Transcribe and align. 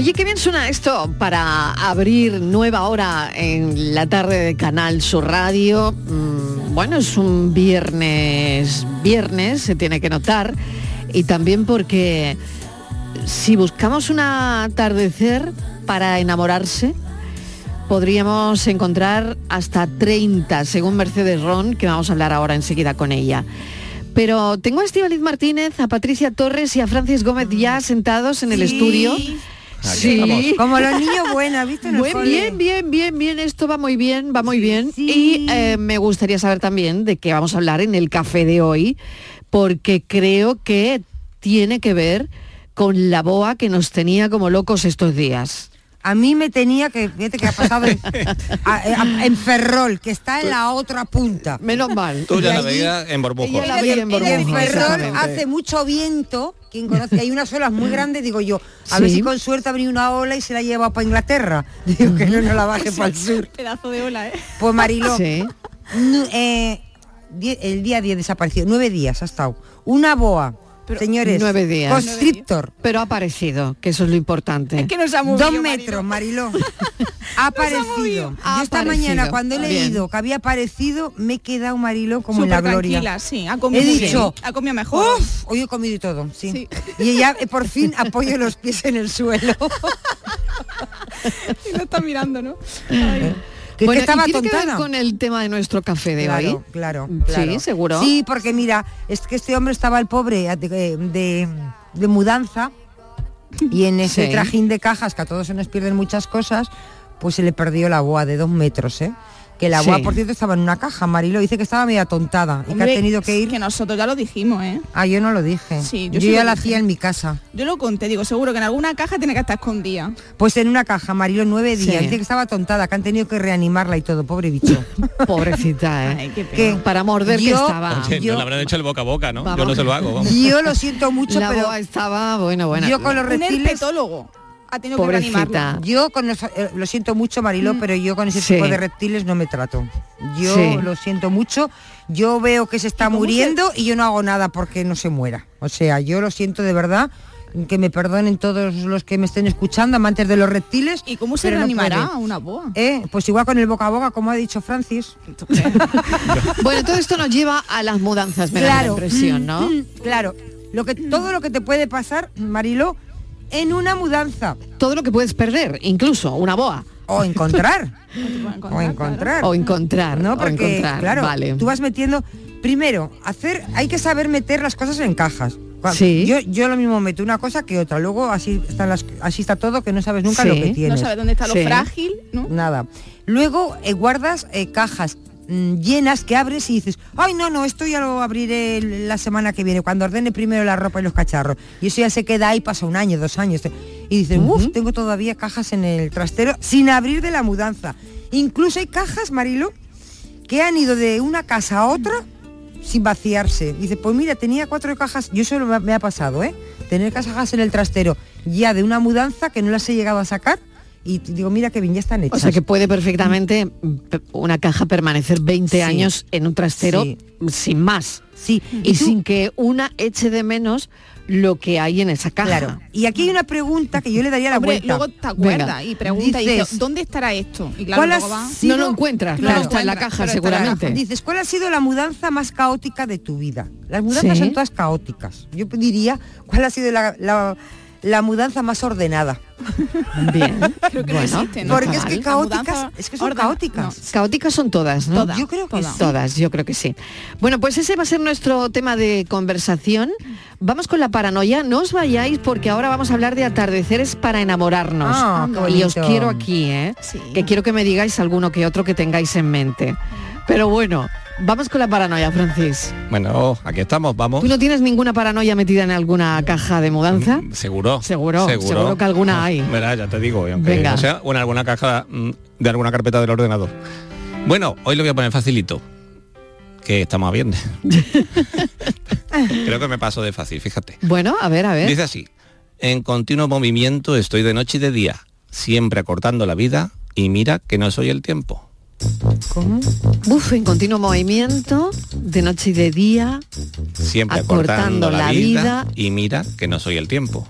Oye, 0.00 0.14
qué 0.14 0.24
bien 0.24 0.38
suena 0.38 0.70
esto 0.70 1.14
para 1.18 1.72
abrir 1.74 2.40
nueva 2.40 2.88
hora 2.88 3.30
en 3.34 3.94
la 3.94 4.06
tarde 4.06 4.38
de 4.38 4.56
Canal 4.56 5.02
Sur 5.02 5.26
Radio. 5.26 5.92
Mm, 5.92 6.72
Bueno, 6.74 6.96
es 6.96 7.18
un 7.18 7.52
viernes, 7.52 8.86
viernes, 9.02 9.60
se 9.60 9.74
tiene 9.74 10.00
que 10.00 10.08
notar. 10.08 10.54
Y 11.12 11.24
también 11.24 11.66
porque 11.66 12.38
si 13.26 13.56
buscamos 13.56 14.08
un 14.08 14.20
atardecer 14.20 15.52
para 15.84 16.18
enamorarse, 16.18 16.94
podríamos 17.86 18.66
encontrar 18.68 19.36
hasta 19.50 19.86
30, 19.86 20.64
según 20.64 20.96
Mercedes 20.96 21.42
Ron, 21.42 21.74
que 21.74 21.86
vamos 21.88 22.08
a 22.08 22.14
hablar 22.14 22.32
ahora 22.32 22.54
enseguida 22.54 22.94
con 22.94 23.12
ella. 23.12 23.44
Pero 24.14 24.56
tengo 24.56 24.80
a 24.80 24.84
Estíbaliz 24.84 25.20
Martínez, 25.20 25.78
a 25.78 25.88
Patricia 25.88 26.30
Torres 26.30 26.74
y 26.74 26.80
a 26.80 26.86
Francis 26.86 27.22
Gómez 27.22 27.48
ya 27.50 27.82
sentados 27.82 28.42
en 28.42 28.52
el 28.52 28.66
Sí. 28.66 28.76
estudio. 28.76 29.16
Estamos. 29.82 30.44
Como 30.56 30.78
los 30.80 30.98
niños 31.00 31.32
buenos, 31.32 31.68
¿viste? 31.68 31.90
Buen- 31.92 32.22
bien, 32.22 32.58
bien, 32.58 32.90
bien, 32.90 33.18
bien, 33.18 33.38
esto 33.38 33.66
va 33.68 33.78
muy 33.78 33.96
bien, 33.96 34.32
va 34.34 34.42
muy 34.42 34.60
bien. 34.60 34.92
Y 34.96 35.46
eh, 35.50 35.76
me 35.78 35.98
gustaría 35.98 36.38
saber 36.38 36.60
también 36.60 37.04
de 37.04 37.16
qué 37.16 37.32
vamos 37.32 37.54
a 37.54 37.58
hablar 37.58 37.80
en 37.80 37.94
el 37.94 38.08
café 38.10 38.44
de 38.44 38.60
hoy, 38.60 38.96
porque 39.50 40.02
creo 40.06 40.62
que 40.62 41.02
tiene 41.40 41.80
que 41.80 41.94
ver 41.94 42.28
con 42.74 43.10
la 43.10 43.22
boa 43.22 43.56
que 43.56 43.68
nos 43.68 43.90
tenía 43.90 44.28
como 44.30 44.50
locos 44.50 44.84
estos 44.84 45.14
días. 45.16 45.70
A 46.02 46.14
mí 46.14 46.34
me 46.34 46.48
tenía 46.48 46.88
que, 46.88 47.10
fíjate 47.10 47.36
que 47.36 47.46
ha 47.46 47.52
pasado 47.52 47.84
en, 47.86 47.98
a- 48.64 48.74
a- 48.76 49.26
en 49.26 49.36
Ferrol, 49.36 50.00
que 50.00 50.10
está 50.10 50.40
en 50.40 50.48
la 50.48 50.72
otra 50.72 51.04
punta. 51.04 51.58
Menos 51.60 51.94
mal. 51.94 52.24
Tú 52.26 52.40
ya 52.40 52.54
la 52.54 52.62
veías 52.62 53.10
en 53.10 53.20
Borbujo. 53.20 53.60
La 53.66 53.82
veía 53.82 53.94
en, 54.02 54.10
Ferrol 54.50 55.12
hace 55.16 55.44
mucho 55.44 55.84
viento, 55.84 56.54
quien 56.70 56.86
conoce, 56.88 57.18
hay 57.20 57.30
unas 57.30 57.52
olas 57.52 57.72
muy 57.72 57.90
grandes, 57.90 58.22
digo 58.22 58.40
yo, 58.40 58.60
a 58.90 59.00
ver 59.00 59.10
si 59.10 59.20
con 59.22 59.38
suerte 59.38 59.70
venido 59.72 59.90
una 59.90 60.12
ola 60.12 60.36
y 60.36 60.40
se 60.40 60.54
la 60.54 60.62
lleva 60.62 60.92
para 60.92 61.04
Inglaterra. 61.04 61.64
Digo 61.86 62.14
que 62.14 62.26
no 62.26 62.40
nos 62.40 62.54
la 62.54 62.64
baje 62.66 62.92
para 62.92 63.08
el 63.08 63.16
sur. 63.16 63.48
Pedazo 63.48 63.90
de 63.90 64.02
ola, 64.02 64.28
¿eh? 64.28 64.32
Pues 64.58 64.74
Mariló, 64.74 65.16
Sí. 65.16 65.44
eh, 66.32 66.80
el 67.60 67.82
día 67.82 68.00
10 68.00 68.16
desapareció, 68.16 68.64
nueve 68.66 68.90
días 68.90 69.22
ha 69.22 69.24
estado. 69.24 69.56
Una 69.84 70.14
boa, 70.14 70.54
señores, 70.98 71.40
Nueve 71.40 71.66
días. 71.66 71.92
constrictor, 71.92 72.72
Pero 72.82 72.98
ha 73.00 73.02
aparecido, 73.02 73.76
que 73.80 73.90
eso 73.90 74.04
es 74.04 74.10
lo 74.10 74.16
importante. 74.16 74.80
Es 74.80 74.86
que 74.86 74.96
nos 74.96 75.12
ha 75.14 75.22
movido, 75.22 75.50
dos 75.50 75.60
metros, 75.60 76.02
Mariló. 76.04 76.50
ha 77.36 77.46
aparecido. 77.46 78.34
Ha 78.42 78.56
Yo 78.58 78.62
esta 78.64 78.80
aparecido. 78.80 78.84
mañana 79.08 79.30
cuando 79.30 79.54
he 79.54 79.58
Bien. 79.58 79.70
leído 79.72 80.08
que 80.08 80.16
había 80.16 80.36
aparecido, 80.36 81.12
me 81.16 81.34
he 81.34 81.38
quedado 81.38 81.76
Mariló 81.76 82.22
como 82.22 82.44
en 82.44 82.50
la 82.50 82.60
gloria. 82.60 83.00
tranquila, 83.00 83.18
sí. 83.18 83.46
Ha 83.46 83.56
comido 83.58 83.82
He 83.82 83.86
dicho, 83.86 84.32
bien, 84.32 84.44
Ha 84.44 84.52
comido 84.52 84.74
mejor. 84.74 85.20
Uf, 85.20 85.44
hoy 85.46 85.62
he 85.62 85.66
comido 85.66 85.94
y 85.94 85.98
todo, 85.98 86.28
sí. 86.34 86.50
Sí. 86.52 86.68
Y 86.98 87.16
ya 87.18 87.36
eh, 87.38 87.46
por 87.46 87.66
fin 87.68 87.94
apoyo 87.96 88.36
los 88.38 88.56
pies 88.56 88.84
en 88.84 88.96
el 88.96 89.10
suelo. 89.10 89.54
Y 91.70 91.76
no 91.76 91.82
está 91.84 92.00
mirando, 92.00 92.40
¿no? 92.42 92.56
Ay. 92.88 93.34
Que, 93.80 93.84
es 93.84 93.86
Bueno, 93.86 93.98
que 94.00 94.02
estaba 94.02 94.28
¿y 94.28 94.32
tiene 94.32 94.42
que 94.50 94.54
ver 94.54 94.64
tontada. 94.66 94.78
con 94.78 94.94
el 94.94 95.16
tema 95.16 95.40
de 95.42 95.48
nuestro 95.48 95.80
café 95.80 96.14
de 96.14 96.26
claro, 96.26 96.48
hoy? 96.50 96.58
claro, 96.70 97.08
Sí, 97.26 97.32
claro. 97.32 97.60
seguro. 97.60 97.98
Sí, 98.00 98.22
porque 98.26 98.52
mira, 98.52 98.84
es 99.08 99.22
que 99.22 99.36
este 99.36 99.56
hombre 99.56 99.72
estaba 99.72 99.98
el 99.98 100.06
pobre 100.06 100.54
de, 100.56 100.68
de- 100.98 101.48
de 101.94 102.06
mudanza 102.06 102.70
y 103.70 103.84
en 103.84 103.98
ese 104.00 104.26
Sí. 104.26 104.32
trajín 104.32 104.68
de 104.68 104.78
cajas 104.80 105.14
que 105.14 105.22
a 105.22 105.24
todos 105.24 105.46
se 105.46 105.54
nos 105.54 105.66
pierden 105.68 105.96
muchas 105.96 106.26
cosas, 106.26 106.68
pues 107.20 107.36
se 107.36 107.42
le 107.42 107.54
perdió 107.54 107.88
la 107.88 108.02
boa 108.02 108.26
de 108.26 108.36
dos 108.36 108.50
metros, 108.50 109.00
¿eh? 109.00 109.12
Que 109.60 109.68
la 109.68 109.82
boa, 109.82 109.96
Sí. 109.98 110.02
por 110.02 110.14
cierto, 110.14 110.32
estaba 110.32 110.54
en 110.54 110.60
una 110.60 110.78
caja, 110.78 111.06
Marilo, 111.06 111.38
dice 111.38 111.58
que 111.58 111.64
estaba 111.64 111.84
media 111.84 112.06
tontada 112.06 112.64
y 112.66 112.72
que 112.74 112.82
ha 112.82 112.86
tenido 112.86 113.20
que 113.20 113.38
ir. 113.38 113.50
Que 113.50 113.58
nosotros 113.58 113.98
ya 113.98 114.06
lo 114.06 114.16
dijimos, 114.16 114.62
¿eh? 114.64 114.80
Ah, 114.94 115.04
yo 115.06 115.20
no 115.20 115.32
lo 115.32 115.42
dije. 115.42 115.82
Sí, 115.82 116.06
yo 116.06 116.14
yo 116.14 116.20
sí 116.22 116.32
ya 116.32 116.38
lo 116.40 116.44
la 116.46 116.52
dije. 116.54 116.60
hacía 116.62 116.78
en 116.78 116.86
mi 116.86 116.96
casa. 116.96 117.38
Yo 117.52 117.66
lo 117.66 117.76
conté, 117.76 118.08
digo, 118.08 118.24
seguro 118.24 118.52
que 118.52 118.58
en 118.58 118.64
alguna 118.64 118.94
caja 118.94 119.18
tiene 119.18 119.34
que 119.34 119.40
estar 119.40 119.56
escondida. 119.56 120.12
Pues 120.38 120.56
en 120.56 120.66
una 120.68 120.84
caja, 120.86 121.12
Marilo, 121.12 121.44
nueve 121.44 121.76
Sí. 121.76 121.84
días. 121.90 122.00
Dice 122.00 122.16
que 122.16 122.22
estaba 122.22 122.46
tontada, 122.46 122.88
que 122.88 122.94
han 122.94 123.02
tenido 123.02 123.28
que 123.28 123.38
reanimarla 123.38 123.98
y 123.98 124.00
todo, 124.02 124.24
pobre 124.24 124.50
bicho. 124.50 124.82
Pobrecita, 125.26 126.12
¿eh? 126.12 126.16
Ay, 126.20 126.28
qué 126.34 126.44
pena. 126.46 126.56
¿Qué? 126.56 126.82
Para 126.82 127.04
morder 127.04 127.38
que 127.38 127.44
Yo- 127.50 127.56
estaba. 127.60 128.02
Oye, 128.06 128.20
yo- 128.20 128.32
no 128.32 128.38
le 128.38 128.42
habrán 128.44 128.60
hecho 128.60 128.76
el 128.76 128.82
boca 128.82 129.02
a 129.02 129.04
boca, 129.04 129.32
¿no? 129.32 129.44
Yo 129.56 129.64
no 129.66 129.74
se 129.74 129.84
lo 129.84 129.92
hago. 129.92 130.14
vamos. 130.14 130.30
Yo 130.34 130.62
lo 130.62 130.74
siento 130.74 131.10
mucho, 131.12 131.38
la 131.38 131.50
pero 131.50 131.74
estaba, 131.74 132.38
bueno, 132.38 132.68
bueno. 132.68 132.88
yo 132.88 133.02
con 133.02 133.14
los 133.14 133.24
Un 133.24 133.30
reptiles... 133.30 133.60
herpetólogo 133.66 134.30
ha 134.70 134.78
tenido 134.78 134.96
que. 134.96 135.02
Yo 135.82 136.10
con 136.10 136.26
los- 136.28 136.42
eh, 136.42 136.70
lo 136.74 136.86
siento 136.86 137.14
mucho, 137.14 137.42
Mariló, 137.42 137.76
pero 137.78 137.94
yo 137.94 138.16
con 138.16 138.28
ese 138.28 138.40
Sí. 138.40 138.54
tipo 138.54 138.68
de 138.68 138.76
reptiles 138.76 139.24
no 139.24 139.34
me 139.34 139.46
trato. 139.46 139.86
Yo 140.38 140.54
Sí. 140.54 140.78
lo 140.82 140.96
siento 140.96 141.30
mucho. 141.30 141.70
Yo 142.08 142.40
veo 142.40 142.66
que 142.66 142.78
se 142.78 142.86
está 142.88 143.06
se- 143.06 143.10
muriendo 143.10 143.72
y 143.74 143.84
yo 143.84 143.96
no 143.96 144.04
hago 144.04 144.22
nada 144.22 144.48
porque 144.48 144.84
no 144.84 144.94
se 144.96 145.08
muera. 145.10 145.46
O 145.60 145.68
sea, 145.68 146.00
yo 146.00 146.20
lo 146.20 146.30
siento 146.30 146.62
de 146.62 146.72
verdad. 146.72 147.10
Que 147.66 147.78
me 147.78 147.90
perdonen 147.90 148.38
todos 148.38 148.72
los 148.76 149.02
que 149.02 149.18
me 149.18 149.26
estén 149.26 149.48
escuchando, 149.48 149.96
amantes 149.96 150.28
de 150.28 150.36
los 150.36 150.48
reptiles. 150.48 151.02
¿Y 151.04 151.16
cómo 151.16 151.36
se 151.36 151.50
no 151.50 151.56
reanimará 151.56 152.06
puede. 152.06 152.18
una 152.20 152.38
boa? 152.38 152.70
Eh, 152.76 153.02
Pues 153.10 153.28
igual 153.28 153.44
con 153.44 153.58
el 153.58 153.66
boca 153.66 153.86
a 153.86 153.90
boca, 153.90 154.12
como 154.12 154.30
ha 154.30 154.36
dicho 154.36 154.60
Francis. 154.60 155.16
Bueno, 156.62 156.84
todo 156.84 156.96
esto 156.96 157.16
nos 157.16 157.28
lleva 157.30 157.64
a 157.68 157.82
las 157.82 158.00
mudanzas, 158.00 158.52
me 158.52 158.60
da 158.60 158.66
la 158.68 158.72
Claro. 158.74 158.92
impresión, 158.92 159.46
¿no? 159.46 159.62
Mm, 159.68 159.84
Claro. 160.02 160.34
Lo 160.72 160.84
que, 160.84 160.94
todo 160.94 161.32
lo 161.32 161.40
que 161.40 161.50
te 161.50 161.60
puede 161.60 161.88
pasar, 161.88 162.30
Mariló, 162.36 162.94
en 163.50 163.72
una 163.72 163.94
mudanza. 163.94 164.56
Todo 164.78 164.94
lo 164.94 165.02
que 165.02 165.12
puedes 165.12 165.34
perder, 165.34 165.78
incluso 165.82 166.34
una 166.34 166.54
boa. 166.54 166.84
O 167.06 167.24
encontrar. 167.24 167.92
o 168.70 168.80
encontrar. 168.80 169.44
O 169.44 169.54
encontrar, 169.54 170.20
¿no? 170.20 170.34
o 170.34 170.36
Porque, 170.36 170.78
encontrar, 170.78 171.00
claro, 171.00 171.22
vale. 171.22 171.54
tú 171.54 171.66
vas 171.66 171.80
metiendo... 171.80 172.22
Primero, 172.62 173.10
hacer, 173.24 173.64
hay 173.74 173.88
que 173.88 173.98
saber 173.98 174.28
meter 174.28 174.60
las 174.62 174.76
cosas 174.76 175.00
en 175.00 175.14
cajas. 175.14 175.56
Sí. 175.94 176.26
Yo, 176.26 176.40
yo 176.40 176.68
lo 176.68 176.76
mismo 176.76 177.00
meto 177.00 177.22
una 177.22 177.38
cosa 177.38 177.62
que 177.62 177.78
otra. 177.78 177.98
Luego 177.98 178.26
así, 178.26 178.62
están 178.68 178.90
las, 178.90 179.06
así 179.22 179.40
está 179.40 179.56
todo 179.56 179.82
que 179.82 179.94
no 179.94 180.02
sabes 180.02 180.24
nunca 180.24 180.42
Sí. 180.42 180.48
lo 180.48 180.54
que 180.56 180.70
tienes. 180.74 180.90
No 180.90 180.96
sabe 180.98 181.16
dónde 181.16 181.32
está 181.32 181.46
Sí. 181.46 181.58
lo 181.58 181.64
frágil, 181.64 182.12
¿no? 182.32 182.46
Nada. 182.50 182.86
Luego 183.24 183.78
eh, 183.82 183.94
guardas 183.94 184.46
eh, 184.52 184.70
cajas. 184.70 185.16
Mm, 185.50 185.80
llenas 185.80 186.24
que 186.24 186.36
abres 186.36 186.70
y 186.70 186.74
dices, 186.74 186.98
ay 187.16 187.34
no, 187.34 187.50
no, 187.50 187.64
esto 187.64 187.86
ya 187.86 188.00
lo 188.00 188.22
abriré 188.22 188.80
la 188.80 189.18
semana 189.18 189.52
que 189.52 189.64
viene, 189.64 189.82
cuando 189.82 190.04
ordene 190.04 190.32
primero 190.32 190.64
la 190.64 190.76
ropa 190.76 191.00
y 191.00 191.02
los 191.02 191.12
cacharros. 191.12 191.56
Y 191.80 191.88
eso 191.88 192.00
ya 192.00 192.10
se 192.10 192.24
queda 192.24 192.48
ahí, 192.48 192.60
pasa 192.60 192.86
un 192.86 192.96
año, 192.96 193.18
dos 193.18 193.38
años. 193.38 193.62
Y 194.08 194.16
dices, 194.16 194.38
uff, 194.38 194.72
tengo 194.72 194.92
todavía 194.92 195.34
cajas 195.34 195.72
en 195.72 195.84
el 195.84 196.10
trastero 196.10 196.54
sin 196.60 196.88
abrir 196.88 197.20
de 197.20 197.30
la 197.30 197.42
mudanza. 197.42 197.94
Incluso 198.32 198.78
hay 198.78 198.86
cajas, 198.86 199.30
Marilo, 199.30 199.72
que 200.48 200.62
han 200.62 200.76
ido 200.76 200.96
de 200.96 201.20
una 201.20 201.42
casa 201.42 201.80
a 201.80 201.86
otra 201.86 202.12
sin 202.82 203.02
vaciarse. 203.02 203.72
Dice, 203.74 203.96
pues 203.96 204.16
mira, 204.16 204.34
tenía 204.36 204.66
cuatro 204.66 204.96
cajas, 204.96 205.30
yo 205.32 205.44
solo 205.44 205.66
me, 205.66 205.78
me 205.80 205.92
ha 205.92 205.98
pasado, 205.98 206.42
¿eh? 206.42 206.54
Tener 206.88 207.12
cajas 207.12 207.52
en 207.52 207.60
el 207.60 207.70
trastero 207.70 208.16
ya 208.46 208.74
de 208.74 208.82
una 208.82 208.98
mudanza 208.98 209.50
que 209.50 209.62
no 209.62 209.70
las 209.70 209.88
he 209.88 209.94
llegado 209.94 210.18
a 210.18 210.24
sacar 210.24 210.58
y 211.04 211.18
digo, 211.18 211.48
mira 211.50 211.70
que 211.70 211.80
bien, 211.80 211.94
ya 211.94 212.00
están 212.00 212.22
O 212.22 212.26
hechas. 212.26 212.40
sea 212.42 212.52
que 212.52 212.62
puede 212.62 212.86
perfectamente 212.88 213.66
mm, 213.66 213.96
una 214.32 214.58
caja 214.58 214.86
permanecer 214.86 215.40
20 215.40 215.76
Sí. 215.78 215.80
años 215.82 216.26
en 216.30 216.46
un 216.46 216.54
trastero 216.54 217.02
Sí. 217.04 217.16
sin 217.48 217.80
más. 217.80 218.22
Sí, 218.34 218.62
Y, 218.82 218.92
tú- 218.94 219.04
sin 219.06 219.22
que 219.22 219.52
una 219.56 219.92
eche 219.98 220.30
de 220.30 220.42
menos 220.42 220.90
lo 221.26 221.56
que 221.56 221.78
hay 221.78 222.00
en 222.00 222.10
esa 222.10 222.30
caja. 222.32 222.58
Claro. 222.58 222.80
Y 222.92 223.06
aquí 223.06 223.22
hay 223.22 223.30
una 223.30 223.44
pregunta 223.44 224.00
que 224.02 224.12
yo 224.12 224.20
le 224.22 224.30
daría 224.30 224.50
la 224.50 224.56
Hombre, 224.56 224.78
vuelta. 224.80 224.86
luego 224.88 225.08
te 225.08 225.26
acuerdas 225.28 225.84
y 225.84 225.94
pregunta 225.94 226.42
y 226.42 226.46
dice, 226.46 226.58
Dices, 226.60 226.78
¿dónde 226.78 227.02
estará 227.02 227.32
esto? 227.32 227.70
Y 227.78 227.84
claro, 227.84 228.00
¿Cuál 228.00 228.08
luego 228.08 228.26
ha 228.26 228.28
va... 228.28 228.48
sido- 228.48 228.76
No 228.76 228.84
lo 228.84 228.90
encuentras, 228.90 229.38
Claro, 229.38 229.60
está 229.60 229.80
en 229.80 229.86
la 229.86 229.96
caja 229.96 230.26
la 230.26 230.32
seguramente. 230.32 230.86
caja. 230.86 230.94
Dices, 230.94 231.22
¿cuál 231.22 231.38
ha 231.38 231.44
sido 231.44 231.70
la 231.70 231.78
mudanza 231.80 232.30
más 232.32 232.50
caótica 232.50 233.06
de 233.06 233.18
tu 233.18 233.38
vida? 233.38 233.68
Las 233.88 234.02
mudanzas 234.02 234.38
Sí. 234.38 234.44
son 234.44 234.52
todas 234.52 234.70
caóticas. 234.70 235.46
Yo 235.54 235.66
diría, 235.66 236.18
¿cuál 236.46 236.64
ha 236.64 236.70
sido 236.70 236.90
la, 236.90 237.14
la- 237.20 237.56
la 238.02 238.22
mudanza 238.22 238.62
más 238.62 238.82
ordenada? 238.82 239.38
Bien. 240.32 240.58
Creo 240.90 241.04
que 241.04 241.12
no 241.12 241.18
Bueno, 241.20 241.40
existe, 241.40 241.64
¿no? 241.64 241.74
Porque 241.74 241.96
es 241.96 242.04
que 242.04 242.20
caóticas, 242.20 242.88
es 242.96 243.10
que 243.10 243.16
son 243.16 243.34
caóticas. 243.34 244.10
Caóticas 244.12 244.54
son 244.54 244.70
todas, 244.70 245.08
¿no? 245.08 245.22
Todas. 245.22 245.38
Yo 245.38 245.46
creo 245.46 245.66
que 245.66 245.80
todas. 245.80 245.92
sí. 245.92 245.98
Todas, 245.98 246.36
yo 246.36 246.50
creo 246.50 246.64
que 246.64 246.74
sí. 246.74 246.96
Bueno, 247.40 247.60
pues 247.60 247.76
ese 247.78 247.96
va 247.96 248.02
a 248.04 248.06
ser 248.06 248.20
nuestro 248.20 248.70
tema 248.70 248.96
de 248.96 249.26
conversación. 249.28 250.10
Vamos 250.60 250.88
con 250.88 251.00
la 251.00 251.08
paranoia. 251.10 251.62
No 251.62 251.80
os 251.80 251.92
vayáis 251.92 252.38
porque 252.38 252.70
ahora 252.70 252.88
vamos 252.88 253.10
a 253.10 253.14
hablar 253.14 253.34
de 253.34 253.44
atardeceres 253.44 254.16
para 254.16 254.40
enamorarnos. 254.40 255.14
Ah, 255.18 255.48
y 255.68 255.82
os 255.82 255.94
quiero 255.94 256.28
aquí, 256.28 256.64
¿eh? 256.70 256.94
Sí. 257.00 257.20
Que 257.34 257.44
quiero 257.44 257.62
que 257.62 257.72
me 257.72 257.84
digáis 257.84 258.18
alguno 258.18 258.50
que 258.52 258.66
otro 258.66 258.84
que 258.84 258.94
tengáis 258.94 259.36
en 259.36 259.50
mente. 259.50 259.96
Pero 260.46 260.68
bueno, 260.68 261.06
vamos 261.42 261.68
con 261.68 261.78
la 261.80 261.88
paranoia, 261.88 262.30
Francis. 262.30 262.94
Bueno, 263.10 263.58
aquí 263.64 263.80
estamos, 263.80 264.16
vamos. 264.16 264.42
¿Tú 264.42 264.48
no 264.48 264.58
tienes 264.58 264.80
ninguna 264.80 265.12
paranoia 265.12 265.54
metida 265.54 265.84
en 265.84 265.90
alguna 265.90 266.42
caja 266.44 266.80
de 266.80 266.90
mudanza? 266.90 267.38
Mm, 267.38 267.52
Seguro. 267.52 268.02
Seguro, 268.02 268.46
seguro 268.48 268.96
que 268.96 269.04
alguna 269.04 269.44
hay. 269.44 269.60
Verá, 269.62 269.94
ya 269.94 270.06
te 270.08 270.18
digo, 270.20 270.46
aunque 270.46 270.70
Venga. 270.70 270.92
no 270.92 270.98
sea 270.98 271.20
o 271.22 271.32
en 271.32 271.38
alguna 271.38 271.64
caja 271.64 272.06
mm, 272.08 272.30
de 272.58 272.70
alguna 272.70 272.90
carpeta 272.92 273.20
del 273.20 273.30
ordenador. 273.30 273.68
Bueno, 274.46 274.76
hoy 274.84 274.96
lo 274.96 275.02
voy 275.02 275.10
a 275.10 275.14
poner 275.14 275.32
facilito. 275.32 275.80
Que 276.84 277.02
estamos 277.02 277.28
a 277.28 277.32
viernes. 277.32 277.62
Creo 279.66 279.78
que 279.78 279.88
me 279.88 279.98
paso 279.98 280.22
de 280.22 280.32
fácil, 280.32 280.60
fíjate. 280.60 280.98
Bueno, 281.02 281.36
a 281.40 281.48
ver, 281.48 281.66
a 281.66 281.74
ver. 281.74 281.88
Dice 281.88 282.02
así. 282.02 282.26
En 282.78 283.02
continuo 283.02 283.48
movimiento 283.48 284.16
estoy 284.16 284.42
de 284.42 284.54
noche 284.54 284.78
y 284.78 284.80
de 284.80 284.90
día, 284.90 285.16
siempre 285.50 286.00
acortando 286.00 286.46
la 286.46 286.54
vida 286.54 286.90
y 287.14 287.28
mira 287.28 287.58
que 287.58 287.76
no 287.76 287.90
soy 287.90 288.08
el 288.08 288.22
tiempo. 288.22 288.69
¿Cómo? 289.54 289.80
Uf, 290.28 290.52
en 290.52 290.64
continuo 290.64 290.98
movimiento, 290.98 291.90
de 292.14 292.42
noche 292.42 292.70
y 292.70 292.72
de 292.74 292.90
día, 292.90 293.40
Siempre 293.94 294.40
Acortando 294.40 295.06
acortando, 295.06 295.10
la, 295.10 295.18
la 295.26 295.30
vida, 295.32 295.60
vida. 295.84 295.86
y 295.94 296.10
mira 296.10 296.44
que 296.56 296.68
no 296.68 296.78
soy 296.78 296.96
el 296.96 297.08
tiempo. 297.08 297.46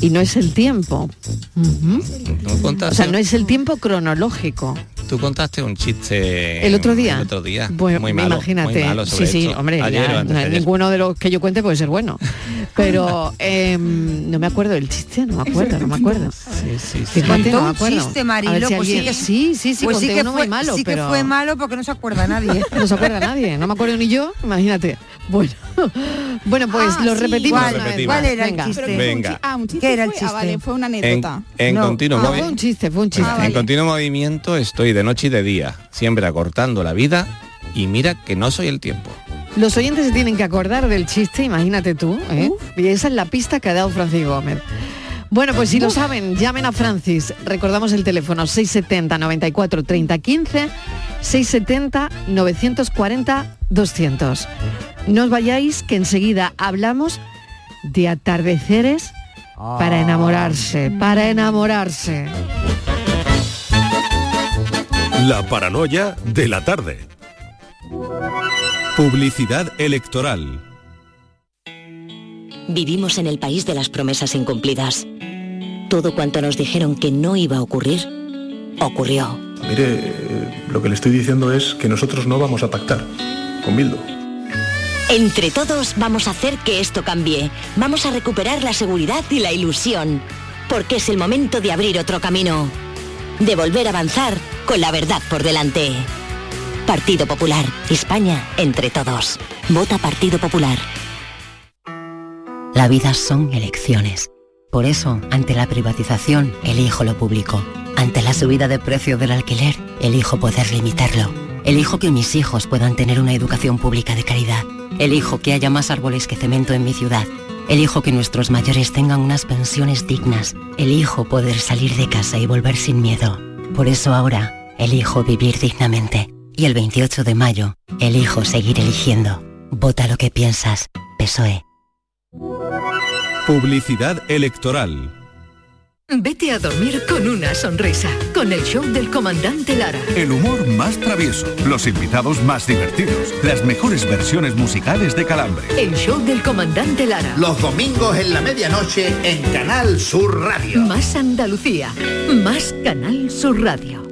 y 0.00 0.10
no 0.10 0.20
es 0.20 0.36
el 0.36 0.52
tiempo. 0.52 1.08
Ujú. 1.56 2.02
¿Tú 2.46 2.62
contaste, 2.62 2.92
O 2.94 2.96
sea, 2.96 3.06
no 3.06 3.18
es 3.18 3.32
el 3.32 3.46
tiempo 3.46 3.76
cronológico. 3.78 4.76
tú 5.08 5.18
contaste 5.18 5.62
un 5.62 5.76
chiste 5.76 6.66
¿El 6.66 6.74
otro 6.74 6.94
día? 6.94 7.16
El 7.16 7.22
otro 7.22 7.42
día. 7.42 7.68
Bueno, 7.72 8.00
muy 8.00 8.12
malo, 8.12 8.34
imagínate. 8.36 8.72
muy 8.80 8.84
malo 8.84 9.06
sí, 9.06 9.12
sobre 9.12 9.26
sí, 9.26 9.46
esto. 9.46 9.58
hombre, 9.58 9.78
ya, 9.78 10.24
ninguno 10.48 10.90
de 10.90 10.98
los 10.98 11.16
que 11.16 11.30
yo 11.30 11.40
cuente 11.40 11.62
puede 11.62 11.76
ser 11.76 11.88
bueno. 11.88 12.18
Pero 12.76 13.34
em, 13.38 14.30
no 14.30 14.38
me 14.38 14.46
acuerdo 14.46 14.72
del 14.74 14.88
chiste, 14.88 15.26
no 15.26 15.42
me 15.44 15.50
acuerdo, 15.50 15.78
no 15.78 15.86
me 15.88 15.96
acuerdo. 15.96 16.30
Sí, 16.62 16.78
sí, 16.78 16.98
sí. 17.00 17.20
Fíjate, 17.20 17.28
Contó 17.42 17.50
no 17.50 17.62
me 17.62 17.70
un 17.70 17.76
acuerdo. 17.76 17.98
chiste, 18.04 18.24
Marilo, 18.24 18.68
si 18.68 18.74
pues 18.76 18.88
sí 18.88 18.96
alguien- 18.98 19.14
sí, 19.14 19.54
sí, 19.56 19.74
sí, 19.74 19.84
pues 19.84 19.98
sí 19.98 20.06
que 20.08 20.22
fue, 20.22 20.32
muy 20.32 20.48
malo, 20.48 20.76
sí 20.76 20.84
que 20.84 20.90
pero 20.92 21.08
fue 21.08 21.24
malo 21.24 21.56
porque 21.56 21.76
no 21.76 21.82
se 21.84 21.90
acuerda 21.90 22.26
nadie. 22.28 22.62
no 22.76 22.86
se 22.86 22.94
acuerda 22.94 23.18
nadie, 23.20 23.58
no 23.58 23.66
me 23.66 23.72
acuerdo 23.72 23.96
ni 23.96 24.08
yo, 24.08 24.32
imagínate. 24.44 24.96
Bueno, 25.28 25.50
bueno 26.44 26.68
pues 26.68 26.94
Ah, 26.98 27.04
lo 27.04 27.14
repetimos 27.14 27.60
¿Cuál- 27.60 27.74
una 27.74 27.84
vez 27.84 27.92
repetimos. 27.92 28.14
más. 28.14 28.22
cuál 28.22 28.32
era 28.32 28.44
el 28.44 28.50
Venga. 28.52 28.64
chiste? 28.66 28.96
Venga. 28.96 29.38
ah, 29.42 29.56
un 29.56 29.66
chiste 29.66 29.86
¿Qué 29.86 29.92
era 29.92 30.04
el 30.04 30.10
fue- 30.10 30.18
chiste? 30.20 30.30
Ah, 30.34 30.38
vale, 30.38 30.58
fue 30.58 30.74
una 30.74 30.86
En, 30.86 30.94
anécdota. 30.94 31.42
en 31.58 31.74
No. 31.74 31.82
continuo 31.86 32.18
movi- 32.20 32.38
fue 32.38 32.48
un 32.48 32.56
chiste, 32.56 32.90
fue 32.90 33.02
un 33.02 33.10
chiste. 33.10 33.28
Ah, 33.28 33.34
en 33.36 33.40
vale. 33.42 33.54
continuo 33.54 33.84
movimiento 33.86 34.56
estoy 34.56 34.92
de 34.92 35.02
noche 35.02 35.26
y 35.26 35.30
de 35.30 35.42
día, 35.42 35.74
siempre 35.90 36.26
acortando 36.26 36.82
la 36.84 36.92
vida 36.92 37.26
y 37.74 37.86
mira 37.86 38.14
que 38.14 38.36
no 38.36 38.50
soy 38.50 38.68
el 38.68 38.80
tiempo. 38.80 39.10
Los 39.56 39.76
oyentes 39.76 40.06
se 40.06 40.12
tienen 40.12 40.36
que 40.36 40.44
acordar 40.44 40.88
del 40.88 41.06
chiste, 41.06 41.42
imagínate 41.42 41.94
tú. 41.94 42.18
¿eh? 42.30 42.50
Y 42.76 42.86
esa 42.88 43.08
es 43.08 43.14
la 43.14 43.26
pista 43.26 43.60
que 43.60 43.68
ha 43.68 43.74
dado 43.74 43.90
Francis 43.90 44.26
Gómez. 44.26 44.58
Bueno, 45.28 45.54
pues 45.54 45.70
si 45.70 45.80
lo 45.80 45.88
saben, 45.88 46.36
llamen 46.36 46.66
a 46.66 46.72
Francis. 46.72 47.32
Recordamos 47.44 47.92
el 47.92 48.04
teléfono 48.04 48.46
670 48.46 49.16
94 49.16 49.82
30 49.82 50.18
15, 50.18 50.68
670 51.22 52.10
940 52.28 53.56
200. 53.70 54.48
No 55.06 55.24
os 55.24 55.30
vayáis, 55.30 55.82
que 55.82 55.96
enseguida 55.96 56.52
hablamos 56.58 57.18
de 57.82 58.08
atardeceres 58.08 59.12
para 59.56 60.00
enamorarse, 60.00 60.90
para 60.98 61.30
enamorarse. 61.30 62.26
La 65.26 65.46
paranoia 65.48 66.16
de 66.24 66.48
la 66.48 66.64
tarde. 66.64 66.98
Publicidad 68.96 69.72
electoral. 69.78 70.60
Vivimos 72.68 73.16
en 73.16 73.26
el 73.26 73.38
país 73.38 73.64
de 73.64 73.72
las 73.72 73.88
promesas 73.88 74.34
incumplidas. 74.34 75.06
Todo 75.88 76.14
cuanto 76.14 76.42
nos 76.42 76.58
dijeron 76.58 76.94
que 76.94 77.10
no 77.10 77.34
iba 77.34 77.56
a 77.56 77.62
ocurrir, 77.62 78.06
ocurrió. 78.80 79.38
Mire, 79.66 79.94
eh, 79.94 80.64
lo 80.68 80.82
que 80.82 80.90
le 80.90 80.94
estoy 80.94 81.10
diciendo 81.10 81.52
es 81.52 81.74
que 81.74 81.88
nosotros 81.88 82.26
no 82.26 82.38
vamos 82.38 82.62
a 82.64 82.70
pactar 82.70 83.02
con 83.64 83.78
Bildu. 83.78 83.96
Entre 85.08 85.50
todos 85.50 85.94
vamos 85.96 86.28
a 86.28 86.32
hacer 86.32 86.58
que 86.58 86.80
esto 86.80 87.02
cambie. 87.02 87.50
Vamos 87.76 88.04
a 88.04 88.10
recuperar 88.10 88.62
la 88.62 88.74
seguridad 88.74 89.24
y 89.30 89.38
la 89.38 89.52
ilusión. 89.52 90.20
Porque 90.68 90.96
es 90.96 91.08
el 91.08 91.16
momento 91.16 91.62
de 91.62 91.72
abrir 91.72 91.98
otro 91.98 92.20
camino. 92.20 92.68
De 93.40 93.56
volver 93.56 93.86
a 93.86 93.90
avanzar 93.90 94.36
con 94.66 94.82
la 94.82 94.90
verdad 94.90 95.22
por 95.30 95.42
delante. 95.42 95.92
Partido 96.86 97.26
Popular. 97.26 97.64
España 97.90 98.44
entre 98.56 98.90
todos. 98.90 99.38
Vota 99.68 99.98
Partido 99.98 100.38
Popular. 100.38 100.78
La 102.74 102.88
vida 102.88 103.14
son 103.14 103.52
elecciones. 103.52 104.30
Por 104.70 104.84
eso, 104.84 105.20
ante 105.30 105.54
la 105.54 105.66
privatización, 105.66 106.52
elijo 106.64 107.04
lo 107.04 107.16
público. 107.16 107.62
Ante 107.96 108.20
la 108.20 108.34
subida 108.34 108.68
de 108.68 108.78
precio 108.78 109.16
del 109.16 109.30
alquiler, 109.30 109.76
elijo 110.00 110.38
poder 110.38 110.72
limitarlo. 110.72 111.32
Elijo 111.64 111.98
que 111.98 112.10
mis 112.10 112.34
hijos 112.34 112.66
puedan 112.66 112.96
tener 112.96 113.20
una 113.20 113.34
educación 113.34 113.78
pública 113.78 114.14
de 114.14 114.24
calidad. 114.24 114.64
Elijo 114.98 115.38
que 115.38 115.52
haya 115.52 115.70
más 115.70 115.90
árboles 115.90 116.26
que 116.26 116.36
cemento 116.36 116.74
en 116.74 116.84
mi 116.84 116.92
ciudad. 116.92 117.26
Elijo 117.68 118.02
que 118.02 118.12
nuestros 118.12 118.50
mayores 118.50 118.92
tengan 118.92 119.20
unas 119.20 119.44
pensiones 119.44 120.06
dignas. 120.06 120.56
Elijo 120.78 121.24
poder 121.26 121.58
salir 121.58 121.94
de 121.94 122.08
casa 122.08 122.38
y 122.38 122.46
volver 122.46 122.76
sin 122.76 123.00
miedo. 123.00 123.38
Por 123.74 123.86
eso 123.86 124.12
ahora, 124.12 124.74
elijo 124.78 125.22
vivir 125.22 125.58
dignamente. 125.60 126.28
Y 126.56 126.66
el 126.66 126.74
28 126.74 127.24
de 127.24 127.34
mayo, 127.34 127.74
elijo 128.00 128.44
seguir 128.44 128.78
eligiendo. 128.78 129.42
Vota 129.70 130.06
lo 130.06 130.16
que 130.16 130.30
piensas. 130.30 130.90
PSOE. 131.18 131.64
Publicidad 133.46 134.22
electoral. 134.28 135.12
Vete 136.08 136.52
a 136.52 136.58
dormir 136.58 137.02
con 137.08 137.26
una 137.26 137.54
sonrisa, 137.54 138.10
con 138.34 138.52
el 138.52 138.62
show 138.64 138.84
del 138.84 139.10
comandante 139.10 139.74
Lara. 139.74 139.98
El 140.14 140.32
humor 140.32 140.66
más 140.66 140.98
travieso, 140.98 141.46
los 141.66 141.86
invitados 141.86 142.42
más 142.42 142.66
divertidos, 142.66 143.32
las 143.42 143.64
mejores 143.64 144.04
versiones 144.04 144.54
musicales 144.54 145.16
de 145.16 145.24
Calambre. 145.24 145.64
El 145.78 145.94
show 145.94 146.22
del 146.22 146.42
comandante 146.42 147.06
Lara. 147.06 147.34
Los 147.38 147.60
domingos 147.62 148.18
en 148.18 148.34
la 148.34 148.42
medianoche 148.42 149.08
en 149.24 149.40
Canal 149.52 149.98
Sur 149.98 150.38
Radio. 150.38 150.82
Más 150.82 151.16
Andalucía, 151.16 151.94
más 152.44 152.74
Canal 152.84 153.30
Sur 153.30 153.62
Radio. 153.62 154.11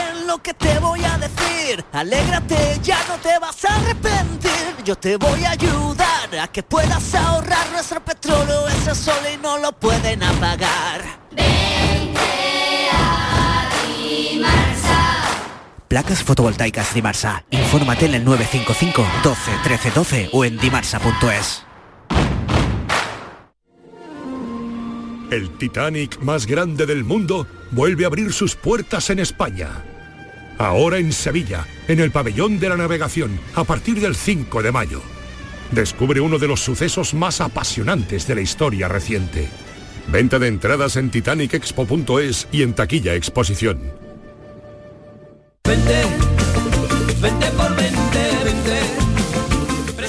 lo 0.31 0.41
que 0.41 0.53
te 0.53 0.79
voy 0.79 1.03
a 1.03 1.17
decir. 1.17 1.83
Alégrate, 1.91 2.79
ya 2.81 2.99
no 3.09 3.15
te 3.17 3.37
vas 3.39 3.65
a 3.65 3.75
arrepentir. 3.75 4.83
Yo 4.85 4.95
te 4.95 5.17
voy 5.17 5.43
a 5.43 5.51
ayudar 5.51 6.29
a 6.41 6.47
que 6.47 6.63
puedas 6.63 7.13
ahorrar 7.15 7.69
nuestro 7.71 7.99
petróleo. 7.99 8.67
Ese 8.69 8.95
sol 8.95 9.23
y 9.33 9.37
no 9.37 9.57
lo 9.57 9.73
pueden 9.73 10.23
apagar. 10.23 11.01
Placas 15.89 16.23
fotovoltaicas 16.23 16.93
Dimarsa. 16.93 17.43
Infórmate 17.49 18.05
en 18.05 18.15
el 18.15 18.23
955 18.23 19.05
12 19.23 19.51
13 19.63 19.91
12 19.91 20.29
o 20.31 20.45
en 20.45 20.57
dimarsa.es. 20.57 21.65
El 25.29 25.49
Titanic 25.57 26.19
más 26.21 26.45
grande 26.45 26.85
del 26.85 27.03
mundo 27.03 27.47
vuelve 27.71 28.05
a 28.05 28.07
abrir 28.07 28.31
sus 28.31 28.55
puertas 28.55 29.09
en 29.09 29.19
España. 29.19 29.90
Ahora 30.61 30.99
en 30.99 31.11
Sevilla, 31.11 31.65
en 31.87 31.99
el 31.99 32.11
pabellón 32.11 32.59
de 32.59 32.69
la 32.69 32.77
navegación, 32.77 33.39
a 33.55 33.63
partir 33.63 33.99
del 33.99 34.15
5 34.15 34.61
de 34.61 34.71
mayo. 34.71 35.01
Descubre 35.71 36.21
uno 36.21 36.37
de 36.37 36.47
los 36.47 36.59
sucesos 36.59 37.15
más 37.15 37.41
apasionantes 37.41 38.27
de 38.27 38.35
la 38.35 38.41
historia 38.41 38.87
reciente. 38.87 39.49
Venta 40.07 40.37
de 40.37 40.49
entradas 40.49 40.97
en 40.97 41.09
titanicexpo.es 41.09 42.47
y 42.51 42.61
en 42.61 42.75
taquilla 42.75 43.15
exposición. 43.15 43.91
Vente, 45.63 46.03
vente 47.19 47.47
por. 47.57 47.90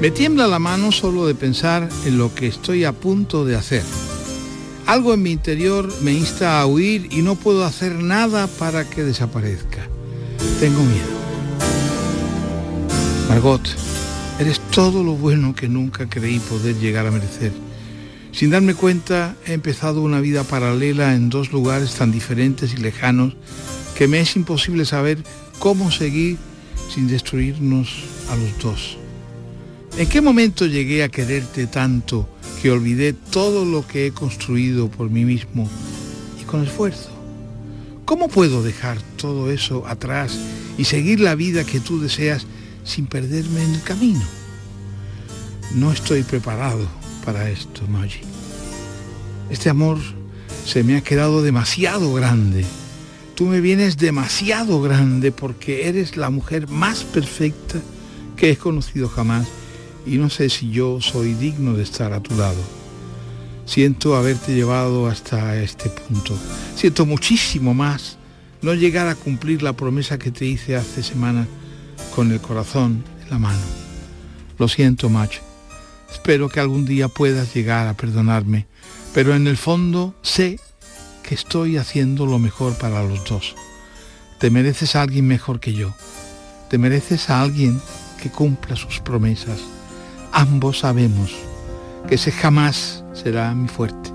me 0.00 0.10
tiembla 0.10 0.46
la 0.46 0.58
mano 0.58 0.92
solo 0.92 1.26
de 1.26 1.34
pensar 1.34 1.88
en 2.04 2.18
lo 2.18 2.34
que 2.34 2.46
estoy 2.46 2.84
a 2.84 2.92
punto 2.92 3.44
de 3.44 3.56
hacer. 3.56 3.82
Algo 4.86 5.14
en 5.14 5.22
mi 5.22 5.32
interior 5.32 5.92
me 6.02 6.12
insta 6.12 6.60
a 6.60 6.66
huir 6.66 7.08
y 7.10 7.22
no 7.22 7.34
puedo 7.34 7.64
hacer 7.64 7.94
nada 7.94 8.46
para 8.46 8.88
que 8.88 9.02
desaparezca. 9.02 9.88
Tengo 10.60 10.82
miedo. 10.82 11.16
Margot, 13.28 13.62
eres 14.38 14.60
todo 14.70 15.02
lo 15.02 15.12
bueno 15.12 15.54
que 15.54 15.68
nunca 15.68 16.08
creí 16.08 16.38
poder 16.40 16.76
llegar 16.76 17.06
a 17.06 17.10
merecer. 17.10 17.52
Sin 18.32 18.50
darme 18.50 18.74
cuenta, 18.74 19.34
he 19.46 19.54
empezado 19.54 20.02
una 20.02 20.20
vida 20.20 20.44
paralela 20.44 21.14
en 21.14 21.30
dos 21.30 21.52
lugares 21.52 21.94
tan 21.94 22.12
diferentes 22.12 22.74
y 22.74 22.76
lejanos 22.76 23.34
que 23.96 24.08
me 24.08 24.20
es 24.20 24.36
imposible 24.36 24.84
saber 24.84 25.24
cómo 25.58 25.90
seguir 25.90 26.36
sin 26.94 27.08
destruirnos 27.08 28.04
a 28.30 28.36
los 28.36 28.58
dos. 28.62 28.98
¿En 29.98 30.06
qué 30.10 30.20
momento 30.20 30.66
llegué 30.66 31.02
a 31.02 31.08
quererte 31.08 31.66
tanto 31.66 32.28
que 32.60 32.70
olvidé 32.70 33.14
todo 33.14 33.64
lo 33.64 33.86
que 33.86 34.06
he 34.06 34.12
construido 34.12 34.90
por 34.90 35.08
mí 35.08 35.24
mismo 35.24 35.70
y 36.38 36.44
con 36.44 36.62
esfuerzo? 36.62 37.08
¿Cómo 38.04 38.28
puedo 38.28 38.62
dejar 38.62 39.00
todo 39.16 39.50
eso 39.50 39.86
atrás 39.86 40.38
y 40.76 40.84
seguir 40.84 41.20
la 41.20 41.34
vida 41.34 41.64
que 41.64 41.80
tú 41.80 41.98
deseas 41.98 42.46
sin 42.84 43.06
perderme 43.06 43.64
en 43.64 43.74
el 43.74 43.82
camino? 43.82 44.20
No 45.74 45.90
estoy 45.90 46.24
preparado 46.24 46.86
para 47.24 47.48
esto, 47.48 47.80
Maggie. 47.88 48.20
Este 49.48 49.70
amor 49.70 49.96
se 50.66 50.84
me 50.84 50.98
ha 50.98 51.00
quedado 51.00 51.40
demasiado 51.40 52.12
grande. 52.12 52.66
Tú 53.34 53.46
me 53.46 53.62
vienes 53.62 53.96
demasiado 53.96 54.82
grande 54.82 55.32
porque 55.32 55.88
eres 55.88 56.18
la 56.18 56.28
mujer 56.28 56.68
más 56.68 57.02
perfecta 57.02 57.80
que 58.36 58.50
he 58.50 58.56
conocido 58.58 59.08
jamás 59.08 59.46
y 60.06 60.18
no 60.18 60.30
sé 60.30 60.48
si 60.48 60.70
yo 60.70 61.00
soy 61.00 61.34
digno 61.34 61.74
de 61.74 61.82
estar 61.82 62.12
a 62.12 62.20
tu 62.20 62.36
lado. 62.36 62.60
Siento 63.66 64.14
haberte 64.14 64.54
llevado 64.54 65.08
hasta 65.08 65.60
este 65.60 65.90
punto. 65.90 66.38
Siento 66.76 67.04
muchísimo 67.04 67.74
más 67.74 68.16
no 68.62 68.74
llegar 68.74 69.08
a 69.08 69.14
cumplir 69.14 69.62
la 69.62 69.74
promesa 69.74 70.18
que 70.18 70.30
te 70.30 70.44
hice 70.44 70.76
hace 70.76 71.02
semanas 71.02 71.46
con 72.14 72.32
el 72.32 72.40
corazón 72.40 73.04
en 73.22 73.30
la 73.30 73.38
mano. 73.38 73.60
Lo 74.58 74.68
siento, 74.68 75.08
Mach. 75.08 75.32
Espero 76.10 76.48
que 76.48 76.60
algún 76.60 76.84
día 76.84 77.08
puedas 77.08 77.54
llegar 77.54 77.88
a 77.88 77.94
perdonarme, 77.94 78.66
pero 79.12 79.34
en 79.34 79.46
el 79.46 79.56
fondo 79.56 80.14
sé 80.22 80.58
que 81.22 81.34
estoy 81.34 81.76
haciendo 81.76 82.26
lo 82.26 82.38
mejor 82.38 82.78
para 82.78 83.02
los 83.02 83.28
dos. 83.28 83.54
Te 84.38 84.50
mereces 84.50 84.96
a 84.96 85.02
alguien 85.02 85.26
mejor 85.26 85.60
que 85.60 85.74
yo. 85.74 85.94
Te 86.70 86.78
mereces 86.78 87.30
a 87.30 87.42
alguien 87.42 87.80
que 88.22 88.30
cumpla 88.30 88.76
sus 88.76 89.00
promesas. 89.00 89.60
Ambos 90.38 90.80
sabemos 90.80 91.34
que 92.06 92.16
ese 92.16 92.30
jamás 92.30 93.02
será 93.14 93.54
mi 93.54 93.68
fuerte. 93.68 94.10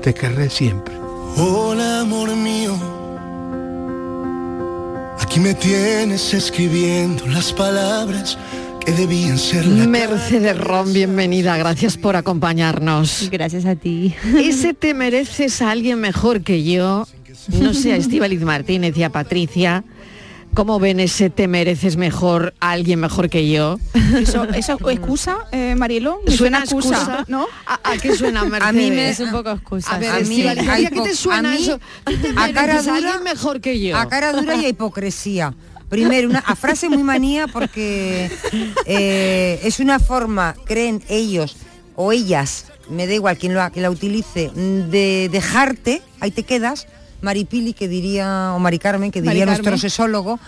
Te 0.00 0.14
querré 0.14 0.48
siempre. 0.48 0.94
Hola 1.36 2.02
amor 2.02 2.36
mío, 2.36 2.76
aquí 5.18 5.40
me 5.40 5.52
tienes 5.54 6.32
escribiendo 6.32 7.26
las 7.26 7.52
palabras 7.52 8.38
que 8.86 8.92
debían 8.92 9.36
ser 9.36 9.66
la 9.66 9.88
Mercedes 9.88 10.56
Ron, 10.56 10.92
bienvenida, 10.92 11.56
gracias 11.56 11.96
por 11.96 12.14
acompañarnos. 12.14 13.28
Gracias 13.28 13.64
a 13.64 13.74
ti. 13.74 14.14
Ese 14.38 14.74
te 14.74 14.94
mereces 14.94 15.60
a 15.60 15.72
alguien 15.72 15.98
mejor 15.98 16.42
que 16.42 16.62
yo, 16.62 17.08
no 17.48 17.74
sé, 17.74 17.94
a 17.94 17.96
Estíbaliz 17.96 18.42
Martínez 18.42 18.96
y 18.96 19.02
a 19.02 19.10
Patricia. 19.10 19.82
¿Cómo 20.54 20.78
ven 20.78 21.00
ese 21.00 21.30
te 21.30 21.48
mereces 21.48 21.96
mejor 21.96 22.52
a 22.60 22.72
alguien 22.72 23.00
mejor 23.00 23.30
que 23.30 23.48
yo? 23.50 23.78
Eso, 24.20 24.44
eso 24.44 24.72
excusa, 24.90 25.38
eh, 25.50 25.74
Marielo. 25.76 26.20
¿Me 26.26 26.32
¿Suena 26.36 26.58
excusa, 26.58 26.88
excusa? 26.96 27.24
¿no? 27.28 27.46
¿A, 27.66 27.80
a 27.92 27.96
qué 27.96 28.14
suena, 28.14 28.42
Mercedes? 28.44 28.68
A 28.68 28.72
mí 28.72 28.90
me- 28.90 29.08
Es 29.08 29.20
un 29.20 29.30
poco 29.30 29.50
excusa. 29.50 29.94
A 29.94 29.98
ver, 29.98 30.10
A 30.10 30.20
mí 30.20 30.42
¿a 30.46 30.54
qué 30.54 30.90
te 31.02 31.14
suena 31.16 31.52
a 31.52 31.54
mí, 31.54 31.62
eso? 31.62 31.80
Te 32.04 32.28
a 32.36 32.52
cara 32.52 32.82
dura- 32.82 32.96
alguien 32.96 33.22
mejor 33.24 33.60
que 33.62 33.80
yo. 33.80 33.96
A 33.96 34.08
cara 34.08 34.32
dura 34.32 34.54
y 34.56 34.66
a 34.66 34.68
hipocresía. 34.68 35.54
Primero, 35.88 36.28
una 36.28 36.40
a 36.40 36.54
frase 36.56 36.88
muy 36.90 37.02
manía 37.02 37.46
porque 37.48 38.30
eh, 38.86 39.60
es 39.62 39.80
una 39.80 39.98
forma, 39.98 40.54
creen 40.66 41.02
ellos 41.08 41.56
o 41.96 42.12
ellas, 42.12 42.66
me 42.88 43.06
da 43.06 43.12
igual 43.14 43.36
quien, 43.38 43.54
lo, 43.54 43.70
quien 43.70 43.82
la 43.82 43.90
utilice, 43.90 44.50
de 44.54 45.28
dejarte, 45.30 46.00
ahí 46.20 46.30
te 46.30 46.44
quedas, 46.44 46.86
Maripili 47.22 47.72
que 47.72 47.88
diría, 47.88 48.52
o 48.54 48.58
Mari 48.58 48.78
Carmen, 48.78 49.10
que 49.10 49.22
diría 49.22 49.40
Mari 49.46 49.46
nuestro 49.46 49.64
Carmen. 49.64 49.80
sesólogo, 49.80 50.38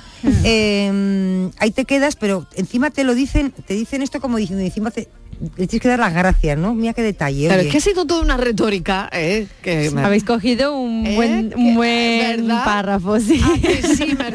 eh, 0.44 1.50
ahí 1.58 1.70
te 1.70 1.84
quedas, 1.84 2.16
pero 2.16 2.46
encima 2.56 2.90
te 2.90 3.04
lo 3.04 3.14
dicen, 3.14 3.52
te 3.66 3.74
dicen 3.74 4.02
esto 4.02 4.20
como 4.20 4.36
diciendo, 4.36 4.64
encima 4.64 4.90
te, 4.90 5.08
le 5.56 5.66
tienes 5.66 5.80
que 5.80 5.88
dar 5.88 5.98
las 5.98 6.12
gracias, 6.14 6.56
¿no? 6.58 6.74
Mira 6.74 6.92
qué 6.92 7.02
detalle. 7.02 7.48
Pero 7.48 7.60
oye. 7.60 7.68
es 7.68 7.72
que 7.72 7.78
ha 7.78 7.80
sido 7.80 8.06
toda 8.06 8.22
una 8.22 8.36
retórica, 8.36 9.08
¿eh? 9.12 9.46
Que 9.62 9.90
me- 9.90 10.02
Habéis 10.02 10.24
cogido 10.24 10.76
un 10.78 11.06
¿Eh? 11.06 11.14
buen, 11.16 11.52
un 11.56 11.74
buen 11.74 12.46
¿verdad? 12.46 12.64
párrafo, 12.64 13.18
sí. 13.20 13.40
¿A 13.42 13.60
que 13.60 13.82
sí, 13.82 14.16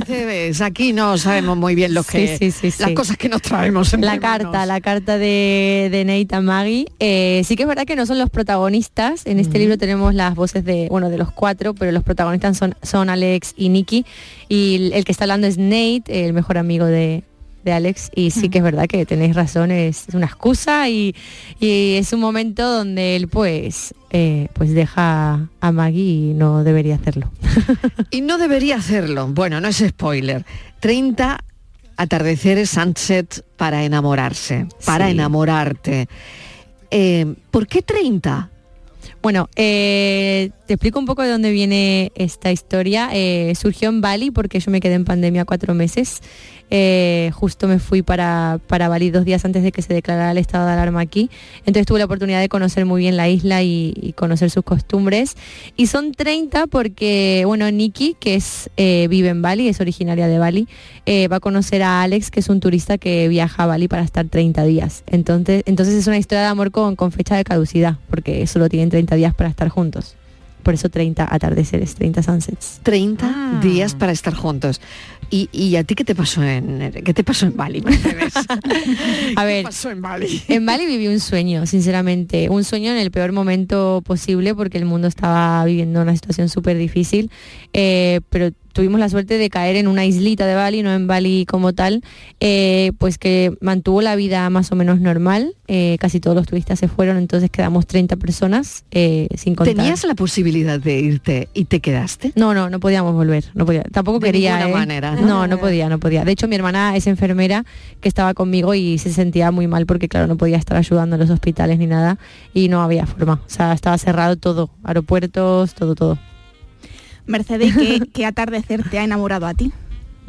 Mercedes? 0.49 0.61
Aquí 0.61 0.93
no 0.93 1.17
sabemos 1.17 1.57
muy 1.57 1.75
bien 1.75 1.93
lo 1.93 2.03
que, 2.03 2.37
Sí, 2.37 2.51
sí, 2.51 2.71
sí, 2.71 2.81
las 2.81 2.91
cosas 2.91 3.17
que 3.17 3.29
nos 3.29 3.41
traemos 3.41 3.93
entre 3.93 4.09
La 4.09 4.19
carta, 4.19 4.49
manos. 4.49 4.67
la 4.67 4.81
carta 4.81 5.17
de, 5.17 5.89
de 5.91 6.05
Nate 6.05 6.35
a 6.35 6.41
Maggie. 6.41 6.87
Eh, 6.99 7.41
sí 7.45 7.55
que 7.55 7.63
es 7.63 7.69
verdad 7.69 7.85
que 7.85 7.95
no 7.95 8.05
son 8.05 8.17
los 8.19 8.29
protagonistas. 8.29 9.25
En 9.25 9.39
este 9.39 9.59
libro 9.59 9.77
tenemos 9.77 10.13
las 10.13 10.35
voces 10.35 10.63
de, 10.65 10.87
bueno, 10.89 11.09
de 11.09 11.17
los 11.17 11.31
cuatro, 11.31 11.73
pero 11.73 11.91
los 11.91 12.03
protagonistas 12.03 12.57
son, 12.57 12.75
son 12.83 13.09
Alex 13.09 13.53
y 13.57 13.69
Nicky. 13.69 14.05
Y 14.47 14.75
el, 14.75 14.93
el 14.93 15.05
que 15.05 15.11
está 15.11 15.25
hablando 15.25 15.47
es 15.47 15.57
Nate, 15.57 16.25
el 16.25 16.33
mejor 16.33 16.57
amigo 16.57 16.85
de, 16.85 17.23
de 17.63 17.71
Alex. 17.73 18.09
Y 18.15 18.31
sí 18.31 18.49
que 18.49 18.59
es 18.59 18.63
verdad 18.63 18.87
que 18.87 19.05
tenéis 19.05 19.35
razón, 19.35 19.71
es 19.71 20.07
una 20.13 20.25
excusa 20.25 20.87
y, 20.89 21.15
y 21.59 21.95
es 21.95 22.13
un 22.13 22.19
momento 22.19 22.67
donde 22.67 23.15
él 23.15 23.27
pues, 23.27 23.93
eh, 24.11 24.47
pues 24.53 24.73
deja 24.73 25.47
a 25.59 25.71
Maggie 25.71 26.31
y 26.31 26.33
no 26.33 26.63
debería 26.63 26.95
hacerlo. 26.95 27.31
Y 28.11 28.21
no 28.21 28.37
debería 28.37 28.77
hacerlo. 28.77 29.27
Bueno, 29.27 29.59
no 29.61 29.67
es 29.67 29.77
spoiler. 29.87 30.45
30 30.79 31.39
atardeceres 31.97 32.69
sunset 32.69 33.45
para 33.57 33.83
enamorarse, 33.83 34.67
para 34.85 35.05
Sí. 35.07 35.11
enamorarte. 35.11 36.07
Eh, 36.91 37.35
¿Por 37.51 37.67
qué 37.67 37.81
30? 37.81 38.49
Bueno, 39.21 39.49
eh, 39.55 40.51
te 40.65 40.75
explico 40.75 40.97
un 40.97 41.05
poco 41.05 41.23
de 41.23 41.29
dónde 41.29 41.51
viene 41.51 42.11
esta 42.15 42.51
historia. 42.51 43.09
Eh, 43.11 43.53
surgió 43.55 43.89
en 43.89 43.99
Bali 43.99 44.31
porque 44.31 44.59
yo 44.59 44.71
me 44.71 44.79
quedé 44.79 44.93
en 44.93 45.03
pandemia 45.03 45.43
cuatro 45.43 45.73
meses. 45.73 46.21
Eh, 46.71 47.31
justo 47.33 47.67
me 47.67 47.79
fui 47.79 48.03
para, 48.03 48.59
para 48.67 48.89
Bali 48.89 49.09
dos 49.09 49.25
días 49.25 49.43
antes 49.43 49.63
de 49.63 49.71
que 49.71 49.81
se 49.81 49.93
declarara 49.93 50.31
el 50.31 50.37
estado 50.37 50.67
de 50.67 50.73
alarma 50.73 51.01
aquí. 51.01 51.29
Entonces 51.59 51.87
tuve 51.87 51.99
la 51.99 52.05
oportunidad 52.05 52.39
de 52.39 52.49
conocer 52.49 52.85
muy 52.85 53.01
bien 53.01 53.17
la 53.17 53.27
isla 53.27 53.63
y, 53.63 54.13
conocer 54.15 54.49
sus 54.49 54.63
costumbres. 54.63 55.35
Y 55.77 55.87
son 55.87 56.11
30 56.11 56.67
porque, 56.67 57.43
bueno, 57.45 57.69
Nikki, 57.71 58.15
que 58.19 58.35
es, 58.35 58.69
eh, 58.77 59.07
vive 59.09 59.29
en 59.29 59.41
Bali, 59.41 59.67
es 59.67 59.79
originaria 59.79 60.27
de 60.27 60.39
Bali, 60.39 60.67
eh, 61.05 61.27
va 61.27 61.37
a 61.37 61.39
conocer 61.39 61.81
a 61.83 62.01
Alex, 62.01 62.31
que 62.31 62.41
es 62.41 62.49
un 62.49 62.59
turista 62.59 62.97
que 62.97 63.27
viaja 63.27 63.63
a 63.63 63.65
Bali 63.65 63.87
para 63.87 64.03
estar 64.03 64.27
30 64.27 64.63
días. 64.65 65.03
Entonces, 65.07 65.63
entonces 65.65 65.95
es 65.95 66.07
una 66.07 66.17
historia 66.17 66.41
de 66.41 66.47
amor 66.47 66.71
con, 66.71 66.95
con 66.95 67.11
fecha 67.11 67.35
de 67.35 67.43
caducidad, 67.43 67.97
porque 68.09 68.45
solo 68.45 68.67
tienen 68.67 68.89
30 68.89 69.08
días 69.15 69.33
para 69.33 69.49
estar 69.49 69.69
juntos. 69.69 70.15
Por 70.63 70.73
eso 70.73 70.89
30 70.89 71.27
atardeceres, 71.33 71.95
30 71.95 72.21
sunsets. 72.21 72.79
30 72.83 73.61
días 73.63 73.95
para 73.95 74.11
estar 74.11 74.33
juntos. 74.33 74.81
¿Y, 75.31 75.47
y 75.51 75.75
a 75.75 75.83
ti 75.83 75.95
qué 75.95 76.03
te 76.03 76.15
pasó 76.15 76.43
en 76.43 76.91
qué 77.05 77.13
te 77.13 77.23
pasó 77.23 77.45
en 77.45 77.55
Bali? 77.55 77.83
A 79.35 79.45
ver, 79.45 79.63
pasó 79.63 79.91
en 79.91 80.01
Bali? 80.01 80.41
En 80.47 80.65
Bali 80.65 80.85
viví 80.85 81.07
un 81.07 81.19
sueño, 81.19 81.65
sinceramente, 81.65 82.49
un 82.49 82.63
sueño 82.63 82.91
en 82.91 82.97
el 82.97 83.11
peor 83.11 83.31
momento 83.31 84.01
posible 84.05 84.53
porque 84.55 84.77
el 84.77 84.85
mundo 84.85 85.07
estaba 85.07 85.63
viviendo 85.65 86.01
una 86.01 86.13
situación 86.15 86.49
súper 86.49 86.77
difícil, 86.77 87.29
eh, 87.73 88.21
pero 88.29 88.51
tuvimos 88.73 88.99
la 88.99 89.09
suerte 89.09 89.37
de 89.37 89.49
caer 89.49 89.75
en 89.75 89.87
una 89.87 90.05
islita 90.05 90.45
de 90.45 90.55
Bali, 90.55 90.83
no 90.83 90.91
en 90.93 91.07
Bali 91.07 91.45
como 91.45 91.73
tal, 91.73 92.03
eh, 92.39 92.91
pues 92.97 93.17
que 93.17 93.53
mantuvo 93.61 94.01
la 94.01 94.15
vida 94.15 94.49
más 94.49 94.71
o 94.71 94.75
menos 94.75 94.99
normal, 94.99 95.55
eh, 95.67 95.97
casi 95.99 96.19
todos 96.19 96.35
los 96.35 96.47
turistas 96.47 96.79
se 96.79 96.87
fueron, 96.87 97.17
entonces 97.17 97.49
quedamos 97.49 97.87
30 97.87 98.15
personas 98.17 98.85
eh, 98.91 99.27
sin 99.35 99.55
contar. 99.55 99.75
¿Tenías 99.75 100.03
la 100.05 100.15
posibilidad 100.15 100.79
de 100.79 100.99
irte 100.99 101.49
y 101.53 101.65
te 101.65 101.79
quedaste? 101.79 102.31
No, 102.35 102.53
no, 102.53 102.69
no 102.69 102.79
podíamos 102.79 103.13
volver, 103.13 103.45
no 103.53 103.65
podía, 103.65 103.83
tampoco 103.83 104.19
De 104.19 104.27
quería. 104.27 104.57
ninguna 104.57 104.69
¿eh? 104.69 104.79
manera, 104.79 105.15
¿no? 105.15 105.21
No, 105.27 105.47
no 105.47 105.57
podía, 105.59 105.89
no 105.89 105.99
podía. 105.99 106.25
De 106.25 106.31
hecho, 106.31 106.47
mi 106.47 106.55
hermana 106.55 106.95
es 106.95 107.07
enfermera 107.07 107.65
que 108.01 108.07
estaba 108.07 108.33
conmigo 108.33 108.73
y 108.73 108.97
se 108.97 109.11
sentía 109.11 109.51
muy 109.51 109.67
mal 109.67 109.85
porque, 109.85 110.07
claro, 110.07 110.27
no 110.27 110.37
podía 110.37 110.57
estar 110.57 110.77
ayudando 110.77 111.15
en 111.15 111.21
los 111.21 111.29
hospitales 111.29 111.77
ni 111.79 111.87
nada 111.87 112.17
y 112.53 112.69
no 112.69 112.81
había 112.81 113.05
forma. 113.05 113.41
O 113.45 113.49
sea, 113.49 113.73
estaba 113.73 113.97
cerrado 113.97 114.35
todo, 114.37 114.71
aeropuertos, 114.83 115.73
todo, 115.73 115.95
todo. 115.95 116.19
Mercedes, 117.29 117.75
¿qué, 117.77 118.01
qué 118.13 118.25
atardecer 118.25 118.83
te 118.89 118.99
ha 118.99 119.03
enamorado 119.03 119.45
a 119.45 119.53
ti? 119.53 119.71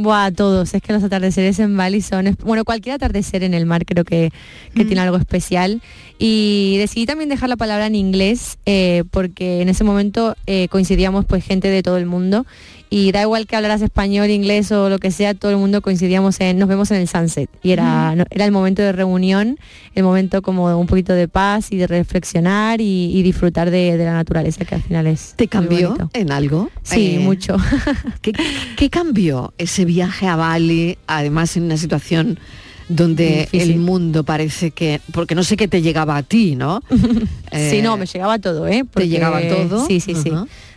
Buah, 0.01 0.31
todos. 0.31 0.73
Es 0.73 0.81
que 0.81 0.93
los 0.95 1.03
atardeceres 1.03 1.59
en 1.59 1.77
Bali 1.77 2.01
son... 2.01 2.37
Bueno, 2.43 2.65
cualquier 2.65 2.95
atardecer 2.95 3.43
en 3.43 3.53
el 3.53 3.67
mar 3.67 3.85
creo 3.85 4.05
que, 4.05 4.31
que 4.75 4.85
tiene 4.87 5.03
algo 5.03 5.19
especial. 5.19 5.83
Y 6.19 6.77
decidí 6.79 7.05
también 7.05 7.29
dejar 7.29 7.51
la 7.51 7.57
palabra 7.57 7.87
en 7.87 7.95
inglés 7.95 8.59
eh, 8.65 9.05
porque 9.11 9.61
en 9.61 9.69
ese 9.69 9.85
momento 9.85 10.37
eh, 10.47 10.69
coincidíamos 10.69 11.27
pues 11.27 11.45
gente 11.45 11.69
de 11.69 11.83
todo 11.83 11.99
el 11.99 12.07
mundo 12.07 12.47
y 12.93 13.13
da 13.13 13.23
igual 13.23 13.47
que 13.47 13.55
hablaras 13.55 13.81
español, 13.83 14.29
inglés 14.31 14.73
o 14.73 14.89
lo 14.89 14.99
que 14.99 15.13
sea, 15.13 15.33
todo 15.35 15.53
el 15.53 15.57
mundo 15.59 15.81
coincidíamos 15.81 16.41
en 16.41 16.59
nos 16.59 16.69
vemos 16.69 16.91
en 16.91 16.97
el 16.99 17.07
sunset 17.09 17.49
y 17.63 17.71
era, 17.71 18.15
era 18.31 18.45
el 18.45 18.51
momento 18.51 18.83
de 18.83 18.91
reunión, 18.93 19.59
el 19.95 20.03
momento 20.03 20.43
como 20.43 20.77
un 20.79 20.87
poquito 20.89 21.13
de 21.13 21.29
paz 21.29 21.71
y 21.71 21.77
de 21.77 21.87
reflexionar 21.87 22.81
y, 22.81 23.17
y 23.17 23.23
disfrutar 23.23 23.71
de, 23.71 23.97
de 23.97 24.05
la 24.05 24.15
naturaleza 24.15 24.65
que 24.65 24.75
al 24.75 24.83
final 24.83 25.07
es. 25.07 25.35
¿Te 25.37 25.47
cambió 25.47 25.97
en 26.13 26.33
algo? 26.33 26.69
Sí, 26.83 27.15
Eh, 27.15 27.19
mucho. 27.21 27.57
¿Qué, 28.23 28.33
qué 28.77 28.91
cambió 28.91 29.55
ese 29.57 29.85
viaje 29.85 30.27
a 30.27 30.35
Bali, 30.37 30.99
además 31.07 31.57
en 31.57 31.65
una 31.65 31.77
situación 31.77 32.39
donde 32.89 33.49
el 33.53 33.77
mundo 33.77 34.25
parece 34.25 34.73
que, 34.73 35.01
porque 35.13 35.37
no 35.37 35.45
sé 35.45 35.57
qué 35.57 35.69
te 35.69 35.81
llegaba 35.81 36.17
a 36.17 36.25
ti, 36.25 36.57
¿no? 36.57 36.83
sí, 36.91 36.97
Eh, 37.53 37.81
no, 37.83 37.97
me 37.97 38.07
llegaba 38.07 38.39
todo, 38.41 38.67
¿eh? 38.67 38.85
¿Te 38.93 39.07
llegaba 39.09 39.41
todo? 39.49 39.87
Sí, 39.87 40.01
sí, 40.01 40.15
sí. 40.17 40.33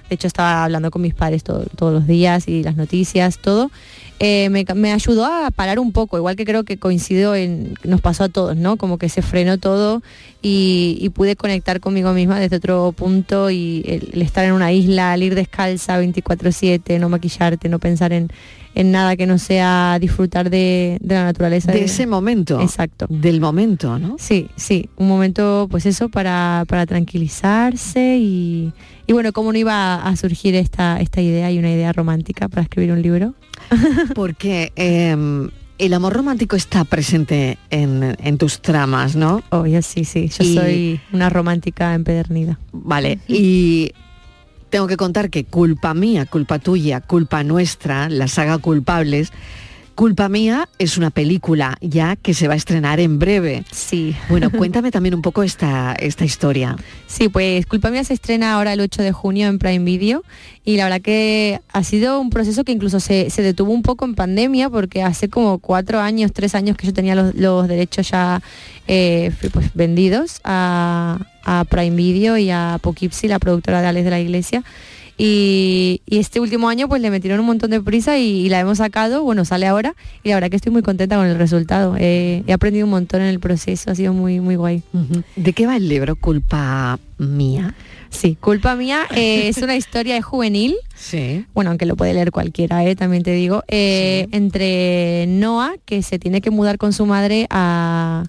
De 0.09 0.15
hecho, 0.15 0.27
estaba 0.27 0.63
hablando 0.63 0.91
con 0.91 1.01
mis 1.01 1.13
padres 1.13 1.43
todo- 1.43 1.65
todos 1.75 1.93
los 1.93 2.07
días 2.07 2.47
y 2.47 2.61
las 2.63 2.75
noticias, 2.75 3.39
todo. 3.39 3.71
Eh, 4.19 4.49
me, 4.49 4.91
ayudó 4.91 5.25
a 5.25 5.49
parar 5.51 5.79
un 5.79 5.91
poco, 5.91 6.17
igual 6.17 6.35
que 6.35 6.45
creo 6.45 6.63
que 6.63 6.77
coincido 6.77 7.35
en, 7.35 7.73
nos 7.83 7.99
pasó 7.99 8.25
a 8.25 8.29
todos, 8.29 8.55
¿no? 8.55 8.77
Como 8.77 8.97
que 8.97 9.09
se 9.09 9.21
frenó 9.21 9.57
todo 9.57 10.01
y, 10.41 10.97
y 11.01 11.09
pude 11.09 11.35
conectar 11.35 11.79
conmigo 11.79 12.13
misma 12.13 12.39
desde 12.39 12.57
otro 12.57 12.93
punto 12.95 13.49
y 13.49 13.83
el, 13.87 14.09
el 14.13 14.21
estar 14.21 14.45
en 14.45 14.53
una 14.53 14.71
isla, 14.71 15.13
el 15.15 15.23
ir 15.23 15.35
descalza 15.35 15.99
24/7, 15.99 16.99
no 16.99 17.09
maquillarte, 17.09 17.67
no 17.69 17.79
pensar 17.79 18.13
en, 18.13 18.29
en 18.75 18.91
nada 18.91 19.15
que 19.15 19.25
no 19.25 19.37
sea 19.37 19.97
disfrutar 20.01 20.49
de, 20.49 20.97
de 21.01 21.15
la 21.15 21.25
naturaleza. 21.25 21.71
De 21.71 21.83
ese 21.83 22.07
momento. 22.07 22.59
Exacto. 22.61 23.05
Del 23.09 23.39
momento, 23.39 23.99
¿no? 23.99 24.15
Sí, 24.19 24.47
sí, 24.55 24.89
un 24.97 25.07
momento 25.07 25.67
pues 25.69 25.85
eso 25.85 26.09
para, 26.09 26.63
para 26.67 26.85
tranquilizarse 26.85 28.17
y, 28.19 28.73
y 29.07 29.13
bueno, 29.13 29.31
cómo 29.33 29.51
no 29.51 29.57
iba 29.59 29.95
a, 29.95 30.07
a 30.09 30.15
surgir 30.15 30.55
esta, 30.55 30.99
esta 31.01 31.21
idea 31.21 31.51
y 31.51 31.59
una 31.59 31.71
idea 31.71 31.93
romántica 31.93 32.47
para 32.49 32.63
escribir 32.63 32.91
un 32.91 33.01
libro. 33.01 33.33
Porque 34.15 34.71
eh, 34.75 35.15
el 35.77 35.93
amor 35.93 36.13
romántico 36.13 36.55
está 36.55 36.83
presente 36.83 37.57
en, 37.69 38.15
en 38.19 38.37
tus 38.37 38.61
tramas, 38.61 39.15
¿no? 39.15 39.43
Obvio, 39.49 39.81
sí, 39.81 40.05
sí. 40.05 40.29
Yo 40.29 40.43
Y- 40.43 40.55
soy 40.55 41.01
una 41.11 41.29
romántica 41.29 41.93
empedernida. 41.93 42.59
Vale, 42.71 43.19
y 43.27 43.91
tengo 44.73 44.87
que 44.87 44.97
contar 44.97 45.29
que 45.29 45.43
culpa 45.43 45.93
mía, 45.93 46.25
culpa 46.25 46.57
tuya, 46.57 46.99
culpa 46.99 47.43
nuestra, 47.43 48.09
la 48.09 48.27
saga 48.27 48.57
Culpables, 48.57 49.31
Culpa 49.93 50.27
mía 50.27 50.67
es 50.79 50.97
una 50.97 51.11
película 51.11 51.77
ya 51.79 52.15
que 52.15 52.33
se 52.33 52.47
va 52.47 52.55
a 52.55 52.57
estrenar 52.57 52.99
en 52.99 53.19
breve. 53.19 53.63
Sí. 53.71 54.15
Bueno, 54.29 54.49
cuéntame 54.49 54.89
también 54.89 55.13
un 55.13 55.21
poco 55.21 55.43
esta, 55.43 55.93
esta 55.93 56.25
historia. 56.25 56.75
Sí, 57.05 57.29
pues 57.29 57.67
Culpa 57.67 57.91
Mía 57.91 58.03
se 58.03 58.15
estrena 58.15 58.53
ahora 58.53 58.73
el 58.73 58.79
8 58.79 59.03
de 59.03 59.11
junio 59.11 59.47
en 59.47 59.59
Prime 59.59 59.85
Video 59.85 60.23
y 60.65 60.77
la 60.77 60.85
verdad 60.85 61.01
que 61.01 61.61
ha 61.71 61.83
sido 61.83 62.19
un 62.19 62.31
proceso 62.31 62.63
que 62.63 62.71
incluso 62.71 62.99
se, 62.99 63.29
se 63.29 63.43
detuvo 63.43 63.71
un 63.71 63.83
poco 63.83 64.05
en 64.05 64.15
pandemia 64.15 64.71
porque 64.71 65.03
hace 65.03 65.29
como 65.29 65.59
cuatro 65.59 65.99
años, 65.99 66.33
tres 66.33 66.55
años 66.55 66.77
que 66.77 66.87
yo 66.87 66.93
tenía 66.93 67.13
los, 67.13 67.35
los 67.35 67.67
derechos 67.67 68.09
ya 68.09 68.41
eh, 68.87 69.31
pues, 69.51 69.71
vendidos 69.75 70.39
a, 70.43 71.19
a 71.43 71.65
Prime 71.65 71.95
Video 71.95 72.37
y 72.37 72.49
a 72.49 72.79
Poughkeepsie, 72.81 73.29
la 73.29 73.39
productora 73.39 73.81
de 73.81 73.87
Alex 73.87 74.05
de 74.05 74.11
la 74.11 74.19
Iglesia. 74.19 74.63
Y, 75.17 76.01
y 76.07 76.17
este 76.17 76.39
último 76.39 76.69
año 76.69 76.87
pues 76.89 77.01
le 77.01 77.11
metieron 77.11 77.39
un 77.39 77.45
montón 77.45 77.69
de 77.69 77.79
prisa 77.81 78.17
y, 78.17 78.45
y 78.45 78.49
la 78.49 78.59
hemos 78.59 78.79
sacado, 78.79 79.23
bueno, 79.23 79.45
sale 79.45 79.67
ahora 79.67 79.95
y 80.23 80.29
la 80.29 80.35
verdad 80.35 80.49
que 80.49 80.55
estoy 80.55 80.71
muy 80.71 80.81
contenta 80.81 81.17
con 81.17 81.27
el 81.27 81.37
resultado. 81.37 81.95
Eh, 81.99 82.43
he 82.47 82.53
aprendido 82.53 82.85
un 82.85 82.91
montón 82.91 83.21
en 83.21 83.27
el 83.27 83.39
proceso, 83.39 83.91
ha 83.91 83.95
sido 83.95 84.13
muy, 84.13 84.39
muy 84.39 84.55
guay. 84.55 84.81
¿De 85.35 85.53
qué 85.53 85.67
va 85.67 85.75
el 85.75 85.87
libro 85.87 86.15
Culpa 86.15 86.99
mía? 87.19 87.75
Sí, 88.09 88.37
Culpa 88.39 88.75
mía 88.75 89.01
eh, 89.15 89.47
es 89.49 89.57
una 89.57 89.75
historia 89.75 90.15
de 90.15 90.21
juvenil. 90.23 90.75
Sí. 90.95 91.45
Bueno, 91.53 91.69
aunque 91.69 91.85
lo 91.85 91.95
puede 91.95 92.13
leer 92.13 92.31
cualquiera, 92.31 92.83
eh, 92.83 92.95
también 92.95 93.21
te 93.21 93.33
digo. 93.33 93.63
Entre 93.67 95.25
Noah, 95.27 95.75
que 95.85 96.01
se 96.01 96.17
tiene 96.17 96.41
que 96.41 96.49
mudar 96.49 96.79
con 96.79 96.91
su 96.91 97.05
madre 97.05 97.45
a, 97.51 98.23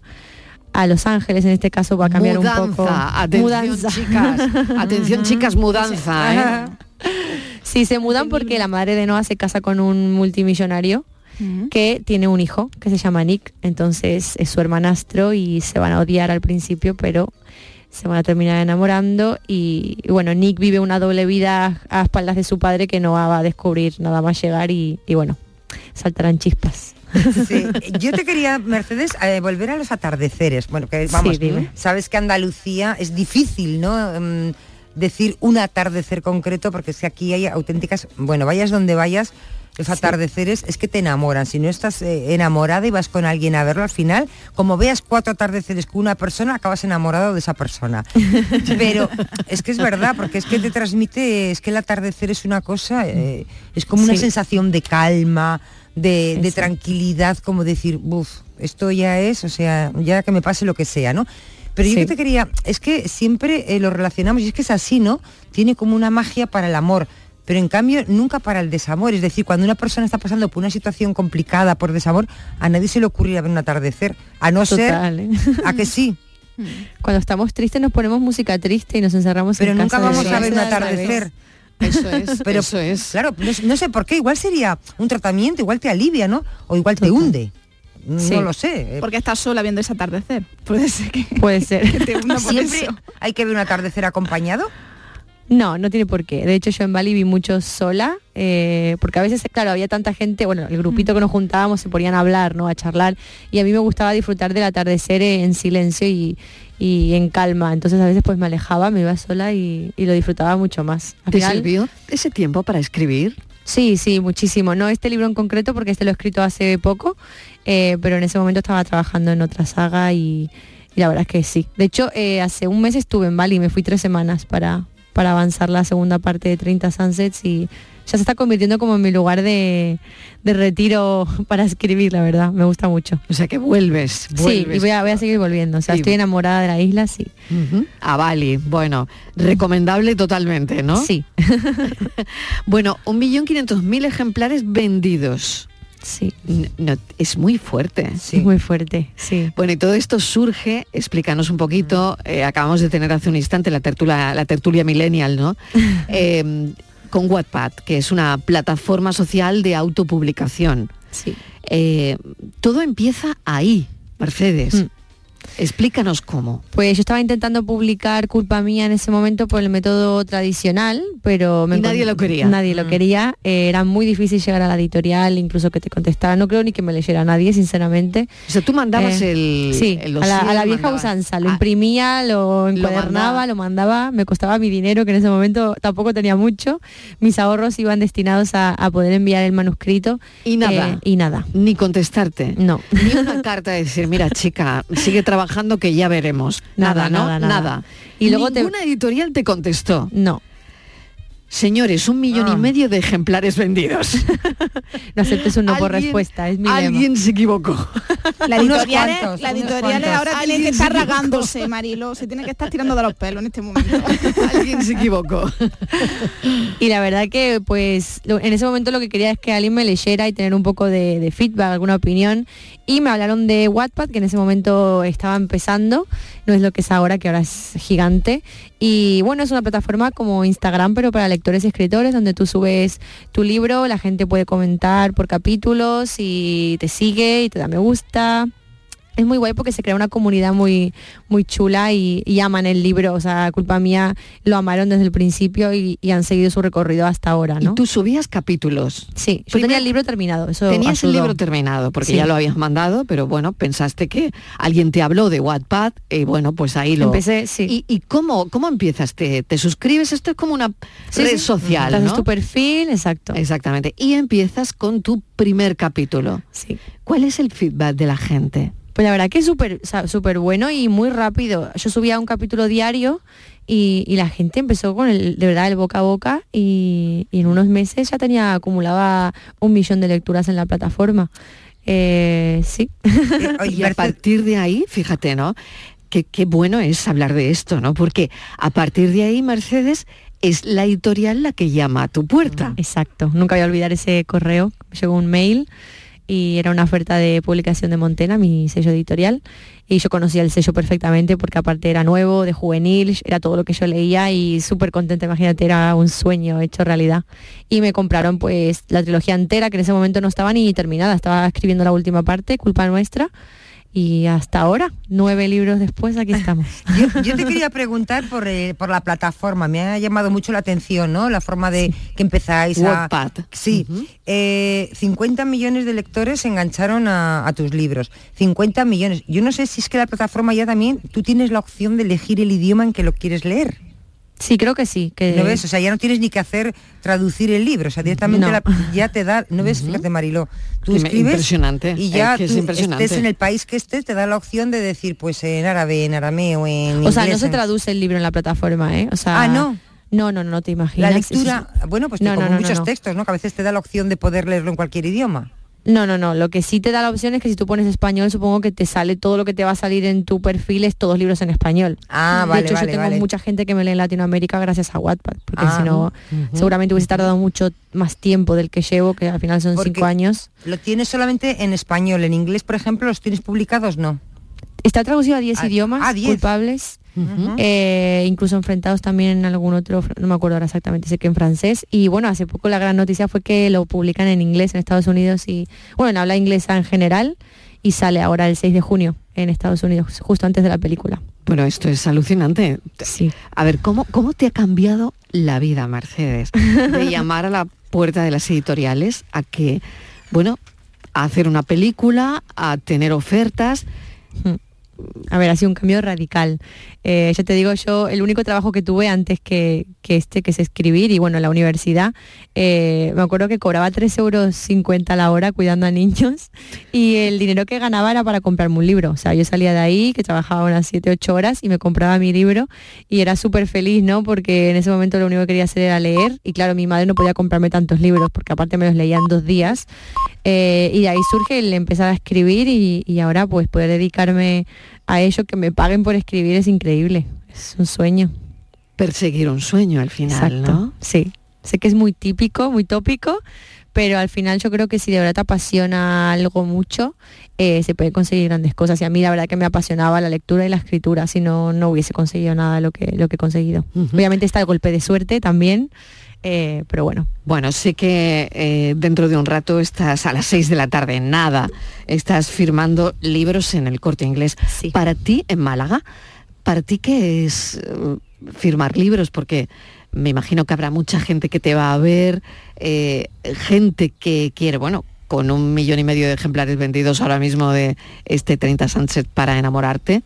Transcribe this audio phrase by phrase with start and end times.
[0.74, 2.82] a Los Ángeles, en este caso va a cambiar un poco.
[2.82, 4.40] Mudanza, atención, chicas,
[4.76, 6.68] atención, chicas, mudanza, ¿eh?
[7.62, 11.04] Sí, se mudan porque la madre de Noah se casa con un multimillonario
[11.70, 15.90] que tiene un hijo que se llama Nick, entonces es su hermanastro y se van
[15.90, 17.32] a odiar al principio, pero
[17.90, 22.36] se van a terminar enamorando y, y bueno, Nick vive una doble vida a espaldas
[22.36, 25.36] de su padre que Noah va a descubrir nada más llegar y, y bueno,
[25.92, 26.93] saltarán chispas.
[27.46, 27.66] Sí,
[27.98, 30.68] Yo te quería, Mercedes, eh, volver a los atardeceres.
[30.68, 31.38] Bueno, que vamos,
[31.74, 34.20] sabes que Andalucía es difícil, ¿no?
[34.20, 34.52] Mm,
[34.94, 39.32] decir un atardecer concreto, porque es que aquí hay auténticas, bueno, vayas donde vayas,
[39.76, 41.46] los atardeceres es que te enamoran.
[41.46, 45.02] Si no estás eh, enamorada y vas con alguien a verlo, al final, como veas
[45.02, 48.04] cuatro atardeceres con una persona, acabas enamorado de esa persona.
[48.78, 49.08] Pero
[49.48, 52.60] es que es verdad, porque es que te transmite, es que el atardecer es una
[52.60, 54.20] cosa, eh, es como una Sí.
[54.20, 55.60] sensación de calma,
[55.94, 60.74] de, tranquilidad, como decir, uff, esto ya es, o sea, ya que me pase lo
[60.74, 61.26] que sea, ¿no?
[61.74, 62.00] Pero yo Sí.
[62.00, 65.20] que te quería, es que siempre eh, lo relacionamos, y es que es así, ¿no?
[65.52, 67.08] Tiene como una magia para el amor,
[67.44, 69.12] pero en cambio nunca para el desamor.
[69.12, 72.26] Es decir, cuando una persona está pasando por una situación complicada por desamor,
[72.60, 75.56] a nadie se le ocurrirá ver un atardecer, a no Total, ser ¿eh?
[75.64, 76.16] a que sí.
[77.02, 80.10] Cuando estamos tristes nos ponemos música triste y nos encerramos Pero en nunca casa.
[80.10, 81.32] vamos a ver un atardecer.
[81.86, 83.10] Eso es, Pero, eso es.
[83.12, 86.44] Claro, no, no sé por qué, igual sería un tratamiento, igual te alivia, ¿no?
[86.66, 87.50] O igual te hunde.
[88.06, 88.34] No Sí.
[88.34, 88.98] lo sé.
[89.00, 90.44] Porque estás sola viendo ese atardecer.
[90.64, 91.90] Puede ser que, Puede ser.
[91.98, 92.96] que te hunda por Siempre eso.
[93.20, 94.66] hay que ver un atardecer acompañado.
[95.48, 96.46] No, no tiene por qué.
[96.46, 100.14] De hecho, yo en Bali vi mucho sola, eh, porque a veces, claro, había tanta
[100.14, 102.66] gente, bueno, el grupito que nos juntábamos se ponían a hablar, ¿no?
[102.66, 103.18] A charlar,
[103.50, 106.38] y a mí me gustaba disfrutar del atardecer en silencio y,
[106.78, 107.72] y en calma.
[107.72, 111.16] Entonces a veces pues me alejaba, me iba sola y, y lo disfrutaba mucho más.
[111.24, 113.36] Al ¿Te final- sirvió ese tiempo para escribir?
[113.64, 114.74] Sí, sí, muchísimo.
[114.74, 117.16] No este libro en concreto porque este lo he escrito hace poco,
[117.64, 120.50] eh, pero en ese momento estaba trabajando en otra saga y,
[120.94, 121.66] y la verdad es que sí.
[121.78, 124.84] De hecho, eh, hace un mes estuve en Bali, me fui tres semanas para,
[125.14, 127.70] para avanzar la segunda parte de 30 Sunsets y
[128.06, 129.98] ya se está convirtiendo como en mi lugar de,
[130.42, 132.52] de retiro para escribir, la verdad.
[132.52, 133.20] Me gusta mucho.
[133.28, 135.78] O sea que vuelves, Sí, y voy a, voy a seguir volviendo.
[135.78, 136.00] O sea, Sí.
[136.00, 137.26] estoy enamorada de la isla, sí.
[137.50, 137.86] Ujú.
[138.00, 140.96] A Bali, bueno, recomendable totalmente, ¿no?
[141.02, 141.24] Sí.
[142.66, 145.68] bueno, un millón quinientos mil ejemplares vendidos.
[146.02, 146.34] Sí.
[146.76, 148.10] No, es muy fuerte.
[148.14, 149.50] Es muy fuerte, sí.
[149.56, 153.70] Bueno, y todo esto surge, explícanos un poquito, eh, acabamos de tener hace un instante
[153.70, 155.56] la tertulia, la tertulia millennial, ¿no?
[156.08, 156.74] Eh,
[157.14, 160.90] con Wattpad, que es una plataforma social de autopublicación.
[161.12, 161.36] Sí.
[161.70, 162.16] Eh,
[162.58, 163.86] todo empieza ahí,
[164.18, 164.74] Mercedes.
[164.74, 164.86] Mm.
[165.58, 166.62] Explícanos cómo.
[166.70, 171.66] Pues yo estaba intentando publicar Culpa Mía en ese momento por el método tradicional, pero
[171.66, 172.46] me Y nadie lo quería.
[172.46, 173.34] Nadie lo quería.
[173.44, 176.34] Eh, era muy difícil llegar a la editorial, incluso que te contestara.
[176.36, 178.28] No creo ni que me leyera nadie, sinceramente.
[178.48, 179.32] O sea, tú mandabas Eh,
[179.70, 181.40] el, sí, el a la, a la dossier, vieja mandabas- usanza.
[181.40, 183.46] Lo Ah, imprimía, lo encuadernaba, mandaba.
[183.46, 184.10] lo mandaba.
[184.10, 186.80] Me costaba mi dinero, que en ese momento tampoco tenía mucho.
[187.20, 190.18] Mis ahorros iban destinados a, a poder enviar el manuscrito.
[190.44, 190.94] Y nada.
[190.94, 191.46] Eh, y nada.
[191.54, 192.54] Ni contestarte.
[192.58, 192.80] No.
[192.90, 195.33] Ni una carta de decir, mira chica, sigue trabajando
[195.78, 196.62] que ya veremos.
[196.76, 197.26] Nada, Nada, ¿no?
[197.26, 197.82] nada, nada.
[198.18, 200.08] Y luego te- ninguna editorial te contestó.
[200.12, 200.40] No.
[201.58, 202.54] Señores, un millón Ah.
[202.54, 204.16] y medio de ejemplares vendidos.
[205.14, 206.76] No aceptes un no por respuesta, es mi lema.
[206.78, 207.76] Alguien se equivocó.
[208.48, 210.08] La cuantos, editoriales cuantos.
[210.10, 212.16] ahora tienen que estar ragándose, Marilo.
[212.16, 213.96] Se tiene que estar tirando de los pelos en este momento.
[214.52, 215.48] Alguien se equivocó.
[216.80, 219.74] Y la verdad que pues lo- en ese momento lo que quería es que alguien
[219.74, 222.48] me leyera y tener un poco de, de feedback, alguna opinión.
[222.86, 226.06] Y me hablaron de Wattpad, que en ese momento estaba empezando,
[226.46, 228.42] no es lo que es ahora, que ahora es gigante.
[228.86, 233.00] Y bueno, es una plataforma como Instagram, pero para lectores y escritores, donde tú subes
[233.32, 237.78] tu libro, la gente puede comentar por capítulos y te sigue y te da me
[237.78, 238.46] gusta.
[239.16, 240.92] Es muy guay porque se crea una comunidad muy,
[241.28, 243.12] muy chula y, y aman el libro.
[243.14, 247.06] O sea, culpa mía, lo amaron desde el principio y, y han seguido su recorrido
[247.06, 247.72] hasta ahora, ¿no?
[247.72, 249.08] Y tú subías capítulos.
[249.14, 250.48] Sí, yo Primero- tenía el libro terminado.
[250.48, 252.16] Eso Tenías el libro terminado porque Sí.
[252.16, 256.52] ya lo habías mandado, pero bueno, pensaste que alguien te habló de Wattpad y bueno,
[256.52, 257.06] pues ahí lo...
[257.06, 257.84] Empecé, sí.
[257.88, 259.14] ¿Y, y cómo, cómo empiezas?
[259.14, 260.12] ¿Te, te suscribes?
[260.12, 260.72] Esto es como una
[261.10, 261.38] Sí, red sí.
[261.38, 263.32] social, tu perfil, exacto.
[263.34, 263.94] Exactamente.
[263.96, 266.42] Y empiezas con tu primer capítulo.
[266.50, 266.78] Sí.
[267.04, 268.72] ¿Cuál es el feedback de la gente?
[268.94, 271.70] Pues la verdad que es súper súper bueno y muy rápido.
[271.74, 273.20] Yo subía un capítulo diario
[273.66, 277.40] y, y la gente empezó con el, de verdad el boca a boca y, y
[277.40, 281.30] en unos meses ya tenía acumulaba un millón de lecturas en la plataforma.
[281.86, 282.88] Eh, sí.
[283.70, 285.54] y a partir de ahí, fíjate, ¿no?
[286.08, 287.94] Qué, qué bueno es hablar de esto, ¿no?
[287.94, 290.06] Porque a partir de ahí, Mercedes,
[290.40, 292.74] es la editorial la que llama a tu puerta.
[292.76, 293.30] Exacto.
[293.34, 294.72] Nunca voy a olvidar ese correo.
[295.00, 295.68] Llegó un mail
[296.26, 299.42] y era una oferta de publicación de Montena, mi sello editorial.
[299.86, 303.64] Y yo conocía el sello perfectamente porque aparte era nuevo, de juvenil, era todo lo
[303.64, 307.24] que yo leía y súper contenta, imagínate, era un sueño hecho realidad.
[307.68, 311.14] Y me compraron pues la trilogía entera, que en ese momento no estaba ni terminada,
[311.14, 313.30] estaba escribiendo la última parte, culpa nuestra.
[313.96, 316.66] Y hasta ahora, nueve libros después, aquí estamos.
[316.98, 320.58] Yo, yo te quería preguntar por, eh, por la plataforma, me ha llamado mucho la
[320.58, 321.30] atención, ¿no?
[321.30, 323.02] La forma de que empezáis a...
[323.02, 323.44] Wattpad.
[323.52, 323.86] Sí,
[324.26, 328.10] eh, 50 millones de lectores se engancharon a, a tus libros.
[328.34, 329.22] 50 millones.
[329.28, 332.02] Yo no sé si es que la plataforma ya también, tú tienes la opción de
[332.02, 333.78] elegir el idioma en que lo quieres leer.
[334.44, 335.12] Sí, creo que sí.
[335.16, 335.34] Que...
[335.36, 335.64] ¿No ves?
[335.64, 338.52] O sea, ya no tienes ni que hacer traducir el libro, o sea, directamente No.
[338.52, 339.80] la- ya te da, ¿no ves?
[339.82, 340.48] Fíjate, Mariló,
[340.82, 343.04] tú escribes impresionante, y ya es que es tú impresionante.
[343.04, 346.04] estés en el país que estés, te da la opción de decir, pues en árabe,
[346.04, 349.08] en arameo, en O sea, no se traduce el libro en la plataforma, ¿eh?
[349.12, 349.78] O sea, Ah, ¿no?
[350.10, 351.10] No, no, no, te imaginas.
[351.10, 353.24] La lectura, bueno, pues No, como no, muchos textos, ¿no?
[353.24, 355.50] Que a veces te da la opción de poder leerlo en cualquier idioma.
[355.86, 356.34] No, no, no.
[356.34, 358.72] Lo que sí te da la opción es que si tú pones español, supongo que
[358.72, 361.42] te sale todo lo que te va a salir en tu perfil es todos libros
[361.42, 361.98] en español.
[362.08, 363.18] Ah, de vale, hecho, vale, yo tengo vale.
[363.18, 366.12] mucha gente que me lee en Latinoamérica gracias a Wattpad, porque Ah, si no,
[366.54, 370.06] seguramente hubiese tardado mucho más tiempo del que llevo, que al final son Porque cinco
[370.06, 370.50] años.
[370.64, 374.20] Lo tienes solamente en español, en inglés, por ejemplo, los tienes publicados, no.
[374.82, 376.40] Está traducido a 10 Ah, idiomas, ah, 10.
[377.58, 381.34] Eh, incluso enfrentados también en algún otro, no me acuerdo ahora exactamente, sé que en
[381.34, 381.86] francés.
[381.90, 385.06] Y bueno, hace poco la gran noticia fue que lo publican en inglés en Estados
[385.06, 387.36] Unidos y, bueno, en habla inglesa en general
[387.82, 391.20] y sale ahora el 6 de junio en Estados Unidos, justo antes de la película.
[391.46, 392.80] Bueno, esto es alucinante.
[393.00, 393.30] Sí.
[393.54, 396.50] A ver, ¿cómo, ¿cómo te ha cambiado la vida, Mercedes?
[396.52, 399.82] De llamar a la puerta de las editoriales a que,
[400.30, 400.58] bueno,
[401.12, 403.86] a hacer una película, a tener ofertas.
[405.30, 406.58] A ver, ha sido un cambio radical.
[407.02, 410.50] Eh, ya te digo, yo el único trabajo que tuve antes que, que este, que
[410.50, 412.14] es escribir, y bueno, en la universidad,
[412.54, 416.50] eh, me acuerdo que cobraba 3,50 euros la hora cuidando a niños
[416.92, 419.10] y el dinero que ganaba era para comprarme un libro.
[419.10, 422.18] O sea, yo salía de ahí, que trabajaba unas 7, 8 horas y me compraba
[422.18, 422.66] mi libro
[423.08, 424.22] y era súper feliz, ¿no?
[424.22, 427.06] Porque en ese momento lo único que quería hacer era leer y claro, mi madre
[427.06, 429.86] no podía comprarme tantos libros porque aparte me los leía en dos días.
[430.44, 434.66] Eh, y de ahí surge el empezar a escribir y, y ahora pues poder dedicarme
[435.06, 438.30] a ello, que me paguen por escribir es increíble, es un sueño.
[438.96, 440.92] Perseguir un sueño al final, ¿no?
[441.00, 443.40] Sí, sé que es muy típico, muy tópico,
[443.92, 447.14] pero al final yo creo que si de verdad te apasiona algo mucho,
[447.58, 449.00] eh, se puede conseguir grandes cosas.
[449.00, 451.72] Y a mí la verdad que me apasionaba la lectura y la escritura, si no,
[451.72, 453.84] no hubiese conseguido nada lo que, lo que he conseguido.
[454.12, 455.90] Obviamente está el golpe de suerte también,
[456.44, 457.26] eh, pero bueno.
[457.46, 461.18] Bueno, sé que eh, dentro de un rato estás a las 6 de la tarde,
[461.18, 461.68] nada,
[462.06, 464.56] estás firmando libros en el corte inglés.
[464.92, 466.04] Para ti, en Málaga,
[466.62, 468.18] ¿para ti qué es eh,
[468.52, 469.30] firmar libros?
[469.30, 469.70] Porque
[470.12, 472.42] me imagino que habrá mucha gente que te va a ver,
[472.76, 477.72] eh, gente que quiere, bueno, con un millón y medio de ejemplares vendidos ahora mismo
[477.72, 480.22] de este 30 Sunset para enamorarte.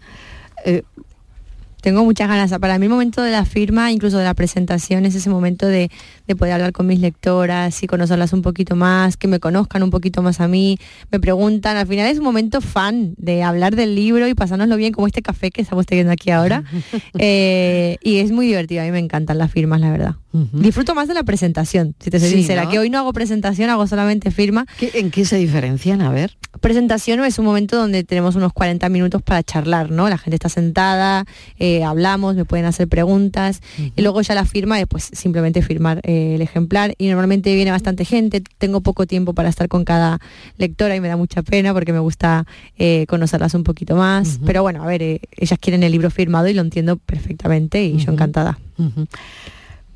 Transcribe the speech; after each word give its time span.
Tengo 1.80 2.04
muchas 2.04 2.28
ganas. 2.28 2.50
Para 2.58 2.78
mí 2.78 2.86
el 2.86 2.90
momento 2.90 3.22
de 3.22 3.30
la 3.30 3.44
firma, 3.44 3.92
incluso 3.92 4.18
de 4.18 4.24
la 4.24 4.34
presentación, 4.34 5.06
es 5.06 5.14
ese 5.14 5.30
momento 5.30 5.66
de, 5.66 5.90
de 6.26 6.36
poder 6.36 6.54
hablar 6.54 6.72
con 6.72 6.86
mis 6.86 7.00
lectoras 7.00 7.82
y 7.82 7.86
conocerlas 7.86 8.32
un 8.32 8.42
poquito 8.42 8.76
más, 8.76 9.16
que 9.16 9.28
me 9.28 9.38
conozcan 9.38 9.82
un 9.82 9.90
poquito 9.90 10.22
más 10.22 10.40
a 10.40 10.48
mí, 10.48 10.78
me 11.10 11.20
preguntan. 11.20 11.76
Al 11.76 11.86
final 11.86 12.06
es 12.06 12.18
un 12.18 12.24
momento 12.24 12.60
fan 12.60 13.14
de 13.16 13.42
hablar 13.42 13.76
del 13.76 13.94
libro 13.94 14.26
y 14.26 14.34
pasárnoslo 14.34 14.76
bien, 14.76 14.92
como 14.92 15.06
este 15.06 15.22
café 15.22 15.50
que 15.50 15.62
estamos 15.62 15.86
teniendo 15.86 16.12
aquí 16.12 16.30
ahora. 16.30 16.64
Eh, 17.20 17.96
y 18.02 18.18
es 18.18 18.30
muy 18.30 18.46
divertido, 18.46 18.82
a 18.82 18.84
mí 18.84 18.90
me 18.90 18.98
encantan 18.98 19.38
las 19.38 19.50
firmas, 19.50 19.80
la 19.80 19.90
verdad. 19.90 20.14
Disfruto 20.52 20.94
más 20.94 21.08
de 21.08 21.14
la 21.14 21.22
presentación, 21.22 21.94
si 21.98 22.10
te 22.10 22.20
soy 22.20 22.28
Sí, 22.28 22.34
sincera, 22.36 22.64
¿no? 22.64 22.70
que 22.70 22.78
hoy 22.78 22.90
no 22.90 22.98
hago 22.98 23.12
presentación, 23.12 23.70
hago 23.70 23.86
solamente 23.86 24.30
firma. 24.30 24.66
¿En 24.92 25.10
qué 25.10 25.24
se 25.24 25.36
diferencian? 25.36 26.02
A 26.02 26.10
ver. 26.10 26.36
Presentación 26.60 27.22
es 27.24 27.38
un 27.38 27.44
momento 27.44 27.76
donde 27.76 28.04
tenemos 28.04 28.34
unos 28.34 28.52
40 28.52 28.88
minutos 28.88 29.22
para 29.22 29.42
charlar, 29.42 29.90
¿no? 29.90 30.08
La 30.08 30.18
gente 30.18 30.34
está 30.36 30.48
sentada, 30.48 31.24
eh, 31.58 31.84
hablamos, 31.84 32.34
me 32.34 32.44
pueden 32.44 32.66
hacer 32.66 32.88
preguntas 32.88 33.60
y 33.96 34.02
luego 34.02 34.20
ya 34.22 34.34
la 34.34 34.44
firma 34.44 34.80
es 34.80 34.86
pues 34.86 35.08
simplemente 35.12 35.62
firmar 35.62 36.00
eh, 36.02 36.34
el 36.34 36.42
ejemplar 36.42 36.94
y 36.98 37.08
normalmente 37.08 37.54
viene 37.54 37.70
bastante 37.70 38.04
gente, 38.04 38.42
tengo 38.58 38.80
poco 38.80 39.06
tiempo 39.06 39.34
para 39.34 39.48
estar 39.48 39.68
con 39.68 39.84
cada 39.84 40.18
lectora 40.56 40.96
y 40.96 41.00
me 41.00 41.08
da 41.08 41.16
mucha 41.16 41.42
pena 41.42 41.72
porque 41.72 41.92
me 41.92 42.00
gusta 42.00 42.44
eh, 42.76 43.06
conocerlas 43.08 43.54
un 43.54 43.62
poquito 43.64 43.94
más, 43.96 44.40
pero 44.44 44.62
bueno, 44.62 44.82
a 44.82 44.86
ver, 44.86 45.20
ellas 45.36 45.58
quieren 45.60 45.82
el 45.84 45.92
libro 45.92 46.10
firmado 46.10 46.48
y 46.48 46.54
lo 46.54 46.62
entiendo 46.62 46.96
perfectamente 46.96 47.84
y 47.84 47.98
yo 47.98 48.10
encantada. 48.12 48.58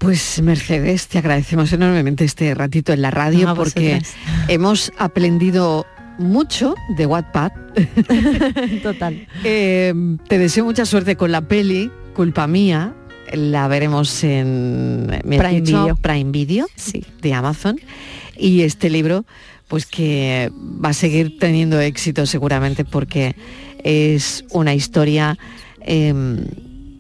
Pues 0.02 0.42
Mercedes, 0.42 1.06
te 1.06 1.18
agradecemos 1.18 1.72
enormemente 1.72 2.24
este 2.24 2.52
ratito 2.56 2.92
en 2.92 3.02
la 3.02 3.12
radio 3.12 3.54
porque 3.54 4.00
vosotras. 4.00 4.14
hemos 4.48 4.92
aprendido 4.98 5.86
mucho 6.18 6.74
de 6.96 7.06
Wattpad. 7.06 7.52
Total. 8.82 9.28
Eh, 9.44 9.94
te 10.26 10.38
deseo 10.38 10.64
mucha 10.64 10.86
suerte 10.86 11.14
con 11.14 11.30
la 11.30 11.42
peli, 11.42 11.88
culpa 12.14 12.48
mía. 12.48 12.96
La 13.32 13.68
veremos 13.68 14.24
en 14.24 15.06
me 15.24 15.38
Prime 15.38 15.60
dicho, 15.60 15.82
Video. 15.82 15.96
Prime 15.96 16.32
Video 16.32 16.66
de 17.20 17.32
Amazon. 17.32 17.78
Y 18.36 18.62
este 18.62 18.90
libro, 18.90 19.24
pues 19.68 19.86
que 19.86 20.50
va 20.84 20.88
a 20.88 20.94
seguir 20.94 21.38
teniendo 21.38 21.80
éxito 21.80 22.26
seguramente 22.26 22.84
porque 22.84 23.36
es 23.84 24.44
una 24.50 24.74
historia, 24.74 25.38
eh, 25.80 26.12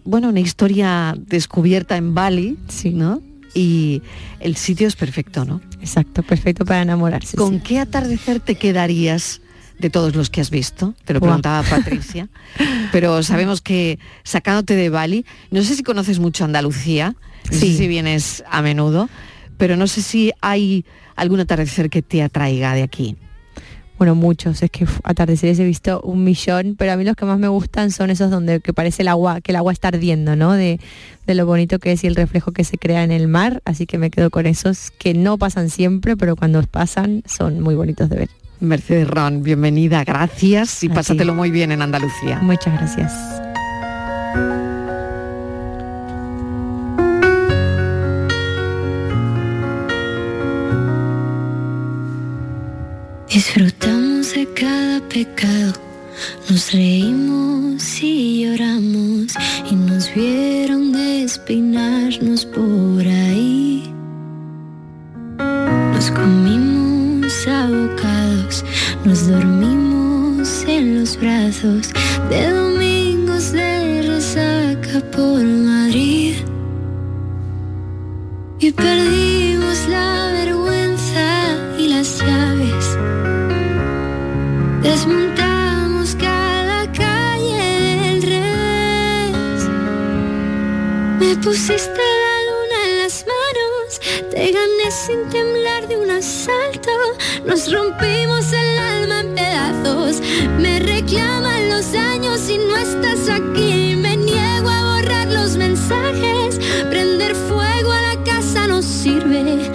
bueno, 0.04 0.28
una 0.28 0.40
historia 0.40 1.14
descubierta 1.18 1.96
en 1.96 2.14
Bali, 2.14 2.58
¿no? 2.92 3.20
Y 3.54 4.02
el 4.40 4.56
sitio 4.56 4.88
es 4.88 4.96
perfecto, 4.96 5.44
¿no? 5.44 5.60
Exacto, 5.80 6.22
perfecto 6.22 6.64
para 6.64 6.82
enamorarse. 6.82 7.36
¿Con 7.36 7.60
qué 7.60 7.78
atardecer 7.78 8.40
te 8.40 8.54
quedarías 8.54 9.40
de 9.78 9.90
todos 9.90 10.14
los 10.14 10.30
que 10.30 10.40
has 10.40 10.50
visto? 10.50 10.94
Te 11.04 11.12
lo 11.12 11.20
preguntaba 11.20 11.62
Patricia. 11.62 12.28
Pero 12.92 13.22
sabemos 13.22 13.60
que 13.60 13.98
sacándote 14.22 14.74
de 14.74 14.88
Bali, 14.88 15.26
no 15.50 15.62
sé 15.62 15.74
si 15.76 15.82
conoces 15.82 16.18
mucho 16.18 16.44
Andalucía, 16.44 17.14
no 17.50 17.52
sé 17.52 17.66
Sí. 17.66 17.76
si 17.76 17.88
vienes 17.88 18.42
a 18.50 18.62
menudo, 18.62 19.08
pero 19.58 19.76
no 19.76 19.86
sé 19.86 20.00
si 20.02 20.32
hay 20.40 20.84
algún 21.16 21.40
atardecer 21.40 21.90
que 21.90 22.02
te 22.02 22.22
atraiga 22.22 22.74
de 22.74 22.82
aquí. 22.82 23.16
Bueno, 24.02 24.16
muchos, 24.16 24.64
es 24.64 24.70
que 24.72 24.84
atardeceres 25.04 25.60
he 25.60 25.64
visto 25.64 26.00
un 26.00 26.24
millón, 26.24 26.74
pero 26.76 26.90
a 26.90 26.96
mí 26.96 27.04
los 27.04 27.14
que 27.14 27.24
más 27.24 27.38
me 27.38 27.46
gustan 27.46 27.92
son 27.92 28.10
esos 28.10 28.32
donde 28.32 28.58
que 28.58 28.72
parece 28.72 29.02
el 29.02 29.06
agua, 29.06 29.40
que 29.40 29.52
el 29.52 29.56
agua 29.56 29.72
está 29.72 29.86
ardiendo, 29.86 30.34
¿no? 30.34 30.54
De, 30.54 30.80
de 31.24 31.34
lo 31.36 31.46
bonito 31.46 31.78
que 31.78 31.92
es 31.92 32.02
y 32.02 32.08
el 32.08 32.16
reflejo 32.16 32.50
que 32.50 32.64
se 32.64 32.78
crea 32.78 33.04
en 33.04 33.12
el 33.12 33.28
mar, 33.28 33.62
así 33.64 33.86
que 33.86 33.98
me 33.98 34.10
quedo 34.10 34.30
con 34.30 34.46
esos 34.46 34.90
que 34.90 35.14
no 35.14 35.38
pasan 35.38 35.70
siempre, 35.70 36.16
pero 36.16 36.34
cuando 36.34 36.60
pasan 36.64 37.22
son 37.26 37.60
muy 37.60 37.76
bonitos 37.76 38.10
de 38.10 38.16
ver. 38.16 38.28
Mercedes 38.58 39.06
Ron, 39.06 39.44
bienvenida, 39.44 40.02
gracias 40.02 40.82
y 40.82 40.88
pásatelo 40.88 41.32
muy 41.32 41.52
bien 41.52 41.70
en 41.70 41.80
Andalucía. 41.80 42.40
Muchas 42.42 42.74
gracias. 42.74 43.12
Disfrutamos 53.32 53.82
de 53.86 53.91
cada 54.62 55.00
pecado, 55.08 55.72
nos 56.48 56.72
reímos 56.72 58.00
y 58.00 58.44
lloramos 58.44 59.34
y 59.68 59.74
nos 59.74 60.14
vieron 60.14 60.92
despeinarnos 60.92 62.46
por 62.46 63.04
ahí. 63.04 63.92
Nos 65.92 66.12
comimos 66.12 67.34
abocados, 67.48 68.64
nos 69.04 69.26
dormimos 69.26 70.64
en 70.68 71.00
los 71.00 71.18
brazos 71.18 71.92
de 72.30 72.50
domingos 72.50 73.50
de 73.50 74.02
resaca 74.02 75.00
por 75.10 75.42
Madrid. 75.42 76.36
Y 78.60 78.70
perdimos 78.70 79.88
la 79.88 80.30
vergüenza 80.32 80.71
Desmontamos 84.82 86.16
cada 86.16 86.90
calle 86.90 87.56
del 88.02 88.22
revés. 88.22 89.68
Me 91.20 91.36
pusiste 91.36 92.02
la 92.24 92.36
luna 92.48 92.78
en 92.88 92.98
las 92.98 93.24
manos. 93.24 94.00
Te 94.32 94.50
gané 94.50 94.90
sin 94.90 95.28
temblar 95.30 95.86
de 95.86 95.98
un 95.98 96.10
asalto. 96.10 96.90
Nos 97.46 97.72
rompimos 97.72 98.52
el 98.52 98.78
alma 98.78 99.20
en 99.20 99.34
pedazos. 99.36 100.20
Me 100.58 100.80
reclaman 100.80 101.68
los 101.70 101.94
años 101.94 102.50
y 102.50 102.58
no 102.58 102.76
estás 102.76 103.28
aquí. 103.28 103.94
Me 103.94 104.16
niego 104.16 104.68
a 104.68 104.96
borrar 104.96 105.28
los 105.28 105.56
mensajes. 105.56 106.58
Prender 106.90 107.36
fuego 107.36 107.92
a 107.92 108.02
la 108.02 108.24
casa 108.24 108.66
no 108.66 108.82
sirve. 108.82 109.70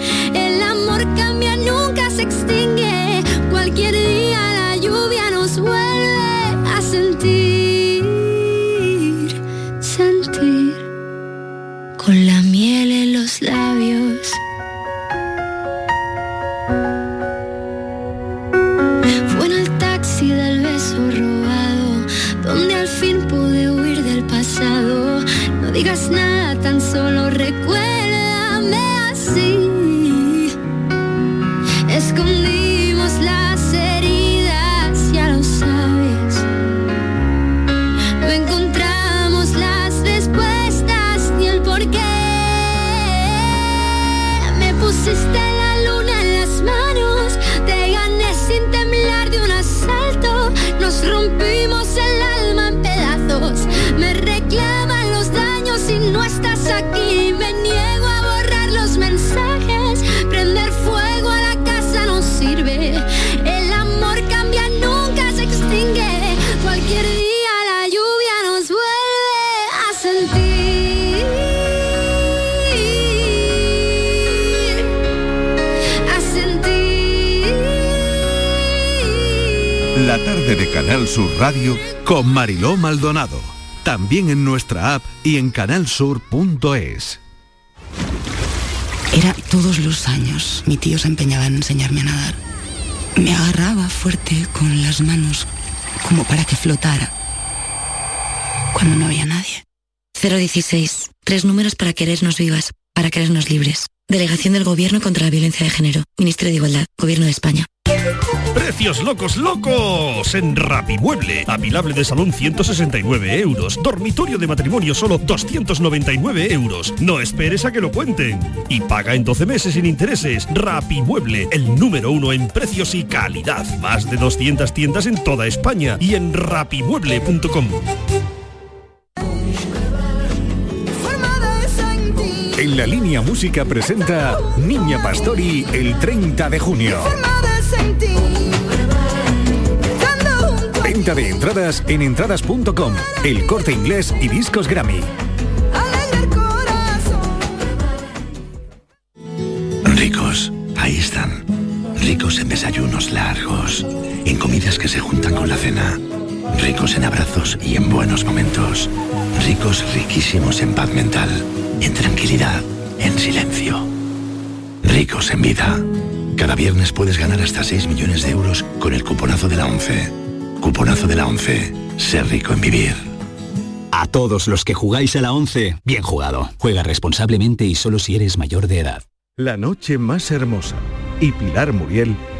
Mariló 82.38 82.76
Maldonado. 82.76 83.42
También 83.82 84.30
en 84.30 84.44
nuestra 84.44 84.94
app 84.94 85.04
y 85.24 85.38
en 85.38 85.50
canalsur.es. 85.50 87.18
Era 89.12 89.34
todos 89.50 89.80
los 89.80 90.06
años. 90.06 90.62
Mi 90.64 90.76
tío 90.76 91.00
se 91.00 91.08
empeñaba 91.08 91.46
en 91.46 91.56
enseñarme 91.56 92.02
a 92.02 92.04
nadar. 92.04 92.34
Me 93.16 93.34
agarraba 93.34 93.88
fuerte 93.88 94.46
con 94.52 94.82
las 94.82 95.00
manos 95.00 95.48
como 96.06 96.22
para 96.22 96.44
que 96.44 96.54
flotara. 96.54 97.12
Cuando 98.72 98.94
no 98.94 99.06
había 99.06 99.26
nadie. 99.26 99.64
016. 100.22 101.10
Tres 101.24 101.44
números 101.44 101.74
para 101.74 101.92
querernos 101.92 102.38
vivas, 102.38 102.70
para 102.94 103.10
querernos 103.10 103.50
libres. 103.50 103.86
Delegación 104.06 104.54
del 104.54 104.62
Gobierno 104.62 105.00
contra 105.00 105.24
la 105.24 105.30
Violencia 105.30 105.64
de 105.64 105.70
Género. 105.70 106.04
Ministerio 106.16 106.52
de 106.52 106.56
Igualdad. 106.58 106.86
Gobierno 106.96 107.24
de 107.24 107.32
España. 107.32 107.66
Precios 108.54 109.02
locos, 109.02 109.36
locos. 109.36 110.34
En 110.34 110.56
Rapimueble. 110.56 111.44
Apilable 111.46 111.94
de 111.94 112.04
salón 112.04 112.32
169 112.32 113.40
euros. 113.40 113.78
Dormitorio 113.82 114.38
de 114.38 114.46
matrimonio 114.46 114.94
solo 114.94 115.18
299 115.18 116.52
euros. 116.52 116.94
No 117.00 117.20
esperes 117.20 117.64
a 117.64 117.72
que 117.72 117.80
lo 117.80 117.90
cuenten. 117.90 118.38
Y 118.68 118.80
paga 118.80 119.14
en 119.14 119.24
12 119.24 119.46
meses 119.46 119.74
sin 119.74 119.86
intereses. 119.86 120.46
Rapimueble, 120.52 121.48
el 121.52 121.74
número 121.74 122.10
uno 122.10 122.32
en 122.32 122.48
precios 122.48 122.94
y 122.94 123.04
calidad. 123.04 123.66
Más 123.80 124.10
de 124.10 124.16
200 124.16 124.72
tiendas 124.72 125.06
en 125.06 125.22
toda 125.22 125.46
España 125.46 125.96
y 126.00 126.14
en 126.14 126.32
rapimueble.com. 126.32 127.68
En 132.58 132.76
la 132.76 132.88
línea 132.88 133.22
música 133.22 133.64
presenta 133.64 134.36
Niña 134.56 135.00
Pastori 135.00 135.64
el 135.72 135.96
30 136.00 136.50
de 136.50 136.58
junio. 136.58 136.98
Venta 140.82 141.14
de 141.14 141.28
entradas 141.28 141.82
en 141.86 142.02
entradas.com, 142.02 142.94
el 143.24 143.46
corte 143.46 143.72
inglés 143.72 144.14
y 144.20 144.28
discos 144.28 144.66
Grammy. 144.66 145.00
Ricos, 149.84 150.52
ahí 150.76 150.96
están. 150.96 151.44
Ricos 152.00 152.38
en 152.38 152.48
desayunos 152.48 153.10
largos, 153.10 153.86
en 154.24 154.38
comidas 154.38 154.78
que 154.78 154.88
se 154.88 155.00
juntan 155.00 155.34
con 155.34 155.48
la 155.48 155.56
cena. 155.56 155.98
Ricos 156.58 156.96
en 156.96 157.04
abrazos 157.04 157.58
y 157.62 157.76
en 157.76 157.90
buenos 157.90 158.24
momentos. 158.24 158.88
Ricos 159.46 159.84
riquísimos 159.94 160.62
en 160.62 160.74
paz 160.74 160.92
mental, 160.94 161.28
en 161.80 161.94
tranquilidad, 161.94 162.62
en 162.98 163.18
silencio. 163.18 163.78
Ricos 164.82 165.30
en 165.30 165.42
vida. 165.42 165.78
Cada 166.38 166.54
viernes 166.54 166.92
puedes 166.92 167.18
ganar 167.18 167.40
hasta 167.40 167.64
6 167.64 167.88
millones 167.88 168.22
de 168.22 168.30
euros 168.30 168.64
con 168.78 168.94
el 168.94 169.02
cuponazo 169.02 169.48
de 169.48 169.56
la 169.56 169.66
11. 169.66 170.12
Cuponazo 170.60 171.08
de 171.08 171.16
la 171.16 171.26
11. 171.26 171.74
Ser 171.96 172.28
rico 172.28 172.52
en 172.52 172.60
vivir. 172.60 172.94
A 173.90 174.06
todos 174.06 174.46
los 174.46 174.64
que 174.64 174.72
jugáis 174.72 175.16
a 175.16 175.20
la 175.20 175.32
11, 175.32 175.80
bien 175.84 176.02
jugado. 176.02 176.48
Juega 176.58 176.84
responsablemente 176.84 177.64
y 177.64 177.74
solo 177.74 177.98
si 177.98 178.14
eres 178.14 178.38
mayor 178.38 178.68
de 178.68 178.78
edad. 178.78 179.02
La 179.36 179.56
noche 179.56 179.98
más 179.98 180.30
hermosa 180.30 180.76
y 181.20 181.32
Pilar 181.32 181.72
Muriel 181.72 182.16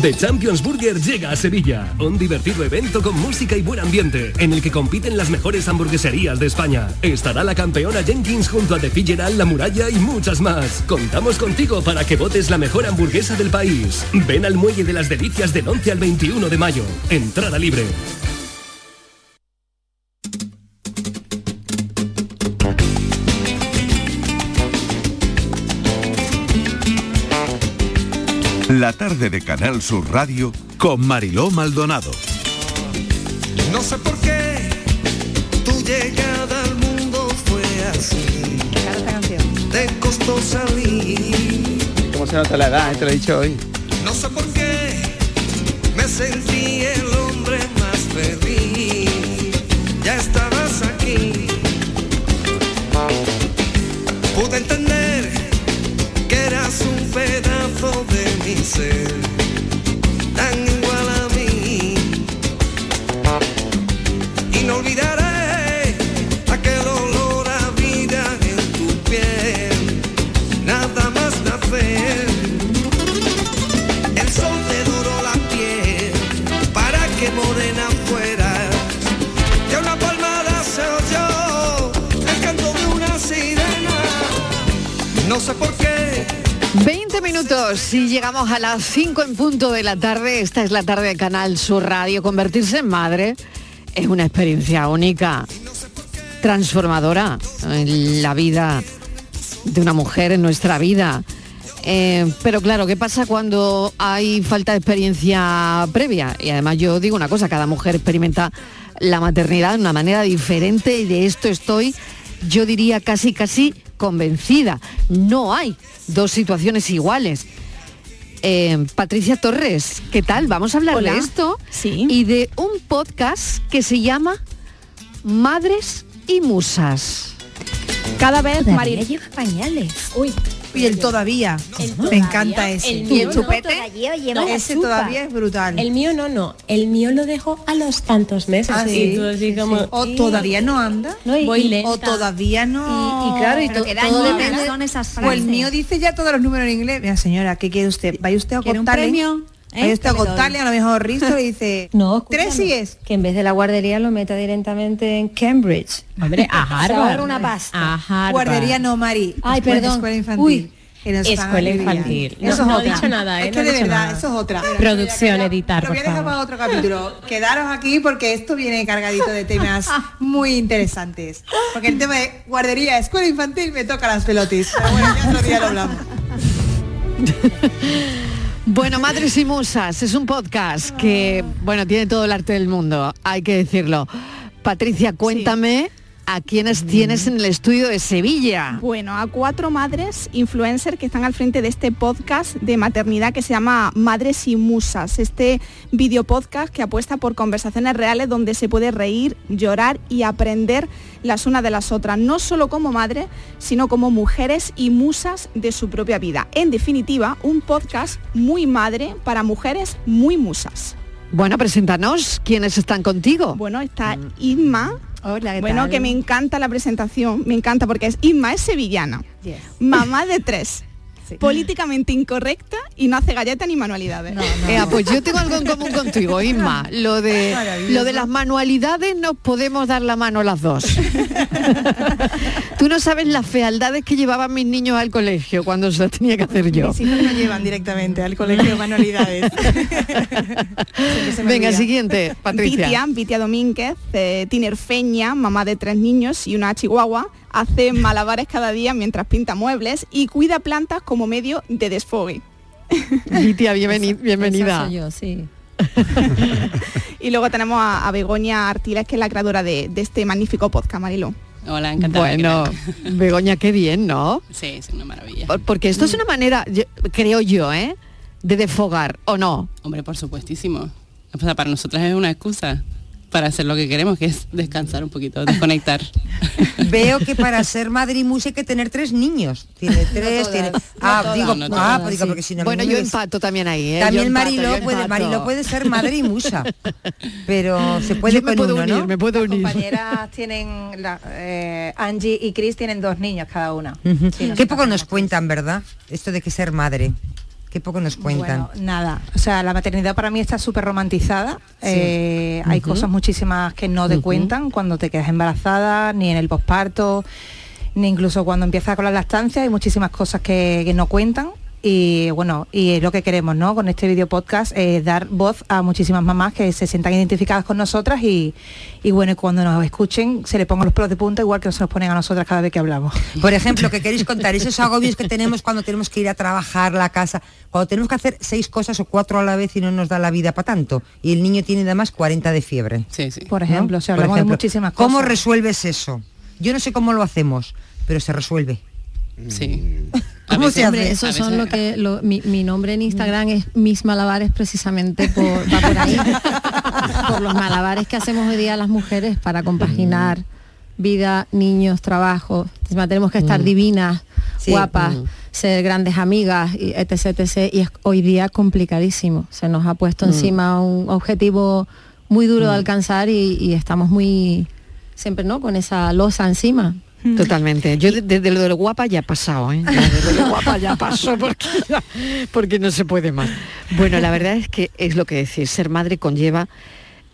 The 0.00 0.14
Champions 0.14 0.62
Burger 0.62 0.98
llega 1.00 1.30
a 1.30 1.36
Sevilla, 1.36 1.92
un 1.98 2.16
divertido 2.16 2.64
evento 2.64 3.02
con 3.02 3.18
música 3.20 3.56
y 3.56 3.62
buen 3.62 3.80
ambiente, 3.80 4.32
en 4.38 4.52
el 4.52 4.62
que 4.62 4.70
compiten 4.70 5.16
las 5.16 5.28
mejores 5.28 5.68
hamburgueserías 5.68 6.38
de 6.38 6.46
España. 6.46 6.88
Estará 7.02 7.44
la 7.44 7.54
campeona 7.54 8.02
Jenkins 8.02 8.48
junto 8.48 8.74
a 8.74 8.78
The 8.78 8.90
Fitzgerald, 8.90 9.36
La 9.36 9.44
Muralla 9.44 9.90
y 9.90 9.96
muchas 9.96 10.40
más. 10.40 10.82
Contamos 10.86 11.36
contigo 11.36 11.82
para 11.82 12.04
que 12.04 12.16
votes 12.16 12.48
la 12.48 12.58
mejor 12.58 12.86
hamburguesa 12.86 13.36
del 13.36 13.50
país. 13.50 14.04
Ven 14.26 14.46
al 14.46 14.54
Muelle 14.54 14.84
de 14.84 14.92
las 14.92 15.08
Delicias 15.08 15.52
del 15.52 15.68
11 15.68 15.92
al 15.92 15.98
21 15.98 16.48
de 16.48 16.58
mayo. 16.58 16.84
Entrada 17.10 17.58
libre. 17.58 17.84
La 28.78 28.94
tarde 28.94 29.28
de 29.28 29.42
Canal 29.42 29.82
Sur 29.82 30.10
Radio 30.10 30.50
con 30.78 31.06
Mariló 31.06 31.50
Maldonado. 31.50 32.10
No 33.70 33.82
sé 33.82 33.98
por 33.98 34.16
qué 34.20 34.70
tu 35.62 35.82
llegada 35.82 36.62
al 36.62 36.76
mundo 36.76 37.28
fue 37.44 37.62
así. 37.90 38.56
Te 39.70 39.86
costó 40.00 40.40
salir. 40.40 41.80
¿Cómo 42.14 42.26
se 42.26 42.36
nota 42.36 42.56
la 42.56 42.68
edad? 42.68 42.96
Te 42.96 43.04
lo 43.04 43.10
he 43.10 43.14
dicho 43.14 43.40
hoy. 43.40 43.54
No 44.06 44.14
sé 44.14 44.30
por 44.30 44.46
qué 44.54 45.02
me 45.94 46.08
sentí 46.08 46.86
de 58.78 59.21
minutos 87.42 87.92
y 87.94 88.08
llegamos 88.08 88.50
a 88.50 88.58
las 88.58 88.84
5 88.84 89.22
en 89.22 89.34
punto 89.34 89.72
de 89.72 89.82
la 89.82 89.96
tarde. 89.96 90.40
Esta 90.40 90.62
es 90.62 90.70
la 90.70 90.82
tarde 90.82 91.08
de 91.08 91.16
Canal 91.16 91.58
Sur 91.58 91.82
Radio. 91.82 92.22
Convertirse 92.22 92.78
en 92.78 92.88
madre 92.88 93.34
es 93.94 94.06
una 94.06 94.24
experiencia 94.24 94.86
única, 94.88 95.46
transformadora 96.40 97.38
en 97.68 98.22
la 98.22 98.34
vida 98.34 98.82
de 99.64 99.80
una 99.80 99.92
mujer, 99.92 100.32
en 100.32 100.42
nuestra 100.42 100.78
vida. 100.78 101.24
Eh, 101.84 102.32
pero 102.42 102.60
claro, 102.60 102.86
¿qué 102.86 102.96
pasa 102.96 103.26
cuando 103.26 103.92
hay 103.98 104.42
falta 104.42 104.72
de 104.72 104.78
experiencia 104.78 105.88
previa? 105.92 106.36
Y 106.38 106.50
además 106.50 106.76
yo 106.78 107.00
digo 107.00 107.16
una 107.16 107.28
cosa, 107.28 107.48
cada 107.48 107.66
mujer 107.66 107.96
experimenta 107.96 108.52
la 109.00 109.20
maternidad 109.20 109.74
de 109.74 109.80
una 109.80 109.92
manera 109.92 110.22
diferente 110.22 111.00
y 111.00 111.06
de 111.06 111.26
esto 111.26 111.48
estoy, 111.48 111.94
yo 112.48 112.66
diría 112.66 113.00
casi 113.00 113.32
casi 113.32 113.74
convencida. 114.02 114.80
No 115.08 115.54
hay 115.54 115.76
dos 116.08 116.32
situaciones 116.32 116.90
iguales. 116.90 117.46
Eh, 118.42 118.84
Patricia 118.96 119.36
Torres, 119.36 120.02
¿qué 120.10 120.22
tal? 120.22 120.48
Vamos 120.48 120.74
a 120.74 120.78
hablar 120.78 120.96
Hola. 120.96 121.12
de 121.12 121.18
esto 121.20 121.56
y 121.84 122.24
de 122.24 122.50
un 122.56 122.80
podcast 122.88 123.62
que 123.70 123.80
se 123.84 124.00
llama 124.00 124.42
Madres 125.22 126.04
y 126.26 126.40
Musas. 126.40 127.34
Cada 128.18 128.42
vez 128.42 128.66
María 128.66 129.02
lleva 129.04 129.26
pañales. 129.36 129.92
Uy. 130.16 130.32
Y 130.74 130.86
el 130.86 130.98
todavía. 130.98 131.56
Me 132.10 132.16
encanta 132.16 132.70
ese. 132.70 132.90
El 132.90 133.04
mío 133.04 133.30
no, 133.34 133.42
No, 134.34 134.48
ese 134.48 134.74
todavía 134.76 135.24
es 135.24 135.32
brutal. 135.32 135.78
El 135.78 135.90
mío 135.90 136.12
no, 136.14 136.28
no. 136.28 136.54
El 136.68 136.86
mío 136.86 137.10
lo 137.10 137.26
dejo 137.26 137.62
a 137.66 137.74
los 137.74 138.02
tantos 138.02 138.48
meses. 138.48 138.74
Ah, 138.76 138.84
y 138.88 138.90
sí, 138.90 139.12
tú 139.16 139.24
así 139.24 139.50
sí, 139.52 139.56
como, 139.56 139.78
sí. 139.80 139.84
O 139.90 140.06
todavía 140.14 140.60
no 140.60 140.78
anda. 140.78 141.16
y- 141.24 141.44
Voy 141.46 141.64
lenta. 141.64 141.90
O 141.90 141.98
todavía 141.98 142.66
no. 142.66 142.82
Y- 142.82 143.36
y 143.36 143.40
claro, 143.40 143.60
y 143.62 143.68
to- 143.68 143.84
todo 143.84 144.24
depende- 144.24 144.66
son 144.66 144.82
esas 144.82 145.08
frases. 145.08 145.28
O 145.28 145.32
el 145.32 145.42
mío 145.42 145.70
dice 145.70 145.98
ya 145.98 146.14
todos 146.14 146.32
los 146.32 146.40
números 146.40 146.66
en 146.66 146.72
inglés. 146.72 147.00
Mira, 147.00 147.16
señora, 147.16 147.56
¿qué 147.56 147.70
quiere 147.70 147.88
usted? 147.88 148.16
¿Vaya 148.20 148.36
usted 148.36 148.56
a 148.56 148.60
¿Quiere 148.60 148.78
un 148.78 148.84
contarle? 148.86 149.04
premio? 149.04 149.42
¿Eh? 149.74 149.92
usted 149.92 150.08
a 150.08 150.12
Que 150.12 150.18
le 150.18 150.18
doy. 150.18 150.26
contarle, 150.28 150.58
a 150.60 150.64
lo 150.64 150.70
mejor 150.70 151.06
Risto 151.06 151.30
le 151.30 151.42
dice... 151.42 151.90
No, 151.94 152.22
¿Tres 152.28 152.54
sigues? 152.54 152.98
Que 153.04 153.14
en 153.14 153.22
vez 153.22 153.34
de 153.34 153.42
la 153.42 153.52
guardería 153.52 153.98
lo 153.98 154.10
meta 154.10 154.36
directamente 154.36 155.18
en 155.18 155.28
Cambridge. 155.28 156.04
Hombre, 156.20 156.46
a 156.50 156.62
Harvard. 156.84 157.20
una 157.22 157.40
pasta. 157.40 157.78
A 157.78 157.94
Harvard. 157.94 158.32
Guardería 158.32 158.78
no, 158.78 158.96
Mari. 158.96 159.34
Ay, 159.42 159.60
perdón. 159.62 159.94
Escuela 159.94 160.16
infantil. 160.16 160.44
Uy. 160.44 160.72
Escuela 161.04 161.70
infantil. 161.70 162.36
No, 162.40 162.50
Eso 162.50 162.62
es 162.62 162.68
no 162.68 162.74
he 162.74 162.80
otra. 162.82 162.94
dicho 162.94 163.08
nada, 163.08 163.42
¿eh? 163.42 163.48
Es 163.48 163.56
que 163.56 163.62
de 163.64 163.72
verdad, 163.72 163.88
nada. 164.06 164.18
eso 164.18 164.28
es 164.28 164.34
otra. 164.34 164.62
Producción, 164.78 165.40
editar, 165.40 165.82
Lo 165.82 165.88
voy 165.88 165.98
a 165.98 166.02
dejar 166.04 166.22
para 166.24 166.38
otro 166.38 166.56
capítulo. 166.56 167.12
Quedaros 167.26 167.66
aquí 167.76 167.98
porque 167.98 168.34
esto 168.34 168.54
viene 168.54 168.86
cargadito 168.86 169.26
de 169.28 169.44
temas 169.44 169.88
muy 170.20 170.54
interesantes. 170.54 171.42
Porque 171.72 171.88
el 171.88 171.98
tema 171.98 172.14
de 172.18 172.44
guardería, 172.46 172.98
escuela 172.98 173.26
infantil 173.26 173.72
me 173.72 173.82
toca 173.82 174.06
las 174.06 174.24
pelotis. 174.24 174.70
Pero 174.76 174.92
bueno, 174.92 175.08
ya 175.20 175.28
otro 175.30 175.42
día 175.42 175.58
lo 175.58 175.66
hablamos. 175.66 175.96
Bueno, 178.64 179.00
Madres 179.00 179.36
y 179.38 179.44
Musas 179.44 180.04
es 180.04 180.14
un 180.14 180.24
podcast 180.24 180.96
que, 180.96 181.44
bueno, 181.64 181.84
tiene 181.84 182.06
todo 182.06 182.24
el 182.24 182.32
arte 182.32 182.52
del 182.52 182.68
mundo, 182.68 183.12
hay 183.24 183.42
que 183.42 183.56
decirlo. 183.56 184.06
Patricia, 184.62 185.12
cuéntame 185.12 185.90
a 186.32 186.40
quiénes 186.40 186.86
tienes 186.86 187.26
en 187.26 187.36
el 187.36 187.44
estudio 187.44 187.88
de 187.88 187.98
Sevilla. 187.98 188.78
Bueno, 188.80 189.18
a 189.18 189.26
cuatro 189.26 189.70
madres 189.70 190.30
influencers 190.32 190.98
que 190.98 191.04
están 191.04 191.24
al 191.24 191.34
frente 191.34 191.60
de 191.60 191.68
este 191.68 191.92
podcast 191.92 192.56
de 192.56 192.78
maternidad 192.78 193.34
que 193.34 193.42
se 193.42 193.52
llama 193.52 193.92
Madres 193.94 194.48
y 194.48 194.56
Musas. 194.56 195.18
Este 195.18 195.60
video 195.90 196.24
podcast 196.24 196.72
que 196.72 196.80
apuesta 196.80 197.18
por 197.18 197.34
conversaciones 197.34 197.94
reales 197.94 198.30
donde 198.30 198.54
se 198.54 198.70
puede 198.70 198.92
reír, 198.92 199.36
llorar 199.50 200.00
y 200.08 200.22
aprender 200.22 200.88
las 201.22 201.44
unas 201.46 201.62
de 201.62 201.68
las 201.68 201.92
otras, 201.92 202.16
no 202.16 202.38
solo 202.38 202.68
como 202.68 202.92
madre, 202.92 203.28
sino 203.58 203.88
como 203.88 204.10
mujeres 204.10 204.72
y 204.74 204.88
musas 204.88 205.50
de 205.54 205.70
su 205.70 205.90
propia 205.90 206.18
vida. 206.18 206.48
En 206.54 206.70
definitiva, 206.70 207.36
un 207.42 207.60
podcast 207.60 208.18
muy 208.32 208.66
madre 208.66 209.14
para 209.22 209.42
mujeres 209.42 209.98
muy 210.06 210.38
musas. 210.38 210.96
Bueno, 211.32 211.56
preséntanos 211.56 212.40
quiénes 212.44 212.76
están 212.76 213.02
contigo. 213.02 213.54
Bueno, 213.56 213.80
está 213.80 214.18
Isma. 214.38 214.98
Hola, 215.24 215.54
¿qué 215.54 215.60
Bueno, 215.60 215.82
tal? 215.82 215.90
que 215.90 216.00
me 216.00 216.10
encanta 216.10 216.58
la 216.58 216.68
presentación, 216.68 217.44
me 217.46 217.54
encanta 217.54 217.86
porque 217.86 218.06
es 218.06 218.18
Isma 218.20 218.52
es 218.52 218.60
sevillana, 218.60 219.22
mamá 219.78 220.26
de 220.26 220.40
tres, 220.40 220.84
políticamente 221.38 222.12
incorrecta 222.12 222.76
y 222.96 223.08
no 223.08 223.16
hace 223.16 223.34
galleta 223.34 223.66
ni 223.66 223.76
manualidades. 223.76 224.36
Pues 224.90 225.06
yo 225.06 225.22
tengo 225.22 225.38
algo 225.38 225.56
en 225.56 225.66
común 225.66 225.92
contigo, 225.92 226.40
Isma. 226.40 226.86
Lo 226.90 227.22
de, 227.22 227.56
lo 227.90 228.04
de 228.04 228.12
las 228.12 228.28
manualidades 228.28 229.16
nos 229.16 229.36
podemos 229.36 229.88
dar 229.88 230.02
la 230.02 230.16
mano 230.16 230.42
las 230.42 230.60
dos. 230.60 230.84
Tú 232.78 232.88
no 232.88 233.00
sabes 233.00 233.26
las 233.26 233.46
fealdades 233.46 234.04
que 234.04 234.16
llevaban 234.16 234.52
mis 234.52 234.66
niños 234.66 234.98
al 234.98 235.10
colegio 235.10 235.64
cuando 235.64 235.90
se 235.92 236.02
las 236.02 236.10
tenía 236.10 236.36
que 236.36 236.44
hacer 236.44 236.70
yo. 236.72 236.88
Mis 236.88 237.00
hijos 237.00 237.22
no 237.22 237.32
llevan 237.32 237.64
directamente 237.64 238.22
al 238.22 238.36
colegio 238.36 238.76
manualidades. 238.76 239.50
Venga, 241.44 241.72
siguiente, 241.72 242.34
Patricia. 242.42 243.06
Vitia 243.08 243.38
Domínguez, 243.38 243.94
eh, 244.12 244.46
tinerfeña, 244.48 245.34
mamá 245.34 245.64
de 245.64 245.76
tres 245.76 245.96
niños 245.96 246.46
y 246.46 246.56
una 246.56 246.74
chihuahua, 246.74 247.28
hace 247.52 247.92
malabares 247.92 248.46
cada 248.48 248.72
día 248.72 248.94
mientras 248.94 249.26
pinta 249.26 249.54
muebles 249.54 250.06
y 250.10 250.26
cuida 250.26 250.58
plantas 250.60 251.02
como 251.02 251.26
medio 251.26 251.62
de 251.68 251.90
desfogue. 251.90 252.40
Bienveni- 253.30 254.20
bienvenida. 254.20 254.76
Esa 254.76 254.84
soy 254.86 254.94
yo, 254.94 255.10
sí. 255.10 255.48
Y 257.20 257.30
luego 257.30 257.50
tenemos 257.50 257.78
a, 257.80 258.08
a 258.08 258.10
Begoña 258.10 258.68
Artiles, 258.68 259.06
que 259.06 259.14
es 259.14 259.20
la 259.20 259.28
creadora 259.28 259.62
de, 259.62 259.88
de 259.88 260.00
este 260.00 260.24
magnífico 260.26 260.68
podcast, 260.70 261.00
Marilo. 261.00 261.34
Hola, 261.68 261.92
encantada. 261.92 262.26
Bueno, 262.26 262.64
Begoña, 263.12 263.56
qué 263.56 263.70
bien, 263.70 264.06
¿no? 264.08 264.42
Sí, 264.50 264.66
es 264.66 264.88
una 264.90 265.04
maravilla. 265.04 265.46
Por- 265.46 265.60
Porque 265.60 265.88
esto 265.88 266.04
es 266.04 266.14
una 266.14 266.24
manera, 266.24 266.64
yo- 266.70 266.82
creo 267.12 267.40
yo, 267.40 267.72
¿eh? 267.72 267.94
De 268.42 268.56
desfogar, 268.56 269.20
¿o 269.24 269.38
no? 269.38 269.68
Hombre, 269.82 270.02
por 270.02 270.16
supuestísimo. 270.16 270.90
O 271.32 271.38
sea, 271.38 271.54
para 271.54 271.70
nosotras 271.70 272.02
es 272.02 272.14
una 272.14 272.30
excusa 272.30 272.82
para 273.32 273.48
hacer 273.48 273.64
lo 273.66 273.74
que 273.74 273.88
queremos, 273.88 274.18
que 274.18 274.26
es 274.26 274.46
descansar 274.52 275.02
un 275.02 275.10
poquito, 275.10 275.44
desconectar. 275.44 276.00
Veo 276.90 277.18
que 277.18 277.34
para 277.34 277.64
ser 277.64 277.88
madre 277.90 278.18
y 278.18 278.24
musa 278.24 278.50
hay 278.50 278.52
que 278.52 278.62
tener 278.62 278.90
tres 278.90 279.12
niños. 279.12 279.66
Tiene 279.80 280.04
tres, 280.12 280.50
tiene. 280.52 280.70
Ah, 281.00 281.20
todas, 281.22 281.36
digo, 281.36 281.54
no 281.54 281.64
ah, 281.64 281.68
todas, 281.68 282.00
pues 282.02 282.10
digo, 282.12 282.26
porque 282.26 282.42
si 282.42 282.54
no. 282.54 282.64
Bueno, 282.64 282.84
yo 282.84 282.90
des- 282.90 283.06
empato 283.06 283.40
también 283.40 283.66
ahí, 283.68 283.94
¿eh? 283.94 284.00
También 284.00 284.26
empato, 284.28 284.44
Mariló 284.44 284.80
puede. 284.84 285.08
Mariló 285.08 285.44
puede 285.44 285.64
ser 285.64 285.88
madre 285.88 286.14
y 286.16 286.22
musa. 286.32 286.62
Pero 287.46 288.00
se 288.02 288.14
puede 288.16 288.34
Yo 288.34 288.42
me 288.42 288.48
con 288.48 288.56
puedo 288.56 288.74
uno, 288.74 288.82
unir, 288.84 288.96
¿no? 288.96 289.06
me 289.06 289.18
puedo 289.18 289.42
unir. 289.42 289.62
compañeras 289.62 290.30
tienen, 290.34 291.00
la- 291.02 291.18
eh, 291.30 291.92
Angie 291.96 292.38
y 292.40 292.52
Chris 292.52 292.76
tienen 292.76 293.00
dos 293.00 293.18
niños 293.18 293.48
cada 293.52 293.72
una. 293.72 293.94
Sí, 294.36 294.52
Qué 294.56 294.66
poco 294.66 294.86
nos 294.86 295.04
cuentan, 295.04 295.48
¿verdad? 295.48 295.82
Esto 296.10 296.32
de 296.32 296.42
que 296.42 296.50
ser 296.50 296.70
madre. 296.72 297.12
Qué 297.72 297.80
poco 297.80 298.02
nos 298.02 298.18
cuentan. 298.18 298.66
Bueno, 298.66 298.84
nada, 298.84 299.22
o 299.34 299.38
sea, 299.38 299.62
la 299.62 299.72
maternidad 299.72 300.14
para 300.14 300.30
mí 300.30 300.40
está 300.40 300.58
súper 300.58 300.84
romantizada. 300.84 301.58
Eh, 301.80 302.62
hay 302.66 302.82
cosas 302.82 303.08
muchísimas 303.08 303.72
que 303.72 303.88
no 303.88 304.10
te 304.10 304.20
cuentan 304.20 304.70
cuando 304.70 304.98
te 304.98 305.08
quedas 305.08 305.30
embarazada, 305.30 306.12
ni 306.12 306.28
en 306.28 306.36
el 306.36 306.50
posparto, 306.50 307.24
ni 307.94 308.08
incluso 308.08 308.44
cuando 308.44 308.64
empiezas 308.64 308.94
con 308.94 309.06
la 309.06 309.10
lactancia. 309.10 309.62
Hay 309.62 309.70
muchísimas 309.70 310.10
cosas 310.10 310.42
que, 310.42 310.82
que 310.84 310.92
no 310.92 311.06
cuentan. 311.06 311.48
Y 311.84 312.30
bueno, 312.30 312.68
y 312.70 312.90
es 312.92 313.02
lo 313.02 313.10
que 313.10 313.22
queremos, 313.22 313.56
¿no? 313.56 313.74
Con 313.74 313.88
este 313.88 314.06
video 314.06 314.28
podcast, 314.28 314.70
eh, 314.76 315.02
dar 315.02 315.26
voz 315.26 315.64
a 315.68 315.82
muchísimas 315.82 316.22
mamás 316.22 316.54
que 316.54 316.72
se 316.72 316.86
sientan 316.86 317.12
identificadas 317.12 317.64
con 317.64 317.76
nosotras 317.76 318.22
y, 318.22 318.54
y 319.02 319.10
bueno, 319.10 319.32
y 319.32 319.34
cuando 319.34 319.64
nos 319.64 319.84
escuchen 319.84 320.42
se 320.46 320.58
le 320.58 320.66
pongan 320.66 320.84
los 320.84 320.94
pelos 320.94 321.10
de 321.10 321.16
punta 321.16 321.42
igual 321.42 321.60
que 321.60 321.72
se 321.72 321.80
nos 321.80 321.90
ponen 321.90 322.12
a 322.12 322.14
nosotras 322.14 322.46
cada 322.46 322.60
vez 322.60 322.70
que 322.70 322.78
hablamos. 322.78 323.12
Por 323.40 323.52
ejemplo, 323.52 323.90
que 323.90 324.00
queréis 324.00 324.24
contar 324.24 324.54
esos 324.54 324.78
agobios 324.78 325.16
que 325.16 325.26
tenemos 325.26 325.60
cuando 325.62 325.82
tenemos 325.82 326.08
que 326.08 326.20
ir 326.20 326.28
a 326.28 326.34
trabajar 326.34 326.92
la 326.92 327.08
casa, 327.08 327.42
cuando 327.70 327.88
tenemos 327.88 328.08
que 328.08 328.14
hacer 328.14 328.38
seis 328.40 328.68
cosas 328.68 329.00
o 329.00 329.04
cuatro 329.04 329.40
a 329.40 329.42
la 329.42 329.56
vez 329.56 329.74
y 329.74 329.80
no 329.80 329.90
nos 329.90 330.08
da 330.08 330.20
la 330.20 330.30
vida 330.30 330.52
para 330.52 330.66
tanto. 330.66 331.02
Y 331.20 331.32
el 331.32 331.42
niño 331.42 331.64
tiene 331.64 331.82
además 331.82 332.12
40 332.12 332.52
de 332.52 332.62
fiebre. 332.62 333.06
Sí, 333.10 333.32
sí. 333.32 333.40
Por 333.46 333.64
ejemplo, 333.64 333.98
o 333.98 334.00
sea, 334.00 334.14
Por 334.14 334.22
hablamos 334.22 334.38
de 334.38 334.44
muchísimas 334.44 334.92
¿Cómo 334.92 335.16
cosas. 335.16 335.28
resuelves 335.28 335.84
eso? 335.84 336.22
Yo 336.60 336.72
no 336.72 336.78
sé 336.78 336.92
cómo 336.92 337.12
lo 337.12 337.22
hacemos, 337.22 337.74
pero 338.06 338.20
se 338.20 338.32
resuelve. 338.32 338.78
Sí. 339.48 339.98
¿Cómo 340.54 340.70
se 340.70 340.84
hace? 340.84 341.10
esos 341.12 341.34
son 341.34 341.56
lo 341.58 341.66
que 341.66 341.96
lo- 341.98 342.20
mi, 342.22 342.40
mi 342.44 342.64
nombre 342.64 342.94
en 342.94 343.02
Instagram 343.02 343.48
es 343.48 343.64
Mis 343.74 344.04
Malabares 344.04 344.50
precisamente 344.52 345.28
por, 345.28 345.44
va 345.44 345.80
por 345.80 345.98
ahí. 345.98 346.16
por 347.28 347.40
los 347.40 347.54
malabares 347.54 348.06
que 348.06 348.16
hacemos 348.16 348.48
hoy 348.48 348.56
día 348.56 348.76
las 348.76 348.88
mujeres 348.88 349.38
para 349.38 349.62
compaginar 349.62 350.44
vida, 350.98 351.48
niños, 351.52 352.00
trabajo. 352.02 352.66
Encima 352.82 353.08
tenemos 353.08 353.30
que 353.32 353.38
estar 353.38 353.60
Mm. 353.60 353.64
divinas, 353.64 354.22
Sí. 354.58 354.70
guapas, 354.70 355.14
Mm. 355.14 355.24
ser 355.50 355.82
grandes 355.82 356.16
amigas, 356.18 356.74
y 356.74 356.92
etc, 356.94 357.26
etc. 357.40 357.70
Y 357.72 357.80
es 357.80 357.88
hoy 358.02 358.22
día 358.22 358.48
complicadísimo. 358.48 359.46
Se 359.50 359.68
nos 359.68 359.86
ha 359.86 359.94
puesto 359.94 360.26
Mm. 360.26 360.28
encima 360.28 360.80
un 360.80 361.08
objetivo 361.10 361.88
muy 362.28 362.46
duro 362.46 362.68
de 362.68 362.74
alcanzar 362.74 363.28
y, 363.28 363.56
y 363.60 363.72
estamos 363.74 364.08
muy 364.10 364.66
siempre 365.14 365.44
no 365.44 365.60
con 365.60 365.76
esa 365.76 366.12
losa 366.12 366.46
encima. 366.46 366.94
Totalmente. 367.36 367.96
Yo 367.98 368.10
de- 368.10 368.22
desde 368.22 368.50
lo 368.50 368.60
de 368.60 368.68
lo 368.68 368.76
guapa 368.76 369.06
ya 369.06 369.20
he 369.20 369.22
pasado, 369.22 369.72
¿eh? 369.72 369.82
Ya 369.84 369.92
de 370.08 370.32
lo 370.34 370.48
guapa 370.48 370.76
ya 370.78 370.96
pasó 370.96 371.36
porque, 371.38 371.66
ya- 371.88 372.02
porque 372.50 372.78
no 372.78 372.90
se 372.90 373.04
puede 373.04 373.30
más. 373.32 373.48
Bueno, 373.96 374.18
la 374.20 374.30
verdad 374.30 374.56
es 374.56 374.68
que 374.68 374.90
es 374.98 375.14
lo 375.14 375.24
que 375.24 375.36
decir, 375.36 375.68
ser 375.68 375.88
madre 375.88 376.18
conlleva 376.18 376.68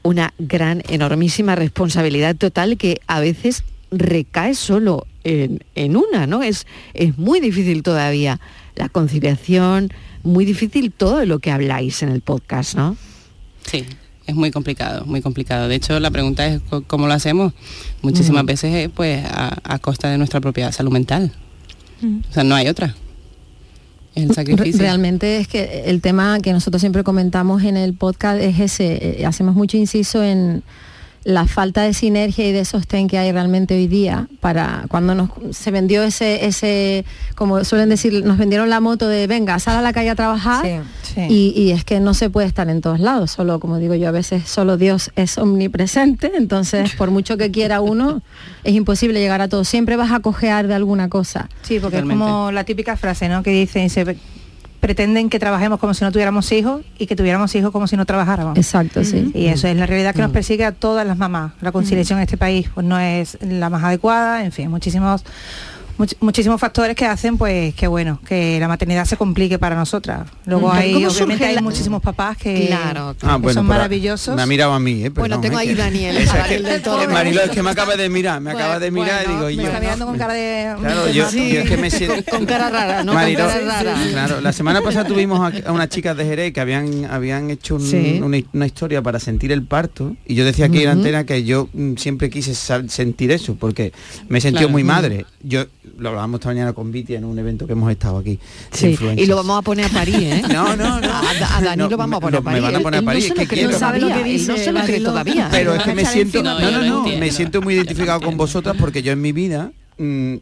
una 0.02 0.32
gran, 0.38 0.82
enormísima 0.88 1.54
responsabilidad 1.54 2.36
total 2.36 2.76
que 2.76 3.00
a 3.06 3.20
veces 3.20 3.64
recae 3.90 4.54
solo 4.54 5.06
en, 5.24 5.64
en 5.74 5.96
una, 5.96 6.26
¿no? 6.26 6.42
Es, 6.42 6.66
es 6.94 7.16
muy 7.18 7.40
difícil 7.40 7.82
todavía 7.82 8.38
la 8.76 8.88
conciliación, 8.88 9.90
muy 10.22 10.44
difícil 10.44 10.92
todo 10.92 11.24
lo 11.24 11.38
que 11.38 11.50
habláis 11.50 12.02
en 12.02 12.10
el 12.10 12.20
podcast, 12.20 12.74
¿no? 12.74 12.96
Sí, 13.64 13.84
es 14.28 14.34
muy 14.34 14.50
complicado, 14.50 15.06
muy 15.06 15.22
complicado. 15.22 15.68
De 15.68 15.74
hecho, 15.74 15.98
la 15.98 16.10
pregunta 16.10 16.46
es 16.46 16.60
cómo 16.86 17.06
lo 17.06 17.14
hacemos. 17.14 17.54
Muchísimas 18.02 18.44
veces 18.44 18.74
eh, 18.74 18.90
pues 18.94 19.24
a, 19.24 19.56
a 19.64 19.78
costa 19.78 20.10
de 20.10 20.18
nuestra 20.18 20.40
propia 20.40 20.70
salud 20.70 20.92
mental. 20.92 21.32
O 22.28 22.32
sea, 22.32 22.44
no 22.44 22.54
hay 22.54 22.68
otra. 22.68 22.94
El 24.14 24.32
sacrificio. 24.34 24.80
Realmente 24.80 25.38
es 25.38 25.48
que 25.48 25.84
el 25.86 26.02
tema 26.02 26.40
que 26.40 26.52
nosotros 26.52 26.80
siempre 26.80 27.04
comentamos 27.04 27.62
en 27.64 27.78
el 27.78 27.94
podcast 27.94 28.40
es 28.40 28.60
ese, 28.60 29.20
eh, 29.20 29.26
hacemos 29.26 29.54
mucho 29.54 29.78
inciso 29.78 30.22
en 30.22 30.62
la 31.28 31.46
falta 31.46 31.82
de 31.82 31.92
sinergia 31.92 32.48
y 32.48 32.52
de 32.52 32.64
sostén 32.64 33.06
que 33.06 33.18
hay 33.18 33.30
realmente 33.32 33.74
hoy 33.74 33.86
día 33.86 34.28
para 34.40 34.86
cuando 34.88 35.14
nos 35.14 35.28
se 35.50 35.70
vendió 35.70 36.02
ese 36.02 36.46
ese 36.46 37.04
como 37.34 37.64
suelen 37.64 37.90
decir 37.90 38.24
nos 38.24 38.38
vendieron 38.38 38.70
la 38.70 38.80
moto 38.80 39.08
de 39.08 39.26
venga 39.26 39.58
sal 39.58 39.76
a 39.76 39.82
la 39.82 39.92
calle 39.92 40.08
a 40.08 40.14
trabajar 40.14 40.64
Sí. 41.02 41.20
y, 41.28 41.52
y 41.54 41.72
es 41.72 41.84
que 41.84 42.00
no 42.00 42.14
se 42.14 42.30
puede 42.30 42.46
estar 42.46 42.70
en 42.70 42.80
todos 42.80 42.98
lados 43.00 43.30
solo 43.30 43.60
como 43.60 43.76
digo 43.76 43.94
yo 43.94 44.08
a 44.08 44.10
veces 44.10 44.48
solo 44.48 44.78
Dios 44.78 45.10
es 45.16 45.36
omnipresente 45.36 46.32
entonces 46.34 46.94
por 46.94 47.10
mucho 47.10 47.36
que 47.36 47.50
quiera 47.50 47.82
uno 47.82 48.22
es 48.64 48.74
imposible 48.74 49.20
llegar 49.20 49.42
a 49.42 49.48
todo 49.48 49.64
siempre 49.64 49.96
vas 49.96 50.12
a 50.12 50.20
cojear 50.20 50.66
de 50.66 50.74
alguna 50.74 51.10
cosa 51.10 51.50
Sí, 51.60 51.78
porque 51.78 51.98
es 51.98 52.04
como 52.04 52.50
la 52.52 52.64
típica 52.64 52.96
frase, 52.96 53.28
¿no? 53.28 53.42
Que 53.42 53.50
dicen, 53.50 53.90
se 53.90 54.16
pretenden 54.80 55.28
que 55.28 55.38
trabajemos 55.38 55.78
como 55.78 55.94
si 55.94 56.04
no 56.04 56.12
tuviéramos 56.12 56.50
hijos 56.52 56.82
y 56.98 57.06
que 57.06 57.16
tuviéramos 57.16 57.54
hijos 57.54 57.70
como 57.70 57.86
si 57.86 57.96
no 57.96 58.06
trabajáramos. 58.06 58.56
Exacto, 58.56 59.04
sí. 59.04 59.30
Y 59.34 59.46
eso 59.46 59.68
es 59.68 59.76
la 59.76 59.86
realidad 59.86 60.14
que 60.14 60.22
nos 60.22 60.30
persigue 60.30 60.64
a 60.64 60.72
todas 60.72 61.06
las 61.06 61.16
mamás. 61.16 61.52
La 61.60 61.72
conciliación 61.72 62.18
en 62.18 62.24
este 62.24 62.36
país 62.36 62.70
pues 62.74 62.86
no 62.86 62.98
es 62.98 63.38
la 63.40 63.70
más 63.70 63.82
adecuada, 63.84 64.44
en 64.44 64.52
fin, 64.52 64.70
muchísimos 64.70 65.24
much- 65.98 66.16
muchísimos 66.20 66.60
factores 66.60 66.94
que 66.96 67.04
hacen 67.06 67.36
pues 67.36 67.74
que 67.74 67.86
bueno, 67.86 68.20
que 68.26 68.58
la 68.60 68.68
maternidad 68.68 69.04
se 69.04 69.16
complique 69.16 69.58
para 69.58 69.76
nosotras. 69.76 70.28
Luego 70.46 70.72
hay 70.72 70.94
¿Cómo 70.94 71.08
obviamente 71.08 71.44
hay 71.46 71.54
la- 71.54 71.60
muchísimos 71.62 72.00
papás 72.02 72.36
que, 72.36 72.66
Claro, 72.68 73.14
Ah, 73.22 73.36
bueno, 73.36 73.60
son 73.60 73.66
maravillosos. 73.66 74.34
Me 74.36 74.42
ha 74.42 74.46
mirado 74.46 74.72
a 74.72 74.80
mí, 74.80 75.04
¿eh? 75.04 75.08
Bueno, 75.10 75.40
tengo 75.40 75.58
ahí 75.58 75.68
que- 75.68 75.74
Daniel, 75.74 76.16
es 76.18 76.30
que- 76.30 76.58
del 76.58 76.66
eh, 76.66 77.44
es 77.44 77.50
que 77.50 77.62
me 77.62 77.70
acaba 77.70 77.96
de 77.96 78.08
mirar, 78.08 78.40
me 78.40 78.50
acaba 78.52 78.78
de 78.78 78.90
mirar 78.90 79.24
y 79.26 79.28
digo, 79.28 79.44
me 79.46 79.56
yo... 79.56 79.62
está 79.62 79.80
mirando 79.80 80.06
con 80.06 80.18
cara 80.18 80.32
de 80.34 80.74
Claro, 80.80 81.04
de 81.04 81.14
yo, 81.14 81.24
mato. 81.24 81.36
yo 81.36 81.60
es 81.60 81.68
que 81.68 81.76
me 81.76 81.90
siento... 81.90 82.30
Con 82.30 82.46
cara 82.46 82.70
rara, 82.70 83.04
¿no? 83.04 83.14
Mariló, 83.14 83.44
Con 83.44 83.52
cara 83.52 83.82
rara. 83.82 83.96
Claro, 84.10 84.40
la 84.40 84.52
semana 84.52 84.80
pasada 84.82 85.06
tuvimos 85.06 85.40
a, 85.40 85.72
unas 85.72 85.88
chicas 85.88 86.16
de 86.16 86.24
Jerez 86.24 86.52
que 86.52 86.60
habían, 86.60 87.04
habían 87.06 87.50
hecho 87.50 87.76
un- 87.76 87.88
Sí. 87.88 88.20
una, 88.22 88.38
una 88.52 88.66
historia 88.66 89.02
para 89.02 89.18
sentir 89.18 89.50
el 89.52 89.62
parto 89.64 90.16
y 90.26 90.34
yo 90.34 90.44
decía 90.44 90.66
aquí 90.66 90.78
en 90.78 90.84
la 90.84 90.90
Ujú. 90.92 90.98
antena 91.00 91.24
que 91.24 91.44
yo 91.44 91.68
mm, 91.72 91.94
siempre 91.96 92.30
quise 92.30 92.54
sentir 92.54 93.30
eso 93.32 93.56
porque 93.56 93.92
me 94.28 94.38
he 94.38 94.40
sentido 94.40 94.60
Claro. 94.68 94.72
muy 94.72 94.84
madre. 94.84 95.26
Yo 95.42 95.64
lo 95.98 96.08
hablábamos 96.08 96.40
esta 96.40 96.48
mañana 96.48 96.72
con 96.72 96.90
Viti 96.90 97.14
en 97.14 97.24
un 97.24 97.38
evento 97.38 97.64
que 97.66 97.72
hemos 97.72 97.90
estado 97.92 98.18
aquí. 98.18 98.40
Sí, 98.72 98.98
y 99.16 99.26
lo 99.26 99.36
vamos 99.36 99.58
a 99.58 99.62
poner 99.62 99.86
a 99.86 99.88
París, 99.88 100.16
¿eh? 100.20 100.42
No, 100.52 100.74
no, 100.76 101.00
no. 101.00 101.08
A, 101.12 101.20
a 101.58 101.60
Dani 101.62 101.76
No, 101.84 101.88
lo 101.88 101.96
vamos 101.96 102.16
a 102.16 102.20
poner 102.20 102.32
me- 102.32 102.38
a 102.38 102.42
París. 102.42 102.60
me 102.62 102.66
van 102.66 102.74
a 102.74 102.78
Él- 102.78 102.82
poner 102.82 102.98
a 102.98 103.00
él 103.00 103.04
París, 103.04 103.28
no 103.28 103.34
se 103.36 103.40
que 103.42 103.46
quiero. 103.54 103.70
todavía, 103.70 103.78
Sabe 103.78 104.00
lo 104.00 104.08
que 104.22 104.28
dice, 104.28 104.48
no 104.52 104.56
se 104.58 104.72
lo 104.72 104.80
cree 104.82 105.00
todavía. 105.00 105.48
Pero 105.50 105.74
es 105.74 105.82
que 105.84 105.94
me 105.94 106.04
siento, 106.04 106.42
No, 106.42 106.58
no, 106.58 106.70
no, 106.70 106.82
no, 106.82 107.18
me 107.18 107.30
siento 107.30 107.62
muy 107.62 107.74
identificado 107.74 108.20
con 108.20 108.36
vosotras 108.36 108.76
porque 108.78 109.02
yo 109.02 109.12
en 109.12 109.20
mi 109.20 109.30
vida 109.32 109.70
mm, 109.98 110.34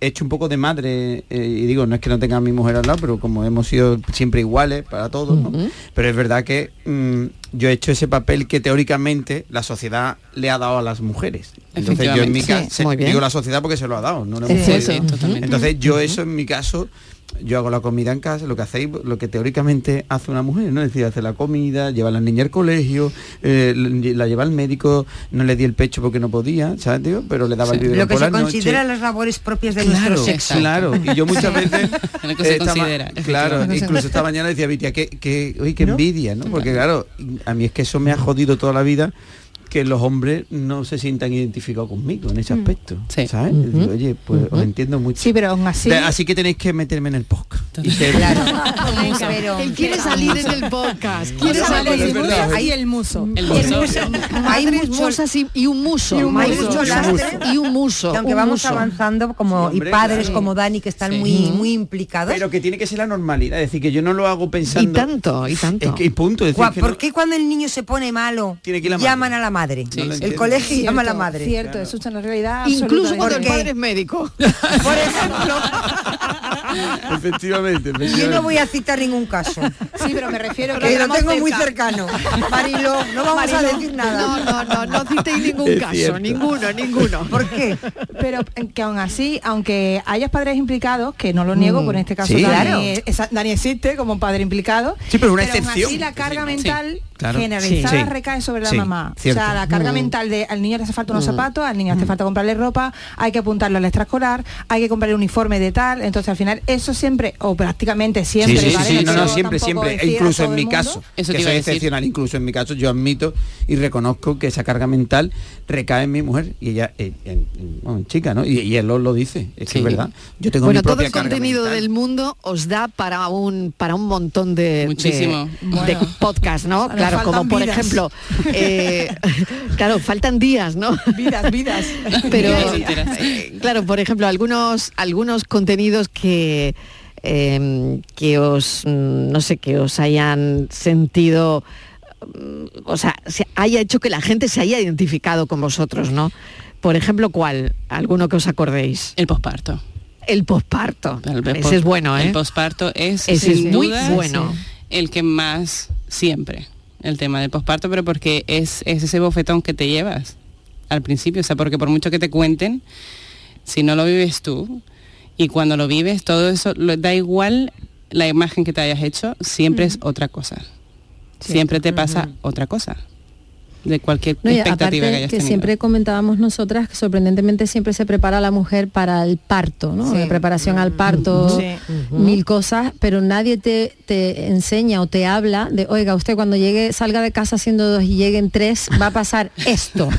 he 0.00 0.08
hecho 0.08 0.24
un 0.24 0.28
poco 0.28 0.48
de 0.48 0.56
madre 0.56 1.24
eh, 1.30 1.46
y 1.46 1.66
digo, 1.66 1.86
no 1.86 1.94
es 1.94 2.00
que 2.00 2.10
no 2.10 2.18
tenga 2.18 2.36
a 2.36 2.40
mi 2.40 2.52
mujer 2.52 2.76
al 2.76 2.86
lado, 2.86 2.98
pero 3.00 3.18
como 3.18 3.44
hemos 3.44 3.68
sido 3.68 3.98
siempre 4.12 4.40
iguales 4.40 4.84
para 4.84 5.08
todos, 5.08 5.38
¿no? 5.40 5.52
pero 5.94 6.08
es 6.08 6.16
verdad 6.16 6.44
que 6.44 6.70
mm, 6.84 7.26
yo 7.52 7.68
he 7.68 7.72
hecho 7.72 7.92
ese 7.92 8.08
papel 8.08 8.46
que 8.46 8.60
teóricamente 8.60 9.46
la 9.48 9.62
sociedad 9.62 10.18
le 10.34 10.50
ha 10.50 10.58
dado 10.58 10.78
a 10.78 10.82
las 10.82 11.00
mujeres. 11.00 11.52
Entonces 11.74 12.06
yo 12.14 12.22
en 12.22 12.32
mi 12.32 12.42
caso, 12.42 12.90
digo 12.90 13.20
la 13.20 13.30
sociedad 13.30 13.62
porque 13.62 13.76
se 13.76 13.88
lo 13.88 13.96
ha 13.96 14.00
dado, 14.00 14.24
no 14.24 14.40
mujer. 14.40 14.82
cierto. 14.82 15.16
Sí. 15.16 15.38
Entonces 15.42 15.78
yo 15.78 15.98
eso 15.98 16.22
en 16.22 16.34
mi 16.34 16.46
caso 16.46 16.88
yo 17.42 17.58
hago 17.58 17.70
la 17.70 17.80
comida 17.80 18.12
en 18.12 18.20
casa, 18.20 18.46
lo 18.46 18.56
que 18.56 18.62
hacéis, 18.62 18.88
lo 19.04 19.18
que 19.18 19.28
teóricamente 19.28 20.04
hace 20.08 20.30
una 20.30 20.42
mujer, 20.42 20.72
¿no? 20.72 20.82
Es 20.82 20.88
decir, 20.88 21.04
hace 21.04 21.20
la 21.22 21.32
comida, 21.32 21.90
lleva 21.90 22.08
a 22.08 22.12
las 22.12 22.22
niñas 22.22 22.44
al 22.44 22.50
colegio, 22.50 23.12
eh, 23.42 23.74
la 23.76 24.26
lleva 24.26 24.42
al 24.42 24.50
médico, 24.50 25.06
no 25.30 25.44
le 25.44 25.56
di 25.56 25.64
el 25.64 25.74
pecho 25.74 26.00
porque 26.02 26.20
no 26.20 26.28
podía, 26.28 26.76
¿sabes, 26.78 27.02
tío? 27.02 27.22
Pero 27.28 27.48
le 27.48 27.56
daba 27.56 27.72
el 27.74 27.80
biberón 27.80 27.98
Lo 28.00 28.06
que 28.08 28.14
por 28.14 28.24
se 28.24 28.30
la 28.30 28.40
considera 28.42 28.78
noche. 28.82 28.88
las 28.94 29.00
labores 29.00 29.38
propias 29.38 29.74
de 29.74 29.84
Claro, 29.84 30.08
nuestro 30.10 30.24
sexo. 30.24 30.54
claro. 30.58 30.92
Y 30.96 31.14
yo 31.14 31.26
muchas 31.26 31.52
veces 31.54 31.90
Lo 32.22 32.36
que 32.36 32.44
se 32.44 32.52
esta 32.52 32.64
ma- 32.66 32.72
considera, 32.74 33.10
claro, 33.24 33.74
incluso 33.74 34.06
esta 34.06 34.22
mañana 34.22 34.48
decía 34.48 34.66
Vitia 34.66 34.92
que, 34.92 35.08
que 35.08 35.56
uy, 35.60 35.74
qué 35.74 35.82
envidia, 35.84 36.34
¿no? 36.34 36.44
Porque 36.46 36.72
claro, 36.72 37.06
a 37.44 37.54
mí 37.54 37.64
es 37.64 37.72
que 37.72 37.82
eso 37.82 38.00
me 38.00 38.12
ha 38.12 38.16
jodido 38.16 38.56
toda 38.58 38.72
la 38.72 38.82
vida 38.82 39.12
que 39.74 39.84
los 39.84 40.00
hombres 40.02 40.44
no 40.50 40.84
se 40.84 40.98
sientan 40.98 41.32
identificados 41.32 41.88
conmigo 41.88 42.30
en 42.30 42.38
ese 42.38 42.52
aspecto. 42.54 42.96
Sí. 43.08 43.26
¿Sabes? 43.26 43.52
Digo, 43.72 43.90
Oye, 43.92 44.14
pues 44.14 44.42
os 44.52 44.62
entiendo 44.62 45.00
mucho. 45.00 45.20
Sí, 45.20 45.32
pero 45.32 45.50
aún 45.50 45.66
así 45.66 45.90
De- 45.90 45.98
así 45.98 46.24
que 46.24 46.36
tenéis 46.36 46.56
que 46.58 46.72
meterme 46.72 47.08
en 47.08 47.16
el 47.16 47.24
podcast. 47.24 47.64
Y 47.82 47.90
ser- 47.90 48.14
Pero- 49.18 49.58
Él 49.58 49.72
quiere 49.74 49.96
salir 49.98 50.30
en 50.36 50.48
el 50.62 50.70
podcast. 50.70 51.32
Quiere 51.40 51.58
salir. 51.58 52.06
ahí 52.54 52.70
el 52.70 52.86
muso. 52.86 53.28
El 53.34 53.48
muso. 53.48 53.80
Hay 54.46 54.66
musas 54.88 55.34
y, 55.34 55.48
y 55.54 55.66
un 55.66 55.82
muso. 55.82 56.20
y 56.20 56.22
un 56.22 56.34
muso. 56.34 56.80
y 57.52 57.56
un 57.58 57.72
muso. 57.72 58.12
que 58.12 58.18
aunque 58.18 58.32
un 58.34 58.38
vamos 58.38 58.62
muso. 58.62 58.68
avanzando 58.68 59.34
como 59.34 59.70
Sí, 59.70 59.72
hombre, 59.74 59.88
y 59.88 59.92
padres 59.92 60.18
claro. 60.26 60.34
como 60.34 60.54
Dani 60.54 60.80
que 60.80 60.88
están 60.88 61.10
Sí. 61.10 61.18
muy 61.18 61.32
muy 61.56 61.72
implicados 61.72 62.32
Pero 62.32 62.48
que 62.48 62.60
tiene 62.60 62.78
que 62.78 62.86
ser 62.86 62.98
la 62.98 63.06
normalidad, 63.08 63.60
es 63.60 63.66
decir, 63.70 63.82
que 63.82 63.90
yo 63.90 64.02
no 64.02 64.12
lo 64.12 64.28
hago 64.28 64.44
Y 64.44 64.48
pensando. 64.50 64.92
tanto, 64.92 65.48
y 65.48 65.56
tanto. 65.56 65.88
Es 65.88 65.94
que 65.94 66.04
y 66.04 66.10
punto, 66.10 66.44
es 66.46 66.50
decir, 66.54 66.64
Gua- 66.64 66.72
que 66.72 66.80
¿Por 66.80 66.90
no- 66.90 66.98
qué 66.98 67.10
cuando 67.12 67.34
el 67.34 67.48
niño 67.48 67.68
se 67.68 67.82
pone 67.82 68.12
malo 68.12 68.56
Tiene 68.62 68.80
que 68.80 68.86
ir 68.86 68.90
la 68.92 68.98
madre. 68.98 69.10
llaman 69.10 69.32
a 69.32 69.40
la 69.40 69.50
madre? 69.50 69.63
Sí, 69.68 70.02
No 70.06 70.14
el 70.14 70.34
colegio 70.34 70.82
llama 70.84 71.00
a 71.02 71.04
la 71.04 71.10
Cierto, 71.12 71.18
madre. 71.18 71.44
Cierto, 71.44 71.78
eso 71.80 71.96
es 71.96 72.06
una 72.06 72.20
realidad. 72.20 72.66
Incluso 72.66 73.16
cuando 73.16 73.36
el 73.36 73.44
padre 73.46 73.70
es 73.70 73.76
médico. 73.76 74.30
Por 74.38 74.94
ejemplo, 74.98 75.56
Efectivamente, 77.12 77.90
yo 77.90 77.96
efectivamente. 77.96 78.34
no 78.34 78.42
voy 78.42 78.58
a 78.58 78.66
citar 78.66 78.98
ningún 78.98 79.26
caso. 79.26 79.60
Sí, 80.04 80.10
pero 80.12 80.30
me 80.30 80.38
refiero 80.38 80.78
que 80.78 80.88
Que 80.88 80.98
lo 80.98 81.08
tengo 81.08 81.36
muy 81.36 81.50
cerca. 81.52 81.90
cercano. 81.90 82.06
Marilo, 82.50 83.04
no 83.14 83.24
vamos 83.24 83.52
a 83.52 83.62
decir 83.62 83.90
No, 83.92 84.04
nada. 84.04 84.44
no, 84.44 84.64
no, 84.64 84.86
no 84.86 85.04
citéis 85.04 85.38
ningún 85.38 85.70
Es 85.70 85.80
caso, 85.80 85.92
cierto. 85.92 86.18
ninguno, 86.20 86.72
ninguno. 86.72 87.20
¿Por 87.28 87.48
qué? 87.48 87.76
Pero 88.20 88.40
que 88.74 88.82
aún 88.82 88.98
así, 88.98 89.40
aunque 89.44 90.02
hayas 90.06 90.30
padres 90.30 90.56
implicados, 90.56 91.14
que 91.14 91.32
no 91.32 91.44
lo 91.44 91.54
niego, 91.54 91.82
Mm. 91.82 91.84
por 91.86 91.94
en 91.94 92.00
este 92.00 92.16
caso 92.16 92.34
Sí. 92.34 92.42
Dani, 92.42 92.54
Claro. 92.54 92.80
esa- 93.06 93.28
Dani 93.30 93.50
existe 93.52 93.96
como 93.96 94.18
padre 94.18 94.42
implicado. 94.42 94.96
Sí, 95.08 95.18
pero 95.18 95.32
una 95.32 95.42
aún 95.42 95.50
excepción. 95.50 95.88
así 95.88 95.98
la 95.98 96.12
carga 96.12 96.44
mental 96.44 97.00
Claro. 97.16 97.38
generalizada 97.38 98.04
recae 98.06 98.40
sobre 98.42 98.62
la 98.62 98.70
Sí, 98.70 98.76
mamá. 98.76 99.14
cierto. 99.16 99.40
O 99.40 99.44
sea, 99.44 99.53
a 99.56 99.60
la 99.60 99.68
carga 99.68 99.90
Mm. 99.90 99.94
mental 99.94 100.28
de 100.30 100.44
al 100.48 100.60
niño 100.62 100.78
le 100.78 100.84
hace 100.84 100.92
falta 100.92 101.12
unos 101.12 101.24
Mm. 101.24 101.30
zapatos, 101.30 101.64
al 101.64 101.76
niño 101.76 101.94
hace 101.94 102.06
falta 102.06 102.24
comprarle 102.24 102.54
ropa, 102.54 102.92
hay 103.16 103.32
que 103.32 103.38
apuntarlo 103.38 103.78
al 103.78 103.84
extraescolar, 103.84 104.44
hay 104.68 104.82
que 104.82 104.88
comprarle 104.88 105.14
uniforme 105.14 105.58
de 105.58 105.72
tal, 105.72 106.02
entonces 106.02 106.28
al 106.28 106.36
final 106.36 106.62
eso 106.66 106.94
siempre, 106.94 107.34
o 107.38 107.54
prácticamente 107.54 108.24
siempre, 108.24 108.58
sí, 108.60 108.70
sí, 108.70 108.76
¿vale? 108.76 108.88
sí, 109.00 109.04
no, 109.04 109.12
no, 109.14 109.28
siempre, 109.28 109.58
siempre. 109.58 109.98
a 110.00 110.04
Incluso 110.04 110.44
en 110.44 110.54
mi 110.54 110.62
mundo. 110.62 110.76
caso, 110.76 111.02
Eso 111.16 111.32
que 111.32 111.42
soy 111.42 111.56
excepcional, 111.56 112.04
incluso 112.04 112.36
en 112.36 112.44
mi 112.44 112.52
caso, 112.52 112.74
yo 112.74 112.90
admito 112.90 113.34
y 113.66 113.76
reconozco 113.76 114.38
que 114.38 114.46
esa 114.48 114.64
carga 114.64 114.86
mental 114.86 115.32
recae 115.66 116.04
en 116.04 116.12
mi 116.12 116.22
mujer 116.22 116.54
y 116.60 116.70
ella, 116.70 116.92
eh, 116.98 117.12
en, 117.24 117.46
en- 117.56 117.80
bueno, 117.82 117.98
en 118.00 118.06
chica, 118.06 118.34
¿no? 118.34 118.44
Y, 118.44 118.60
y 118.60 118.76
él 118.76 118.86
lo, 118.86 118.98
lo 118.98 119.14
dice, 119.14 119.48
es 119.56 119.70
que 119.70 119.78
es 119.78 119.84
verdad. 119.84 120.10
Yo 120.38 120.50
tengo 120.50 120.66
bueno, 120.66 120.80
mi 120.80 120.82
todo 120.84 121.02
el 121.02 121.10
contenido 121.12 121.62
mental. 121.62 121.80
del 121.80 121.88
mundo 121.90 122.36
os 122.42 122.68
da 122.68 122.88
para 122.88 123.28
un 123.28 123.72
para 123.76 123.94
un 123.94 124.06
montón 124.06 124.54
de, 124.54 124.84
Muchísimo. 124.88 125.48
de, 125.62 125.94
de 125.94 125.98
podcast, 126.18 126.66
¿no? 126.66 126.88
Claro, 126.94 127.22
como 127.24 127.48
por 127.48 127.62
vidas. 127.62 127.78
ejemplo, 127.78 128.10
eh, 128.52 129.08
claro, 129.76 129.98
faltan 129.98 130.38
días, 130.38 130.76
¿no? 130.76 130.96
Vidas, 131.16 131.50
vidas. 131.50 131.86
Pero 132.30 132.48
eh, 133.18 133.56
claro, 133.60 133.84
por 133.84 134.00
ejemplo, 134.00 134.26
algunos 134.26 134.92
algunos 134.96 135.44
contenidos 135.44 136.08
que 136.08 136.74
eh, 137.22 138.00
que 138.16 138.38
os 138.38 138.82
mm, 138.84 139.30
no 139.32 139.40
sé 139.40 139.56
que 139.56 139.78
os 139.78 139.98
hayan 139.98 140.68
sentido 140.70 141.64
o 142.84 142.96
sea, 142.96 143.14
se 143.26 143.46
haya 143.54 143.80
hecho 143.80 144.00
que 144.00 144.10
la 144.10 144.20
gente 144.20 144.48
se 144.48 144.60
haya 144.60 144.78
identificado 144.80 145.46
con 145.46 145.60
vosotros, 145.60 146.10
¿no? 146.10 146.30
Por 146.80 146.96
ejemplo, 146.96 147.30
¿cuál? 147.30 147.74
¿Alguno 147.88 148.28
que 148.28 148.36
os 148.36 148.46
acordéis? 148.46 149.12
El 149.16 149.26
posparto. 149.26 149.80
El 150.26 150.44
posparto. 150.44 151.20
Ese 151.54 151.76
es 151.76 151.82
bueno, 151.84 152.16
¿eh? 152.18 152.26
El 152.26 152.32
posparto 152.32 152.92
es 152.94 153.28
Ese 153.28 153.54
sin 153.54 153.68
es 153.68 153.72
muy 153.74 153.88
duda 153.88 154.10
bueno. 154.10 154.54
el 154.90 155.10
que 155.10 155.22
más 155.22 155.90
siempre, 156.08 156.66
el 157.02 157.18
tema 157.18 157.40
del 157.40 157.50
posparto, 157.50 157.90
pero 157.90 158.04
porque 158.04 158.44
es, 158.46 158.82
es 158.86 159.02
ese 159.02 159.20
bofetón 159.20 159.60
que 159.62 159.74
te 159.74 159.88
llevas 159.88 160.36
al 160.88 161.02
principio, 161.02 161.40
o 161.40 161.44
sea, 161.44 161.56
porque 161.56 161.78
por 161.78 161.88
mucho 161.88 162.10
que 162.10 162.18
te 162.18 162.30
cuenten, 162.30 162.82
si 163.64 163.82
no 163.82 163.96
lo 163.96 164.04
vives 164.04 164.42
tú 164.42 164.82
y 165.36 165.48
cuando 165.48 165.76
lo 165.76 165.88
vives, 165.88 166.22
todo 166.24 166.48
eso, 166.50 166.72
lo- 166.76 166.96
da 166.96 167.14
igual 167.14 167.72
la 168.10 168.28
imagen 168.28 168.64
que 168.64 168.72
te 168.72 168.80
hayas 168.82 169.02
hecho, 169.02 169.36
siempre 169.40 169.86
es 169.86 169.98
otra 170.02 170.28
cosa. 170.28 170.62
Siempre 171.44 171.80
te 171.80 171.92
pasa 171.92 172.28
otra 172.42 172.66
cosa 172.66 172.96
de 173.84 174.00
cualquier 174.00 174.36
No, 174.42 174.50
expectativa 174.50 174.74
aparte 174.86 175.00
que 175.00 175.06
hayas 175.06 175.20
que 175.22 175.28
tenido. 175.36 175.46
siempre 175.46 175.78
comentábamos 175.78 176.38
nosotras 176.38 176.88
que 176.88 176.94
sorprendentemente 176.96 177.66
siempre 177.66 177.92
se 177.92 178.06
prepara 178.06 178.38
a 178.38 178.40
la 178.40 178.50
mujer 178.50 178.88
para 178.88 179.22
el 179.24 179.36
parto, 179.36 179.92
¿no? 179.94 180.10
Sí. 180.12 180.26
Preparación 180.28 180.78
al 180.78 180.92
parto, 180.92 181.58
Sí. 181.58 181.66
mil 182.10 182.44
cosas, 182.44 182.92
pero 183.00 183.20
nadie 183.20 183.56
te, 183.58 183.96
te 184.06 184.46
enseña 184.48 185.00
o 185.00 185.06
te 185.06 185.26
habla 185.26 185.68
de, 185.70 185.86
oiga, 185.88 186.14
usted 186.14 186.34
cuando 186.34 186.56
llegue, 186.56 186.92
salga 186.92 187.20
de 187.22 187.30
casa 187.32 187.58
siendo 187.58 187.88
dos 187.90 188.02
y 188.02 188.16
lleguen 188.16 188.50
tres, 188.50 188.88
va 189.00 189.06
a 189.06 189.10
pasar 189.10 189.50
esto. 189.66 190.08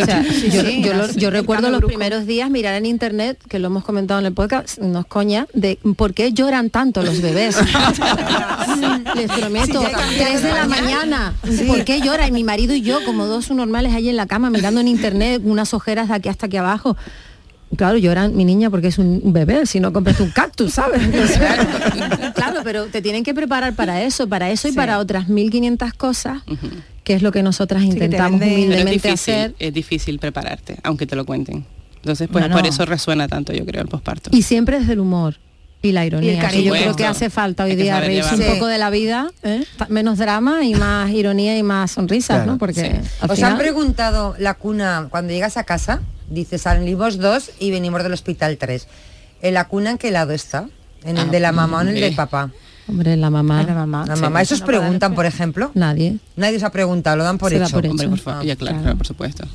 O 0.00 0.04
sea, 0.04 0.22
yo, 0.22 0.62
sí, 0.62 0.82
yo 0.82 0.92
lo- 0.94 1.04
así, 1.04 1.18
yo 1.20 1.28
el 1.28 1.34
recuerdo 1.34 1.70
los 1.70 1.82
primeros 1.84 2.26
días 2.26 2.50
mirar 2.50 2.74
en 2.74 2.84
internet, 2.84 3.38
que 3.48 3.58
lo 3.58 3.68
hemos 3.68 3.84
comentado 3.84 4.18
en 4.20 4.26
el 4.26 4.32
podcast, 4.34 4.78
nos 4.78 5.06
coña, 5.06 5.46
de 5.54 5.78
por 5.96 6.14
qué 6.14 6.32
lloran 6.32 6.68
tanto 6.68 7.02
los 7.02 7.20
bebés. 7.22 7.56
Les 9.16 9.30
prometo, 9.30 9.82
tres 10.18 10.42
de 10.42 10.52
la 10.52 10.66
mañana. 10.66 11.34
¿Por 11.66 11.84
qué 11.84 12.00
llora? 12.00 12.26
Y 12.26 12.32
mi 12.32 12.44
marido 12.44 12.74
y 12.74 12.80
yo, 12.82 12.93
como 13.04 13.26
dos 13.26 13.50
normales 13.50 13.92
ahí 13.94 14.08
en 14.08 14.16
la 14.16 14.26
cama, 14.26 14.50
mirando 14.50 14.80
en 14.80 14.88
internet, 14.88 15.42
unas 15.44 15.74
ojeras 15.74 16.08
de 16.08 16.14
aquí 16.14 16.28
hasta 16.28 16.46
aquí 16.46 16.56
abajo. 16.56 16.96
Claro, 17.76 17.98
lloran 17.98 18.36
mi 18.36 18.44
niña 18.44 18.70
porque 18.70 18.86
es 18.88 18.98
un 18.98 19.32
bebé, 19.32 19.66
si 19.66 19.80
no 19.80 19.92
compras 19.92 20.20
un 20.20 20.30
cactus, 20.30 20.74
¿sabes? 20.74 21.02
Entonces, 21.02 21.38
claro, 22.34 22.60
pero 22.62 22.86
te 22.86 23.02
tienen 23.02 23.24
que 23.24 23.34
preparar 23.34 23.74
para 23.74 24.02
eso, 24.02 24.28
para 24.28 24.50
eso 24.50 24.68
y 24.68 24.70
Sí. 24.72 24.76
para 24.76 24.98
otras 24.98 25.28
1500 25.28 25.92
cosas, 25.94 26.42
que 27.02 27.14
es 27.14 27.22
lo 27.22 27.32
que 27.32 27.42
nosotras 27.42 27.82
que 27.82 27.88
te 27.88 27.94
intentamos 28.04 28.38
Pero 28.40 28.72
es 28.74 28.84
difícil, 28.86 29.10
hacer. 29.12 29.54
es 29.58 29.74
difícil 29.74 30.18
prepararte, 30.20 30.76
aunque 30.84 31.06
te 31.06 31.16
lo 31.16 31.24
cuenten. 31.24 31.64
Entonces, 31.96 32.28
pues 32.30 32.42
No, 32.44 32.48
no. 32.50 32.56
por 32.56 32.66
eso 32.66 32.84
resuena 32.86 33.26
tanto, 33.28 33.52
yo 33.52 33.64
creo, 33.64 33.82
el 33.82 33.88
posparto. 33.88 34.30
Y 34.32 34.42
siempre 34.42 34.78
desde 34.78 34.92
el 34.92 35.00
humor 35.00 35.36
y 35.88 35.92
la 35.92 36.04
ironía. 36.06 36.32
Y 36.32 36.36
el 36.38 36.48
que 36.50 36.62
yo 36.64 36.72
creo 36.72 36.96
que 36.96 37.06
hace 37.06 37.30
falta 37.30 37.64
hoy 37.64 37.76
día 37.76 38.00
reírse 38.00 38.34
un 38.34 38.42
poco 38.54 38.66
de 38.66 38.78
la 38.78 38.90
vida, 38.90 39.30
¿eh? 39.42 39.64
Menos 39.88 40.18
drama 40.18 40.64
y 40.64 40.74
más 40.74 41.10
ironía 41.10 41.56
y 41.56 41.62
más 41.62 41.92
sonrisas, 41.92 42.36
Claro. 42.38 42.52
¿no? 42.52 42.58
Porque 42.58 43.02
Sí. 43.02 43.26
¿Os 43.28 43.42
han 43.42 43.58
preguntado 43.58 44.34
la 44.38 44.54
cuna 44.54 45.08
cuando 45.10 45.32
llegas 45.32 45.56
a 45.56 45.64
casa? 45.64 46.00
Dices, 46.30 46.62
salimos 46.62 47.18
dos 47.18 47.50
y 47.58 47.70
venimos 47.70 48.02
del 48.02 48.12
hospital 48.12 48.56
tres. 48.58 48.88
¿En 49.42 49.54
la 49.54 49.68
cuna 49.68 49.90
en 49.90 49.98
qué 49.98 50.10
lado 50.10 50.32
está? 50.32 50.68
¿En 51.04 51.18
el 51.18 51.28
Ah, 51.28 51.30
de 51.30 51.40
la 51.40 51.52
mamá 51.52 51.78
o 51.78 51.80
en 51.82 51.88
el 51.88 51.94
sí. 51.96 52.00
del 52.00 52.14
papá? 52.14 52.50
Hombre, 52.86 53.16
la 53.16 53.30
mamá. 53.30 53.60
Ay, 53.60 53.66
la 53.66 53.74
mamá. 53.74 54.04
La 54.06 54.16
Sí. 54.16 54.22
mamá, 54.22 54.42
¿eso 54.42 54.54
os 54.54 54.60
preguntan, 54.60 55.14
por 55.14 55.24
ejemplo? 55.26 55.70
Nadie. 55.74 56.18
Nadie 56.36 56.56
os 56.58 56.62
ha 56.62 56.70
preguntado, 56.70 57.16
lo 57.16 57.24
dan 57.24 57.38
por 57.38 57.50
Se 57.50 57.58
da 57.58 57.66
hecho. 57.66 57.74
por 57.76 57.84
hecho. 57.86 57.90
Hombre, 57.92 58.08
por 58.08 58.18
favor, 58.18 58.40
Ah, 58.42 58.44
ya 58.44 58.56
claro, 58.56 58.80
claro. 58.82 58.96
por 58.98 59.06
supuesto. 59.06 59.46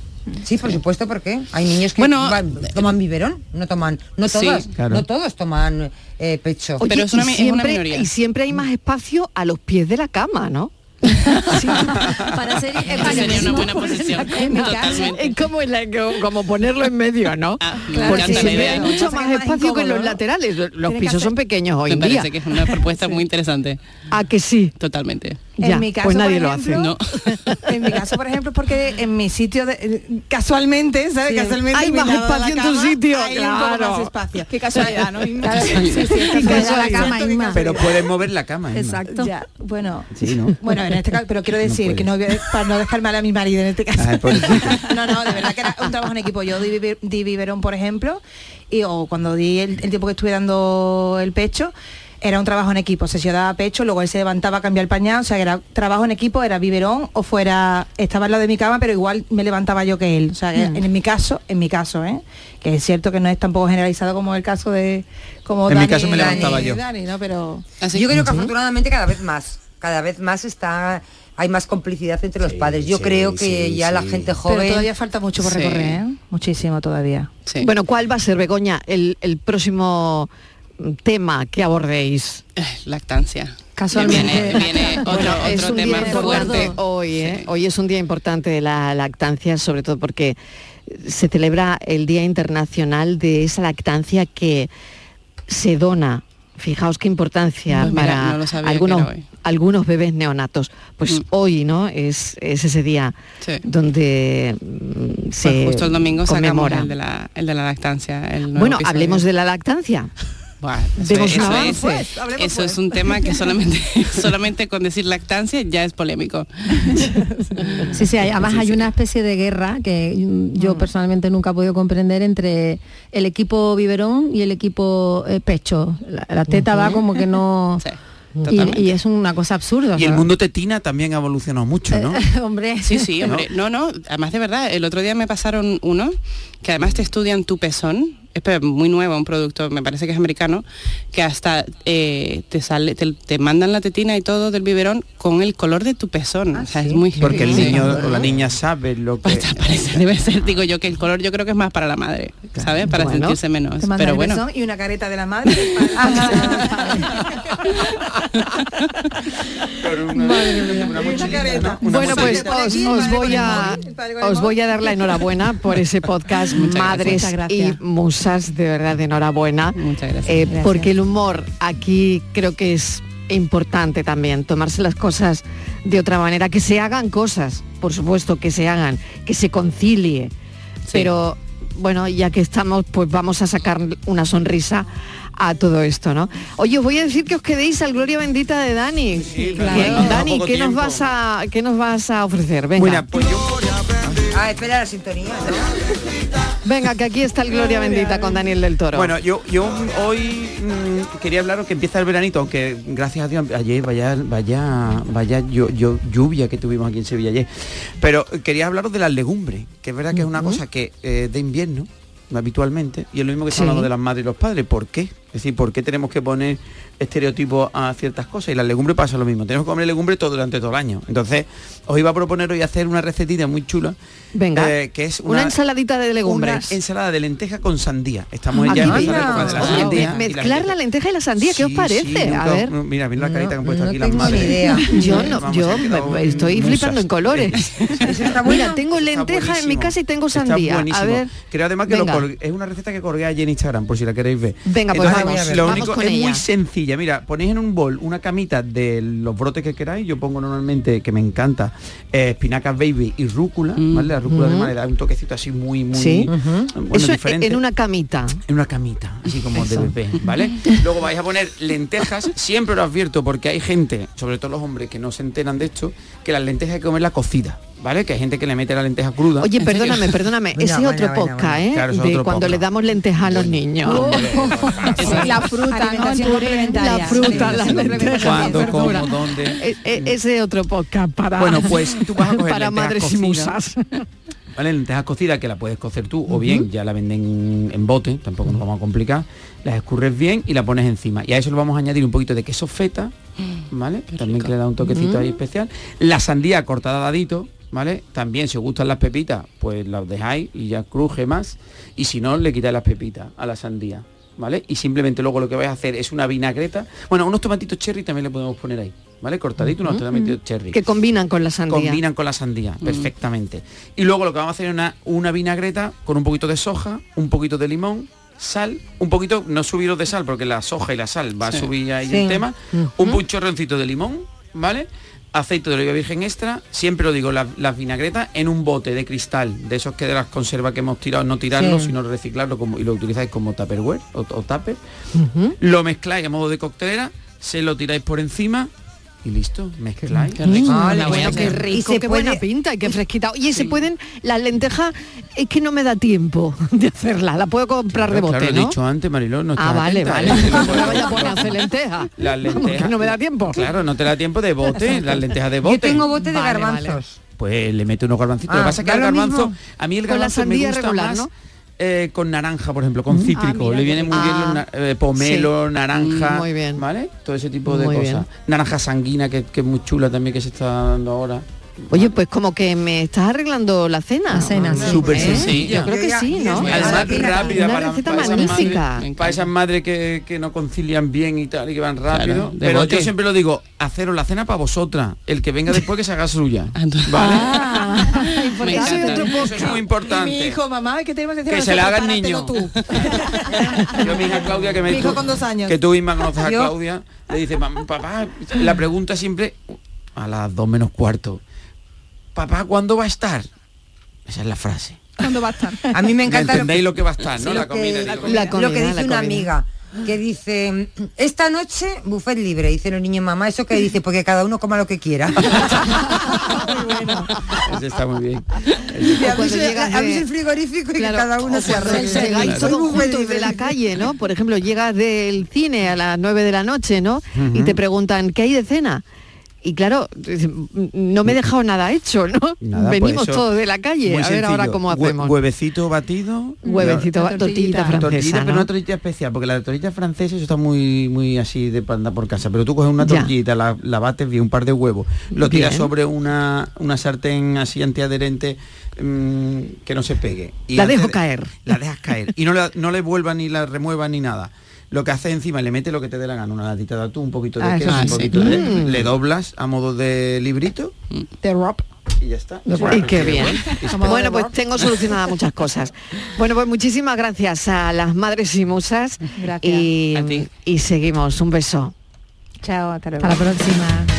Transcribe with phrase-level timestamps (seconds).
[0.44, 4.40] Sí, por supuesto, porque hay niños que Bueno, van- toman biberón, no toman, no Sí,
[4.46, 4.96] todas, claro.
[4.96, 6.78] no todos toman eh, pecho.
[6.80, 7.98] Oye, Pero es una mi- es una siempre, minoría.
[7.98, 10.72] y siempre hay más espacio a los pies de la cama, ¿no?
[12.36, 12.74] Para ser
[13.14, 14.28] sería una buena posición.
[15.20, 15.86] Es como, en la-
[16.22, 17.58] como ponerlo en medio, ¿no?
[17.62, 18.74] Ah, me Porque idea.
[18.74, 20.04] hay mucho más espacio que en los incómodo, ¿no?
[20.04, 20.56] laterales.
[20.74, 22.10] Los pisos son pequeños hoy Me en día.
[22.22, 23.80] parece que es una propuesta muy interesante.
[24.12, 24.72] ¿A que sí?
[24.78, 25.38] Totalmente.
[25.68, 26.72] Ya, en mi caso, pues nadie por lo hace.
[26.72, 27.49] ejemplo, No.
[27.70, 31.32] En mi caso, por ejemplo, porque en mi sitio, de- eh, casualmente, ¿sabes?
[31.32, 31.36] Sí.
[31.36, 33.91] Casualmente Hay más espacio en tu cama, sitio, hay un poco claro.
[33.91, 34.47] más espacio.
[34.49, 35.20] Qué casualidad, ¿no?
[35.41, 36.78] Claro, sí, sí, Qué casualidad.
[36.78, 37.51] la cama, Inma.
[37.53, 38.70] Pero puedes mover la cama.
[38.70, 38.80] Inma.
[38.80, 39.26] Exacto.
[39.26, 40.05] Ya, bueno.
[40.16, 40.55] Sí, ¿no?
[40.62, 41.95] Bueno, en este caso, pero quiero decir puede.
[41.95, 42.18] que no
[42.51, 44.03] para no dejar mal a mi marido en este caso.
[44.07, 44.80] Ay, pobrecita.
[44.95, 46.43] no, no, de verdad que era un trabajo en equipo.
[46.43, 48.22] Yo di, di biberón, por ejemplo,
[48.70, 51.74] y o cuando di el, el tiempo que estuve dando el pecho,
[52.22, 53.06] era un trabajo en equipo.
[53.06, 55.60] Yo daba pecho, luego él se levantaba a cambiar el pañal, o sea, que era
[55.74, 59.26] trabajo en equipo, era biberón o fuera, estaba al lado de mi cama, pero igual
[59.30, 60.30] me levantaba yo que él.
[60.32, 60.76] O sea, que Mm.
[60.84, 62.22] en mi caso, en mi caso, ¿eh?
[62.62, 65.06] que es cierto que no es tampoco generalizado como el caso de
[65.44, 66.76] como En mi Dani- caso me Dani- levantaba yo.
[66.76, 67.18] Dani, ¿no?
[67.20, 71.02] Pero Así Yo creo que afortunadamente cada vez más, cada vez más está
[71.38, 72.86] hay más complicidad entre los padres.
[72.86, 75.60] Yo sí, creo que sí, ya la gente Pero joven todavía falta mucho por Sí.
[75.60, 76.16] recorrer, ¿eh?
[76.32, 77.32] Muchísimo todavía.
[77.46, 77.64] Sí.
[77.64, 80.30] Bueno, ¿cuál va a ser, Begoña, el, el próximo
[81.04, 82.46] tema que abordéis?
[82.56, 83.56] Eh, lactancia.
[83.76, 84.34] Casualmente.
[84.54, 86.72] Viene, viene otro, Bueno, es otro un tema día fuerte.
[86.76, 87.36] hoy, ¿eh?
[87.40, 87.44] Sí.
[87.48, 90.36] Hoy es un día importante de la lactancia, sobre todo porque
[91.08, 94.70] se celebra el Día Internacional de esa lactancia que
[95.48, 96.24] se dona.
[96.58, 99.08] Fijaos qué importancia Pues mira, para no algunos,
[99.44, 100.72] algunos bebés neonatos.
[100.98, 101.24] Pues Mm.
[101.30, 101.88] hoy, ¿no?
[101.88, 103.54] Es, es ese día Sí.
[103.64, 106.80] donde mm, se Pues justo el domingo sacamos conmemora.
[106.80, 108.28] el de, la, el de la lactancia.
[108.28, 108.90] el nuevo Bueno, episodio.
[108.90, 110.10] hablemos de la lactancia.
[111.01, 111.70] Eso es- un eso avance.
[111.70, 112.72] es- Pues, hablemos eso pues.
[112.74, 113.82] es un tema que solamente,
[114.22, 116.45] solamente con decir lactancia ya es polémico.
[117.93, 121.53] Sí, sí, hay- además hay una especie de guerra que mm, yo personalmente nunca he
[121.53, 122.80] podido comprender entre
[123.12, 125.97] el equipo biberón y el equipo eh, pecho.
[126.07, 127.80] La, la teta va como que no...
[128.34, 128.80] totalmente.
[128.80, 129.95] y, y es una cosa absurda.
[129.99, 132.14] Y el mundo tetina también ha evolucionado mucho, ¿no?
[132.45, 132.82] hombre.
[132.84, 133.47] Sí, sí, hombre.
[133.49, 136.12] No, no, además de verdad, el otro día me pasaron uno
[136.62, 140.18] que además te estudian tu pezón es muy nuevo, un producto, me parece que es
[140.18, 140.64] americano,
[141.12, 145.42] que hasta eh, te sale, te, te mandan la tetina y todo del biberón con
[145.42, 146.56] el color de tu pezón.
[146.56, 149.30] o sea, es muy Porque el niño o la niña sabe lo que...
[149.58, 151.96] Parece, debe ser, digo yo, que el color yo creo que es más para la
[151.96, 152.88] madre, ¿sabes?
[152.88, 153.20] Para Bueno.
[153.20, 153.84] sentirse menos.
[153.98, 154.36] Pero el bueno.
[154.36, 155.56] pezón y una careta de la madre.
[161.82, 163.78] Bueno, pues os, os voy a
[164.24, 167.74] os voy a dar la enhorabuena por ese podcast Madres y.
[168.20, 169.74] De verdad de enhorabuena.
[169.76, 170.64] Eh, Gracias.
[170.64, 175.44] porque el humor aquí creo que es importante también, tomarse las cosas
[175.86, 180.30] de otra manera, que se hagan cosas, por supuesto que se hagan, que se concilie.
[180.92, 181.38] Pero
[181.78, 184.86] bueno, ya que estamos, pues vamos a sacar una sonrisa
[185.34, 186.28] a todo esto, ¿no?
[186.58, 189.22] Oye, os voy a decir que os quedéis al Gloria Bendita de Dani.
[189.56, 189.96] claro.
[189.96, 192.68] Poco Dani, ¿qué nos vas a qué nos vas a ofrecer?
[192.68, 192.82] Venga.
[192.82, 193.60] Bueno, pues yo
[194.36, 195.56] Ah, espera la sintonía, ¿no?
[196.66, 198.98] Venga, que aquí está el Gloria Bendita con Daniel del Toro.
[198.98, 199.70] Bueno, yo, yo
[200.06, 205.02] hoy mm, quería hablaros que empieza el veranito, aunque gracias a Dios ayer vaya, vaya,
[205.08, 207.48] vaya yo, yo- lluvia que tuvimos aquí en Sevilla ayer.
[208.02, 211.30] Pero quería hablaros de las legumbres, que es verdad que es una cosa que eh,
[211.32, 211.88] de invierno
[212.34, 213.56] habitualmente y es lo mismo que Sí.
[213.56, 214.66] está hablando de las madres y los padres.
[214.66, 215.10] ¿Por qué?
[215.30, 216.58] Es decir, ¿por qué tenemos que poner
[216.98, 218.50] estereotipos a ciertas cosas?
[218.50, 219.46] Y las legumbres pasa lo mismo.
[219.46, 221.02] Tenemos que comer legumbres todo durante todo el año.
[221.08, 221.46] Entonces,
[221.86, 223.94] os iba a proponer hoy hacer una recetita muy chula.
[224.34, 226.68] Venga, eh, que es una, ensaladita de legumbres.
[226.68, 228.26] una ensalada de lenteja con sandía.
[228.32, 230.14] Estamos Ah, ya empezando la época de la sandía.
[230.16, 232.06] mezclar la lenteja y la sandía, ¿qué os parece?
[232.06, 232.70] sí, a ver.
[232.72, 234.44] Mira, mira la carita que han puesto no aquí las tengo ni madres.
[234.50, 234.78] idea.
[235.00, 237.72] Yo no, Vamos, yo me- estoy flipando en colores.
[238.46, 240.74] Mira, tengo lenteja en mi casa y tengo Está sandía.
[240.74, 241.06] A buenísimo.
[241.06, 241.28] ver.
[241.52, 242.06] Creo además que lo
[242.40, 244.56] es una receta que colgué ayer en Instagram, por si la queréis ver.
[244.66, 246.28] Venga, pues vamos, lo vamos único con es ella.
[246.28, 246.98] muy sencilla.
[246.98, 250.06] Mira, ponéis en un bol una camita de los brotes que queráis.
[250.08, 251.74] Yo pongo normalmente, que me encanta,
[252.12, 254.08] eh, espinacas baby y rúcula, ¿vale?
[254.10, 256.26] La rúcula de le da un toquecito así muy, muy Sí.
[256.28, 257.48] bueno, Eso diferente.
[257.48, 258.26] en una camita.
[258.48, 259.82] En una camita, así como Eso.
[259.82, 260.50] de bebé, ¿vale?
[260.84, 264.90] Luego vais a poner lentejas, siempre lo advierto porque hay gente, sobre todo los hombres
[264.90, 265.92] que no se enteran de esto,
[266.24, 268.06] que las lentejas hay que comerla cocida, ¿vale?
[268.06, 269.42] Que hay gente que le mete la lenteja cruda.
[269.42, 271.60] Oye, perdóname, perdóname, ese es otro podcast.
[271.60, 271.72] ¿eh?
[271.74, 272.52] Claro, eso es de otro cuando podcast.
[272.52, 274.12] le damos lentejas a los niños.
[275.26, 276.40] la fruta, ¿no?
[276.74, 278.24] La fruta, la lenteja.
[278.24, 279.44] ¿Cuándo, cómo, dónde?
[279.44, 283.18] E- e- ese otro podcast para, Bueno, pues tú vas a coger para madres y
[283.18, 283.76] cocidas.
[283.76, 283.76] musas.
[284.58, 284.74] ¿Vale?
[284.74, 288.52] Lentejas cocidas que la puedes cocer tú o bien ya la venden en bote, tampoco
[288.52, 289.24] nos vamos a complicar.
[289.64, 291.24] Las escurres bien y la pones encima.
[291.26, 293.12] Y a eso le vamos a añadir un poquito de queso feta,
[293.72, 294.02] ¿vale?
[294.18, 295.70] También que le da un toquecito ahí especial.
[296.00, 298.04] La sandía cortada a dadito, ¿vale?
[298.14, 301.58] También si os gustan las pepitas, pues las dejáis y ya cruje más.
[301.96, 304.04] Y si no, le quitáis las pepitas a la sandía.
[304.38, 304.64] ¿Vale?
[304.70, 306.86] Y simplemente luego lo que vais a hacer es una vinagreta.
[307.10, 308.94] Bueno, unos tomatitos cherry también le podemos poner ahí.
[309.22, 309.38] ¿Vale?
[309.38, 311.76] Cortaditos, unos tomatitos cherry Que combinan con la sandía.
[311.90, 313.62] combinan con la sandía perfectamente
[313.98, 316.56] y luego lo que vamos a hacer es una, una vinagreta con un poquito de
[316.56, 318.08] soja un poquito de limón
[318.38, 321.52] sal un poquito no subiros de sal porque la soja y la sal va a
[321.52, 322.16] subir ahí Sí.
[322.16, 322.54] el tema
[322.98, 324.20] un buen chorroncito de limón
[324.54, 324.88] vale
[325.32, 329.06] aceite de oliva virgen extra siempre lo digo la- las vinagretas en un bote de
[329.06, 331.88] cristal de esos que de las conservas que hemos tirado no tirarlo Sí.
[331.88, 334.76] sino reciclarlo como, y lo utilizáis como tupperware o, o tupper
[335.60, 338.68] lo mezcláis a modo de coctelera se lo tiráis por encima
[339.26, 342.36] y listo mezcláis Mm, Ah, la bueno, voy a qué y rico, se qué buena
[342.36, 343.32] pinta y qué fresquita.
[343.32, 344.94] Oye, se pueden, las lentejas,
[345.36, 348.62] es que no me da tiempo de hacerla, la puedo comprar de bote, claro, ¿no?
[348.62, 350.32] he dicho antes, Mariló, no ah, vale, atenta, vale.
[350.32, 350.44] ¿eh?
[350.46, 352.08] Que lo No puedes- vaya a poner a hacer lentejas.
[352.18, 352.90] Las lentejas.
[352.90, 353.52] no me da tiempo.
[353.52, 355.76] Claro, no te da tiempo de bote, las lentejas de bote.
[355.76, 357.20] Yo tengo bote de Vale, garbanzos.
[357.38, 358.54] Pues le mete unos garbancitos.
[358.56, 359.64] lo Ah, que pasa es que ¿da el lo garbanzo, mismo?
[359.78, 361.32] a mí el Con la garbanzo me gusta regular, más ¿no?
[361.80, 363.66] Eh, con naranja, por ejemplo, con cítrico.
[363.66, 365.74] mira le qué viene muy bien Ah, na- eh, pomelo, sí.
[365.74, 366.80] naranja, Mm, muy bien.
[366.80, 367.10] ¿vale?
[367.24, 368.12] Todo ese tipo de Muy cosas.
[368.14, 368.26] bien.
[368.48, 371.42] Naranja sanguina, que, que es muy chula también, que se está dando ahora.
[371.92, 374.36] Oye, pues como que me estás arreglando la cena.
[374.36, 374.82] La cena, sí.
[374.92, 375.20] Súper ¿Eh?
[375.20, 375.80] sencilla.
[375.80, 376.60] Yo creo que sí, ¿no?
[376.60, 378.80] Además, rápida Una para, receta para esas magnífica.
[379.00, 382.36] madres- para esas madres que, que no concilian bien y tal y que van rápido.
[382.36, 382.96] Claro, pero bote.
[382.98, 385.16] yo siempre lo digo, haceros la cena para vosotras.
[385.26, 386.68] El que venga después que se haga suya.
[387.10, 387.36] ¿Vale?
[387.42, 388.06] Ah,
[388.66, 390.26] Me Eso es muy importante.
[390.30, 392.46] Mi hijo, mamá, que tenemos que hacer Que se la haga el niño.
[394.06, 395.68] Yo mi hija Claudia que me Mi hijo con dos años.
[395.68, 399.54] que tú misma conoces a Claudia, le dice, "Mam- papá, la pregunta siempre
[400.16, 401.40] a las dos menos cuarto.
[402.34, 403.44] Papá, ¿cuándo va a estar?
[404.28, 404.98] Esa es la frase.
[405.18, 405.74] ¿Cuándo va a estar?
[405.94, 407.54] A mí me encanta lo ¿Entendéis lo que va a estar, no?
[407.54, 408.02] La comida.
[408.02, 408.22] la digo.
[408.22, 408.44] comida.
[408.46, 409.66] La comida, lo que dice una amiga
[410.06, 414.46] que dice esta noche buffet libre dice los niños mamá eso que dice porque cada
[414.46, 415.34] uno coma lo que quiera
[417.76, 418.46] Ese está muy bien.
[419.00, 423.28] Y O abrís cuando de- el frigorífico y que cada uno se arregle todos juntos
[423.28, 424.14] de la calle, ¿no?
[424.14, 427.22] Por ejemplo, llegas del cine a las 9 de la noche, ¿no?
[427.54, 429.04] Y te preguntan, ¿qué hay de cena?
[429.62, 430.07] Y claro,
[430.93, 432.39] no me he dejado nada hecho, ¿no?
[432.62, 434.16] Nada, pues Venimos todos de la calle.
[434.18, 435.30] A ver ahora cómo hacemos.
[435.30, 436.55] Huevecito batido.
[436.64, 438.53] Huevecito, Una ba- tortillita francesa, Tortillita, pero ¿no?
[438.53, 442.14] una tortilla especial, porque la tortilla francesa eso está muy muy así de para andar
[442.14, 442.49] por casa.
[442.49, 445.05] Pero tú coges una tortillita, la, la bates bien, un par de huevos,
[445.36, 448.57] lo tiras sobre una, una sartén así antiadherente
[449.01, 450.53] mm, que no se pegue.
[450.70, 451.47] La antes dejo de- caer.
[451.66, 452.34] La dejas caer.
[452.36, 454.51] Y no, la- no le vuelvas ni la remuevas ni nada.
[454.92, 457.04] Lo que haces encima, le metes lo que te dé la gana, una latita de
[457.04, 458.10] atún, un poquito de Ah, queso, eso un sí.
[458.16, 458.58] poquito de...
[458.58, 458.86] Mm.
[458.88, 460.94] Le doblas a modo de librito.
[461.42, 461.84] De rock.
[462.22, 462.62] Y ya está.
[462.66, 463.46] Y qué bien.
[463.98, 465.94] Bueno, Bueno, pues tengo solucionadas muchas cosas.
[466.38, 469.20] Bueno, pues muchísimas gracias a las madres y musas.
[469.62, 471.40] Y, y seguimos.
[471.40, 471.94] Un beso.
[472.62, 473.26] Chao, hasta luego.
[473.28, 474.19] Hasta la próxima.